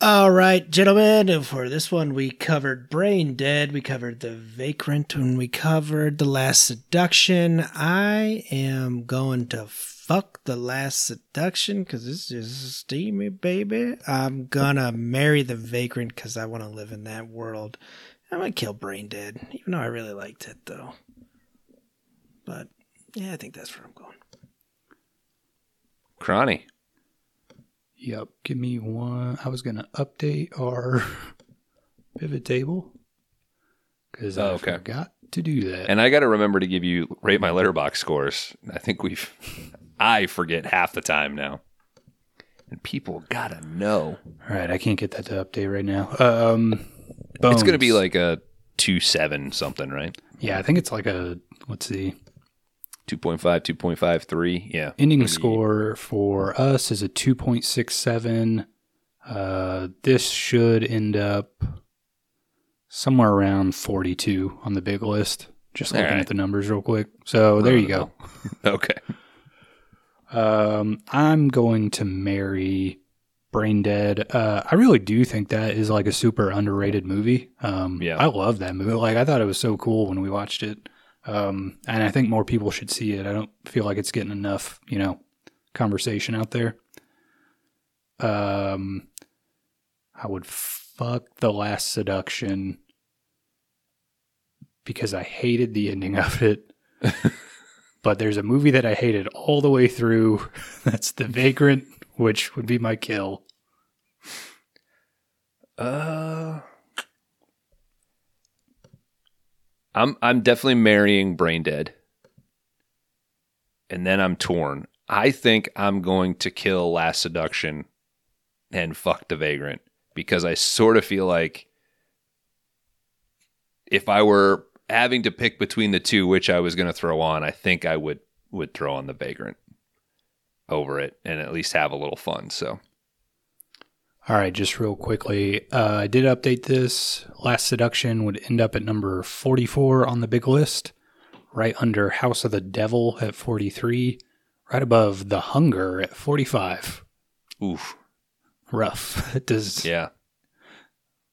[0.02, 1.42] All right, gentlemen.
[1.44, 3.72] For this one, we covered Brain Dead.
[3.72, 7.66] We covered The Vagrant, and we covered The Last Seduction.
[7.74, 13.96] I am going to fuck The Last Seduction because this is steamy, baby.
[14.06, 17.78] I'm gonna marry The Vagrant because I want to live in that world.
[18.30, 20.92] I'm gonna kill Brain Dead, even though I really liked it, though.
[22.46, 22.68] But
[23.16, 24.18] yeah, I think that's where I'm going.
[26.20, 26.68] Cronny.
[27.98, 29.38] Yep, give me one.
[29.44, 31.04] I was gonna update our
[32.20, 32.92] pivot table
[34.12, 34.74] because I Oh, okay.
[34.74, 35.90] forgot to do that.
[35.90, 38.56] And I got to remember to give you rate my letterbox scores.
[38.72, 39.30] I think we've,
[40.00, 41.62] I forget half the time now.
[42.70, 44.18] And people got to know.
[44.50, 46.10] All right, I can't get that to update right now.
[46.20, 46.86] Um,
[47.44, 48.40] It's going to be like a
[48.78, 50.18] 2 7 something, right?
[50.40, 52.14] yeah, I think it's like a let's see.
[53.08, 54.72] 2.5, 2.5, 3.
[54.74, 54.92] Yeah.
[54.98, 58.66] Ending Pretty- score for us is a 2.67.
[59.28, 61.64] Uh, this should end up
[62.90, 65.48] somewhere around 42 on the big list.
[65.74, 66.20] Just looking right.
[66.20, 67.08] at the numbers real quick.
[67.26, 68.12] So there you go.
[68.66, 68.94] Okay.
[70.32, 73.00] Um, I'm going to marry
[73.52, 74.26] Brain Dead.
[74.36, 77.50] Uh, I really do think that is like a super underrated movie.
[77.62, 78.18] Um, Yeah.
[78.18, 78.94] I love that movie.
[78.94, 80.90] Like I thought it was so cool when we watched it.
[81.26, 83.26] Um, and I think more people should see it.
[83.26, 85.20] I don't feel like it's getting enough, you know,
[85.74, 86.78] conversation out there.
[88.20, 89.08] Um,
[90.14, 92.80] I would fuck the last seduction
[94.86, 96.72] because I hated the ending of it.
[98.04, 100.48] but there's a movie that I hated all the way through.
[100.84, 103.44] That's The Vagrant, which would be my kill.
[105.78, 106.62] Uh,
[109.96, 111.94] I'm I'm definitely marrying Brain Dead,
[113.90, 114.88] and then I'm torn.
[115.08, 117.86] I think I'm going to kill Last Seduction
[118.72, 119.82] and fuck the Vagrant
[120.14, 121.68] because I sort of feel like
[123.86, 127.22] if I were having to pick between the two, which I was going to throw
[127.22, 128.20] on, I think I would
[128.52, 129.58] would throw on the Vagrant
[130.68, 132.50] over it and at least have a little fun.
[132.50, 132.80] So
[134.28, 137.26] All right, just real quickly, uh, I did update this.
[137.44, 140.94] Last Seduction would end up at number 44 on the big list,
[141.54, 144.18] right under House of the Devil at 43,
[144.74, 147.06] right above The Hunger at 45.
[147.64, 147.96] oof,
[148.72, 149.36] Rough.
[149.36, 149.86] It does.
[149.86, 150.10] yeah,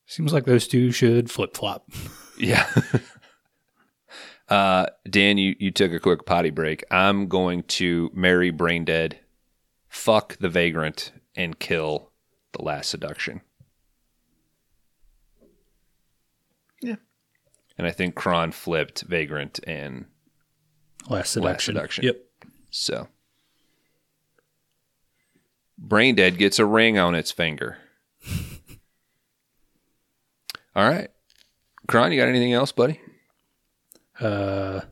[0.04, 1.90] Seems like those two should flip flop.
[2.38, 2.68] Yeah.
[4.50, 6.84] uh, Dan, you, you took a quick potty break.
[6.90, 9.18] I'm going to marry Brain Dead,
[9.88, 12.11] fuck the Vagrant, and kill
[12.52, 13.40] the Last Seduction.
[16.80, 16.96] Yeah.
[17.78, 20.06] And I think Kron flipped Vagrant and
[21.08, 21.74] Last Seduction.
[21.74, 22.04] Seduction.
[22.04, 22.16] Yep.
[22.70, 23.08] so.
[25.78, 27.78] Brain Dead gets a ring on its finger.
[30.76, 31.10] All right.
[31.88, 33.00] Kron, you got anything else, buddy?
[34.20, 34.82] Uh,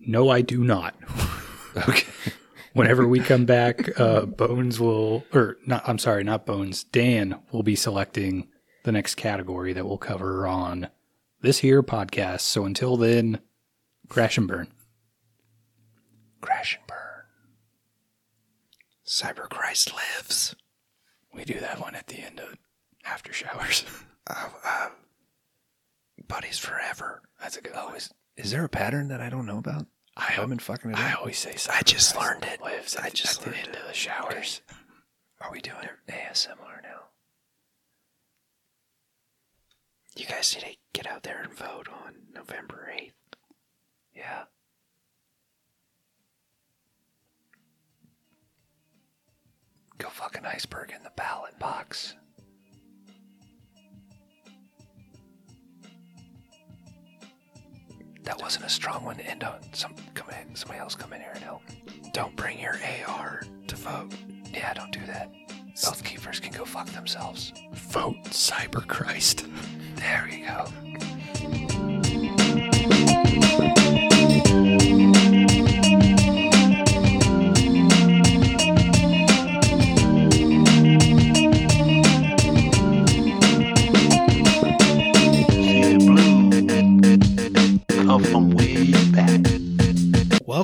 [0.00, 0.94] no, I do not.
[1.76, 2.06] Okay.
[2.74, 7.62] Whenever we come back, uh, Bones will, or not, I'm sorry, not Bones, Dan will
[7.62, 8.48] be selecting
[8.84, 10.88] the next category that we'll cover on
[11.40, 12.40] this here podcast.
[12.40, 13.38] So until then,
[14.08, 14.68] crash and burn.
[16.40, 16.98] Crash and burn.
[19.06, 20.56] Cyber Christ lives.
[21.32, 22.56] We do that one at the end of
[23.04, 23.84] after showers.
[26.28, 27.22] Buddies forever.
[27.40, 27.96] That's a good Oh, one.
[27.96, 29.86] is, is there a pattern that I don't know about?
[30.16, 31.20] I haven't been fucking it I up.
[31.20, 32.60] always say I just learned it.
[32.62, 34.60] Lives I just at the learned of the showers.
[35.40, 37.00] Are we doing ASMR now?
[40.16, 43.10] You guys need to get out there and vote on November 8th.
[44.14, 44.44] Yeah.
[49.98, 52.14] Go fucking iceberg in the ballot box.
[58.24, 59.52] That wasn't a strong one to end on.
[59.52, 61.62] Uh, some come in, somebody else come in here and help.
[62.12, 64.12] Don't bring your AR to vote.
[64.52, 65.30] Yeah, don't do that.
[65.86, 67.52] Oath Keepers can go fuck themselves.
[67.72, 69.46] Vote Cyber Christ.
[69.96, 70.64] There you go.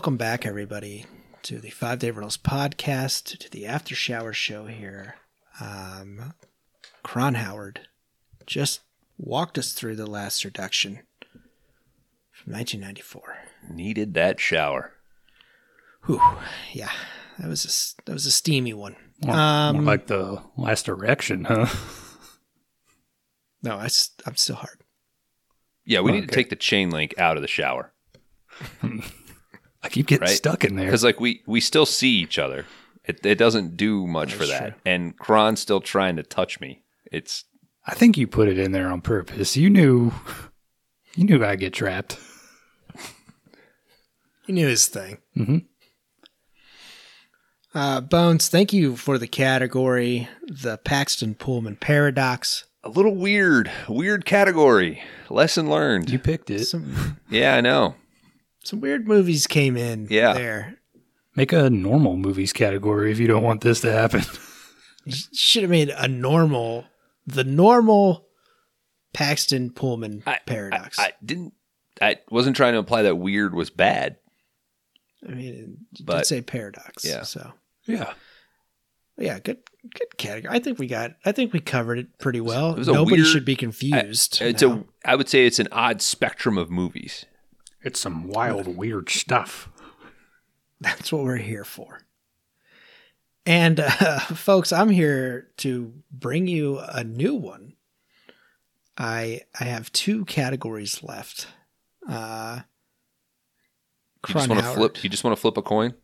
[0.01, 1.05] Welcome back, everybody,
[1.43, 5.17] to the Five Day Rentals podcast, to the After Shower show here.
[5.61, 6.33] Um,
[7.03, 7.81] Kron Howard
[8.47, 8.81] just
[9.19, 11.01] walked us through the Last Seduction
[12.33, 13.37] from 1994.
[13.71, 14.95] Needed that shower.
[16.07, 16.19] Whew,
[16.73, 16.93] yeah,
[17.39, 18.97] that was a, s- that was a steamy one.
[19.23, 21.67] More, Um, more like the last erection, huh?
[23.63, 24.79] No, I'm still hard.
[25.85, 27.93] Yeah, we need to take the chain link out of the shower.
[29.83, 30.37] I keep getting Right?
[30.37, 30.87] stuck in there.
[30.87, 32.67] because like we we still see each other.
[33.05, 34.61] It it doesn't do much for that.
[34.73, 34.81] true.
[34.85, 36.83] And Kron's still trying to touch me.
[37.11, 37.45] It's
[37.87, 39.57] I think you put it in there on purpose.
[39.57, 40.13] You knew,
[41.15, 42.19] you knew I'd get trapped.
[44.47, 45.19] He knew his thing.
[45.37, 45.67] Mhm.
[47.73, 52.65] Uh, Bones, thank you for the category, the Paxton Pullman paradox.
[52.83, 55.03] a little weird, weird category.
[55.29, 56.11] Lesson learned.
[56.11, 56.65] You picked it.
[56.65, 57.95] Some yeah, I know.
[58.71, 60.33] Some weird movies came in Yeah.
[60.35, 60.77] there.
[61.37, 64.23] Make a normal movies category if you don't want this to happen.
[65.33, 66.85] Should have made a normal,
[67.27, 68.27] the normal
[69.13, 70.99] Paxton Pullman I, paradox.
[70.99, 71.55] I, I didn't.
[72.01, 74.17] I wasn't trying to imply that weird was bad.
[75.27, 77.05] I mean, it But- did say paradox.
[77.05, 77.23] yeah.
[77.23, 77.53] So
[77.87, 78.13] Yeah.
[79.19, 79.59] yeah, good
[79.95, 80.55] good category.
[80.55, 81.13] I think we got.
[81.25, 82.73] I think we covered it pretty well.
[82.73, 84.41] it was a Nobody weird- should be confused.
[84.41, 84.85] It's now.
[85.05, 85.11] a.
[85.11, 87.25] I would say it's an odd spectrum of movies.
[87.83, 89.69] It's some wild, weird stuff.
[90.81, 92.01] That's what we're here for.
[93.47, 97.75] And uh, folks, I'm here to bring you a new one.
[98.99, 101.47] I I have two categories left.
[102.09, 102.61] Uh,
[104.29, 105.03] You just want to flip.
[105.05, 105.95] You just want to flip a coin.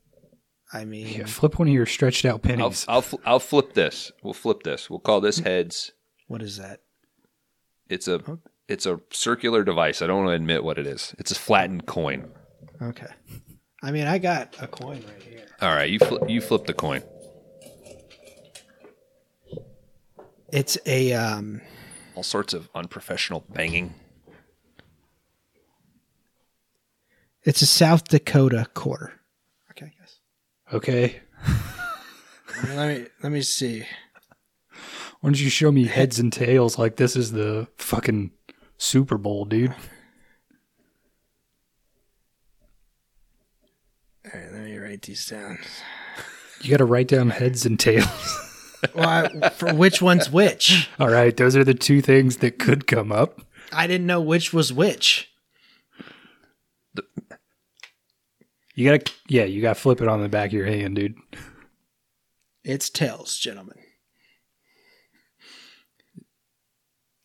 [0.73, 2.85] I mean, Yeah, flip one of your stretched out I'll pennies.
[2.89, 4.11] I'll, fl- I'll flip this.
[4.23, 4.91] We'll flip this.
[4.91, 5.93] We'll call this heads.
[6.27, 6.81] what is that?
[7.89, 8.21] It's a
[8.69, 10.03] It's a circular device.
[10.03, 11.15] I don't want to admit what it is.
[11.19, 12.29] It's a flattened coin.
[12.83, 13.07] Okay.
[13.83, 15.47] I mean, I got a coin right here.
[15.61, 17.03] All right, you flip, you flip the coin.
[20.53, 21.61] It's a um
[22.15, 23.95] All sorts of unprofessional banging.
[27.45, 29.13] it's a South Dakota quarter.
[29.71, 30.19] Okay, yes.
[30.73, 31.21] Okay.
[32.75, 33.81] Let me let me see.
[35.21, 38.31] Why don't you show me heads and tails like this is the fucking
[38.79, 39.75] Super Bowl, dude?
[44.25, 45.59] All right, let me write these down.
[46.63, 48.43] You got to write down heads and tails.
[48.95, 50.91] Well, I, for which one's which?
[51.01, 53.41] All right, those are the two things that could come up.
[53.73, 55.33] I didn't know which was which.
[58.75, 60.97] You got to, yeah, you got to flip it on the back of your hand,
[60.97, 61.17] dude.
[62.63, 63.79] It's tails, gentlemen.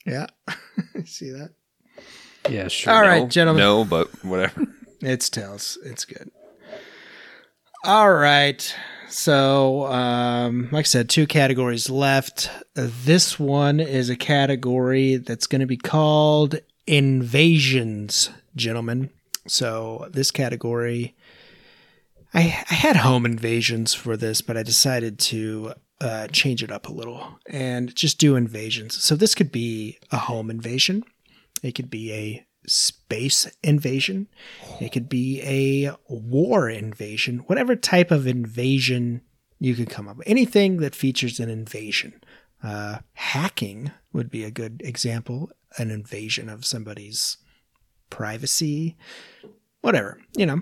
[0.05, 0.27] Yeah.
[1.05, 1.51] see that?
[2.49, 2.93] Yeah, sure.
[2.93, 3.63] All right, No, gentlemen.
[3.63, 4.67] No, but whatever.
[5.03, 5.79] It's tails.
[5.83, 6.29] It's good.
[7.83, 8.75] All right.
[9.09, 12.51] So, um, like I said, two categories left.
[12.75, 19.09] This one is a category that's going to be called invasions, gentlemen.
[19.47, 21.15] So, this category,
[22.31, 26.87] I, I had home invasions for this, but I decided to uh, change it up
[26.87, 29.01] a little and just do invasions.
[29.01, 31.03] So, this could be a home invasion,
[31.61, 34.27] it could be a space invasion,
[34.79, 39.21] it could be a war invasion, whatever type of invasion
[39.59, 40.27] you could come up with.
[40.27, 42.21] Anything that features an invasion.
[42.63, 45.49] Uh, hacking would be a good example,
[45.79, 47.37] an invasion of somebody's
[48.11, 48.95] privacy,
[49.81, 50.61] whatever, you know,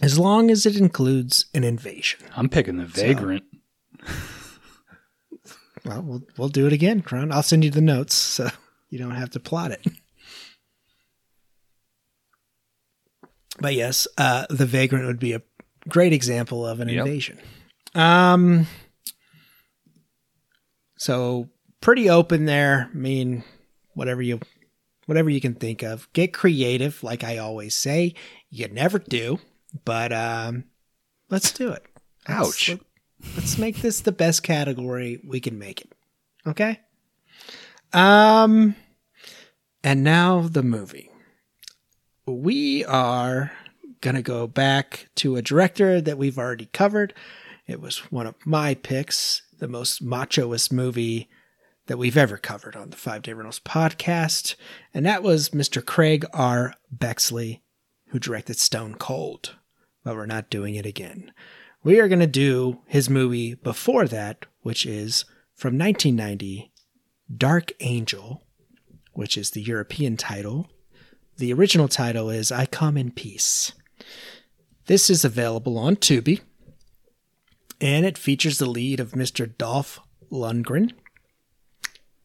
[0.00, 2.20] as long as it includes an invasion.
[2.36, 3.42] I'm picking the Vagrant.
[5.88, 7.32] Well, we'll, we'll do it again, Kron.
[7.32, 8.48] I'll send you the notes so
[8.90, 9.86] you don't have to plot it.
[13.60, 15.42] But yes, uh, the vagrant would be a
[15.88, 16.98] great example of an Yep.
[17.06, 17.38] invasion.
[17.94, 18.66] Um,
[20.96, 21.48] so
[21.80, 22.88] pretty open there.
[22.92, 23.42] I mean,
[23.94, 24.40] whatever you,
[25.06, 26.12] whatever you can think of.
[26.12, 28.14] Get creative, like I always say.
[28.50, 29.40] You never do,
[29.84, 30.64] but um,
[31.30, 31.84] let's do it.
[32.28, 32.68] Let's- Ouch.
[32.68, 32.80] let-
[33.36, 35.92] let's make this the best category we can make it.
[36.46, 36.80] Okay.
[37.92, 38.74] Um,
[39.82, 41.10] and now the movie.
[42.26, 43.52] We are
[44.00, 47.14] gonna go back to a director that we've already covered.
[47.66, 51.28] It was one of my picks, the most machoist movie
[51.86, 54.54] that we've ever covered on the Five Day Rentals podcast,
[54.92, 55.84] and that was Mr.
[55.84, 56.74] Craig R.
[56.94, 57.60] Baxley,
[58.08, 59.56] who directed Stone Cold.
[60.04, 61.32] But we're not doing it again.
[61.88, 66.70] We are going to do his movie before that, which is from 1990,
[67.34, 68.42] Dark Angel,
[69.14, 70.68] which is the European title.
[71.38, 73.72] The original title is I Come in Peace.
[74.84, 76.42] This is available on Tubi,
[77.80, 79.50] and it features the lead of Mr.
[79.56, 79.98] Dolph
[80.30, 80.92] Lundgren.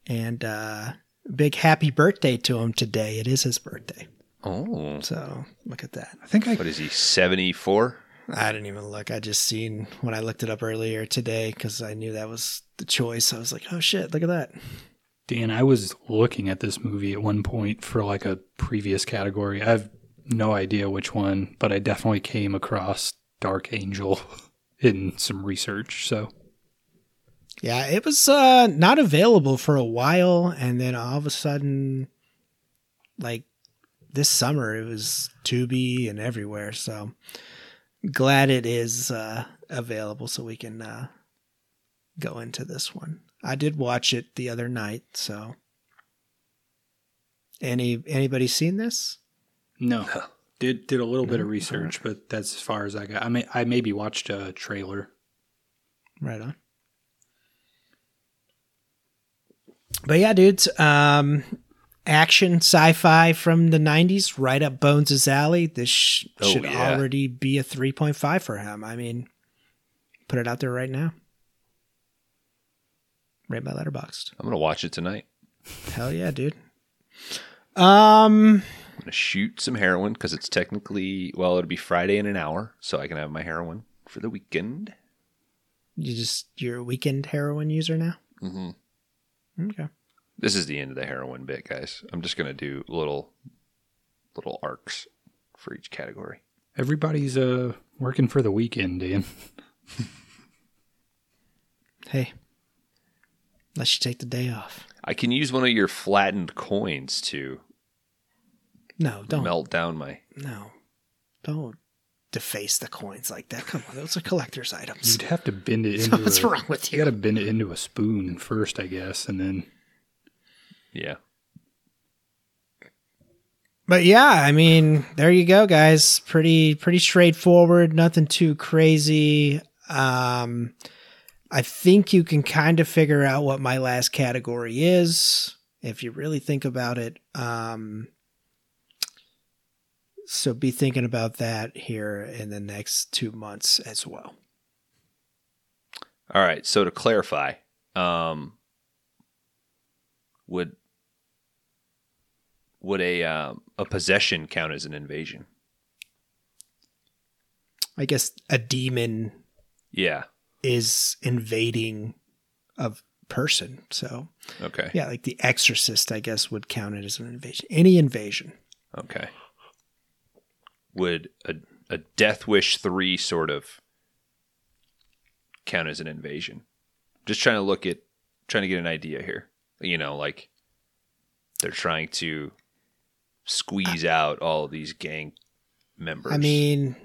[0.05, 0.91] And uh,
[1.33, 3.17] big happy birthday to him today.
[3.17, 4.09] It is his birthday.
[4.43, 6.17] Oh, So look at that.
[6.21, 6.89] I think I what is he?
[6.89, 8.02] Seventy four.
[8.29, 9.11] I didn't even look.
[9.11, 12.61] I just seen when I looked it up earlier today because I knew that was
[12.77, 13.33] the choice.
[13.33, 14.51] I was like, oh shit, look at that.
[15.27, 19.61] Dan, I was looking at this movie at one point for like a previous category.
[19.61, 19.89] I have
[20.25, 24.19] no idea which one, but I definitely came across Dark Angel
[24.79, 26.07] in some research.
[26.07, 26.29] So
[27.61, 32.07] Yeah, it was uh, not available for a while, and then all of a sudden,
[33.19, 33.43] like
[34.11, 36.71] this summer, it was Tubi and everywhere.
[36.71, 37.11] So
[38.11, 41.07] glad it is uh, available, so we can uh,
[42.19, 43.21] go into this one.
[43.43, 45.03] I did watch it the other night.
[45.13, 45.55] So
[47.61, 49.17] any anybody seen this?
[49.79, 50.07] no,
[50.59, 53.23] did did a little bit of research, but that's as far as I got.
[53.23, 55.09] I may I maybe watched a trailer.
[56.21, 56.55] Right on.
[60.05, 61.43] But yeah, dudes, um,
[62.05, 65.67] action sci-fi from the '90s, right up Bones' alley.
[65.67, 66.91] This sh- Oh, should yeah.
[66.93, 68.83] already be a 3.5 for him.
[68.83, 69.27] I mean,
[70.27, 71.13] put it out there right now.
[73.49, 75.25] Right by Letterboxd I'm gonna watch it tonight.
[75.91, 76.55] Hell yeah, dude.
[77.75, 78.63] Um,
[78.95, 82.73] I'm gonna shoot some heroin because it's technically well, it'll be Friday in an hour,
[82.79, 84.93] so I can have my heroin for the weekend.
[85.95, 88.15] you just you're a weekend heroin user now.
[88.41, 88.69] mm-hmm
[89.69, 89.87] Okay.
[90.37, 92.03] This is the end of the heroin bit, guys.
[92.11, 93.31] I'm just gonna do little
[94.35, 95.07] little arcs
[95.57, 96.41] for each category.
[96.77, 99.23] Everybody's uh working for the weekend, Dan.
[102.09, 102.33] Hey,
[103.75, 104.85] unless you take the day off.
[105.03, 107.61] I can use one of your flattened coins to
[108.99, 109.43] No, don't.
[109.43, 110.19] melt down my.
[110.35, 110.71] No,
[111.43, 111.75] don't
[112.31, 113.65] deface the coins like that.
[113.65, 115.13] Come on, those are collector's items.
[115.13, 116.17] You'd have to bend it into.
[116.17, 117.03] What's a, wrong with You you?
[117.05, 119.63] got to bend it into a spoon first, I guess, and then
[120.93, 121.15] Yeah.
[123.87, 126.19] But yeah, I mean, there you go, guys.
[126.21, 127.93] Pretty pretty straightforward.
[127.93, 129.61] Nothing too crazy.
[129.89, 130.73] Um,
[131.51, 136.11] I think you can kind of figure out what my last category is if you
[136.11, 137.19] really think about it.
[137.35, 138.07] Um,
[140.25, 144.33] so be thinking about that here in the next two months as well.
[146.33, 146.65] All right.
[146.65, 147.53] So to clarify,
[147.95, 148.53] um,
[150.47, 150.75] would
[152.83, 155.45] would a um, a possession count as an invasion?
[157.97, 159.31] I guess a demon
[159.91, 160.23] Yeah.
[160.63, 162.15] is invading
[162.77, 162.95] a
[163.29, 163.83] person.
[163.91, 164.29] So
[164.61, 164.89] Okay.
[164.93, 167.65] yeah, like the exorcist, I guess, would count it as an invasion.
[167.69, 168.53] Any invasion.
[168.97, 169.29] Okay.
[170.93, 171.55] Would a
[171.89, 173.79] a Death Wish three sort of
[175.65, 176.63] count as an invasion?
[177.25, 177.99] Just trying to look at,
[178.47, 179.49] trying to get an idea here.
[179.81, 180.49] You know, like
[181.61, 182.51] they're trying to
[183.45, 185.33] squeeze out all of these gang
[185.97, 186.31] members.
[186.31, 186.95] I mean,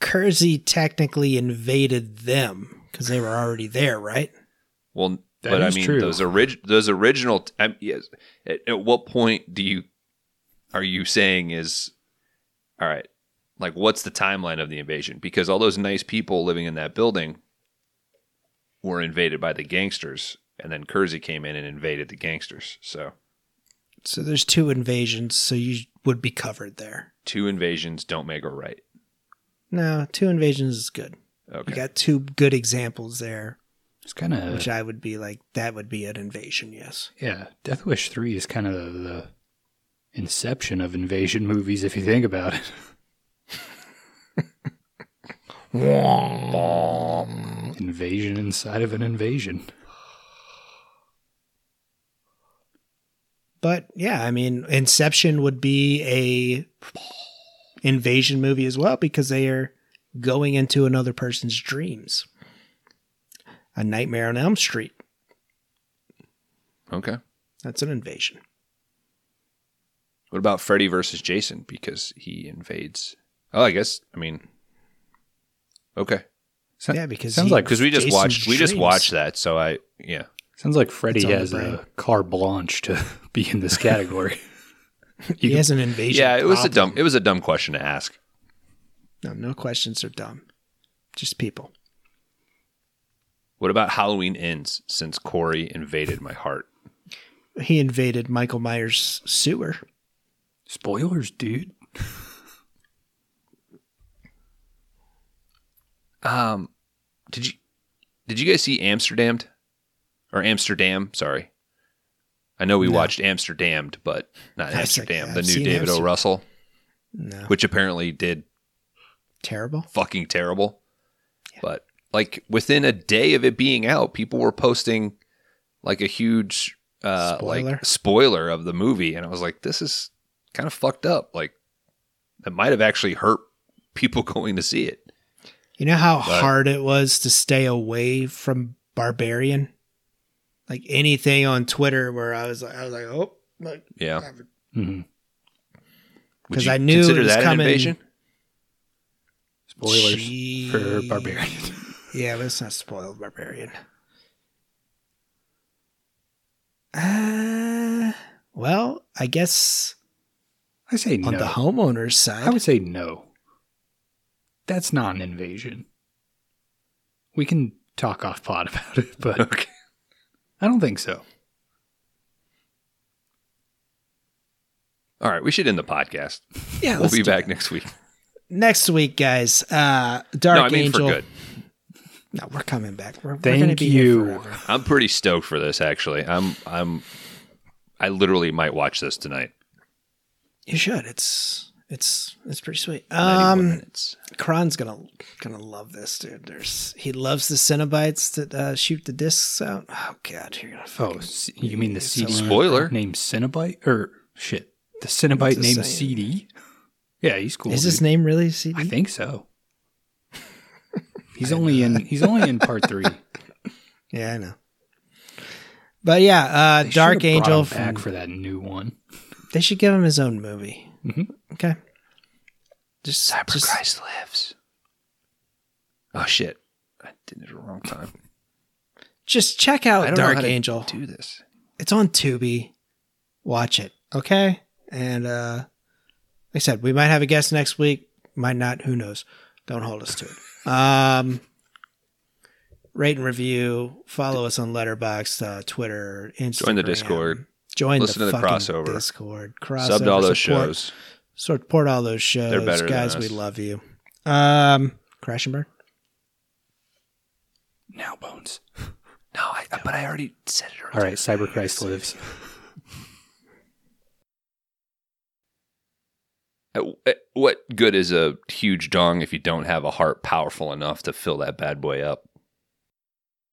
[0.00, 4.30] Kersey technically invaded them because they were already there, right?
[4.94, 6.00] well, That but I mean, true.
[6.00, 7.46] those orig- those original.
[7.58, 8.08] I, yes.
[8.46, 9.84] At, at what point do you
[10.74, 11.90] are you saying is
[12.80, 13.06] all right?
[13.60, 15.18] Like, what's the timeline of the invasion?
[15.18, 17.38] Because all those nice people living in that building
[18.84, 22.78] were invaded by the gangsters, and then Kersey came in and invaded the gangsters.
[22.80, 23.12] So
[24.04, 27.12] So there's two invasions, so you would be covered there.
[27.24, 28.80] two invasions don't make a right.
[29.70, 31.16] No, two invasions is good.
[31.52, 31.72] Okay.
[31.72, 33.58] You got two good examples there,
[34.08, 37.10] it's kind of which I would be like, that would be an invasion, yes.
[37.20, 37.48] yeah.
[37.62, 39.28] Death Wish three is kind of the
[40.14, 42.72] inception of invasion movies, if you think about it.
[47.78, 49.64] Invasion inside of an invasion.
[53.60, 56.66] But yeah, I mean, Inception would be a
[57.82, 59.72] invasion movie as well because they are
[60.20, 62.26] going into another person's dreams.
[63.76, 64.92] A Nightmare on Elm Street.
[66.92, 67.16] Okay.
[67.62, 68.38] That's an invasion.
[70.30, 71.64] What about Freddy versus Jason?
[71.66, 73.16] Because he invades.
[73.52, 74.00] Oh, I guess.
[74.14, 74.46] I mean.
[75.96, 76.22] Okay.
[76.78, 78.46] So- Yeah, because sounds he- like Because we just Jason's watched.
[78.46, 79.36] We just watched that.
[79.36, 79.78] So I.
[79.98, 80.24] Yeah.
[80.58, 84.38] Sounds like Freddy It's on the has a carte blanche to be in this category.
[85.36, 86.22] He has an invasion.
[86.22, 86.36] Yeah.
[86.36, 86.92] It was a dumb.
[86.94, 88.16] It was a dumb question to ask.
[89.24, 90.42] No, no questions are dumb.
[91.16, 91.72] Just people.
[93.58, 96.68] What about Halloween ends since Corey invaded my heart?
[97.60, 99.74] He invaded Michael Myers' sewer.
[100.68, 101.72] Spoilers, dude.
[106.22, 106.68] Um,
[107.30, 107.52] did you
[108.26, 109.38] did you guys see Amsterdam
[110.32, 111.10] or Amsterdam?
[111.14, 111.50] Sorry,
[112.58, 112.94] I know we No.
[112.94, 115.28] watched Amsterdam, but not like, Amsterdam.
[115.30, 116.00] I've the new David O.
[116.00, 116.42] Russell,
[117.12, 117.38] No.
[117.48, 118.44] which apparently did
[119.42, 119.82] Terrible.
[119.82, 120.80] fucking terrible.
[121.62, 125.12] But like within a day of it being out, people were posting
[125.82, 127.70] like a huge uh Spoiler?
[127.72, 130.10] like spoiler of the movie and I was like this is
[130.52, 131.30] kind of fucked up.
[131.34, 131.52] Like
[132.40, 133.38] that might have actually hurt
[133.94, 135.12] people going to see it.
[135.78, 139.72] You know how But- hard it was to stay away from Barbarian?
[140.68, 144.20] Like anything on Twitter where I was like, I was like, oh, like, Yeah.
[144.74, 145.00] hmm
[146.48, 147.96] Would 'Cause you I knew it was that coming- an invasion?
[149.68, 150.70] Spoilers Gee.
[150.70, 151.48] for Barbarian.
[152.14, 153.70] Yeah, but it's not spoiled Barbarian.
[156.94, 158.12] Uh,
[158.54, 159.94] well, I guess
[160.90, 161.38] I say on no.
[161.38, 163.24] the homeowner's side, I would say no.
[164.66, 165.84] That's not an invasion.
[167.36, 169.66] We can talk off pod about it, but Okay.
[170.60, 171.22] I don't think so.
[175.20, 176.40] All right, we should end the podcast.
[176.82, 177.48] yeah, We'll let's be do back it.
[177.48, 177.84] next week.
[178.48, 179.62] next week, guys.
[179.64, 181.08] Uh, Dark no, I mean Angel.
[181.08, 181.24] for good.
[182.32, 183.16] No, we're coming back.
[183.24, 184.24] We're, we're Thank gonna be you.
[184.24, 184.58] Here forever.
[184.68, 186.24] I'm pretty stoked for this actually.
[186.24, 187.02] I'm I'm
[187.98, 189.52] I literally might watch this tonight.
[190.66, 191.06] You should.
[191.06, 193.06] It's it's it's pretty sweet.
[193.10, 194.16] Um, minutes.
[194.36, 194.98] Kron's gonna
[195.40, 196.44] gonna love this, dude.
[196.46, 199.86] There's he loves the Cenobites that uh, shoot the discs out.
[199.88, 202.88] Oh god, you're gonna Oh, c- you mean the CD Spoiler.
[202.90, 204.72] named Cenobite or shit?
[205.00, 205.84] The Cenobite the named same.
[205.84, 206.48] CD.
[207.20, 207.72] Yeah, he's cool.
[207.72, 208.80] Is his name really CD?
[208.80, 209.46] I think so.
[211.36, 212.04] He's only in.
[212.04, 213.04] He's only in part three.
[214.10, 214.54] Yeah, I know.
[216.02, 217.60] But yeah, uh, They Dark Angel.
[217.60, 218.92] him From, back for that new one.
[219.52, 220.87] they should give him his own movie.
[221.08, 221.28] Mhm.
[221.54, 221.76] Okay.
[223.04, 224.54] Just, Cyber just Christ lives.
[226.14, 226.58] Oh shit!
[227.02, 228.12] I did it at the wrong time.
[229.26, 230.82] just check I out Dark Angel.
[230.82, 231.42] Do this.
[231.78, 232.72] It's on Tubi.
[233.44, 233.92] Watch it.
[234.14, 234.60] Okay.
[234.90, 238.08] And uh, like I said, we might have a guest next week.
[238.34, 238.82] Might not.
[238.82, 239.24] Who knows?
[239.66, 240.32] Don't hold us to it.
[240.66, 241.40] Um,
[242.92, 244.02] rate and review.
[244.06, 246.66] Follow us on Letterboxd, uh, Twitter, Instagram.
[246.66, 247.46] Join the Discord.
[247.76, 248.86] Join Listen the, to the fucking crossover.
[248.86, 249.54] Discord.
[249.62, 249.86] Crossover.
[249.86, 250.92] Sub to all those support, shows.
[251.34, 252.50] Support all those shows.
[252.50, 253.80] They're better than Guys, we love you.
[254.26, 255.66] Um, Crash and Burn.
[257.90, 258.60] Now bones.
[259.34, 260.96] No, I, but I already said it.
[260.96, 262.16] All right, Cyber Christ lives.
[266.74, 270.72] Uh, uh, What good is a huge dong if you don't have a heart powerful
[270.72, 272.28] enough to fill that bad boy up?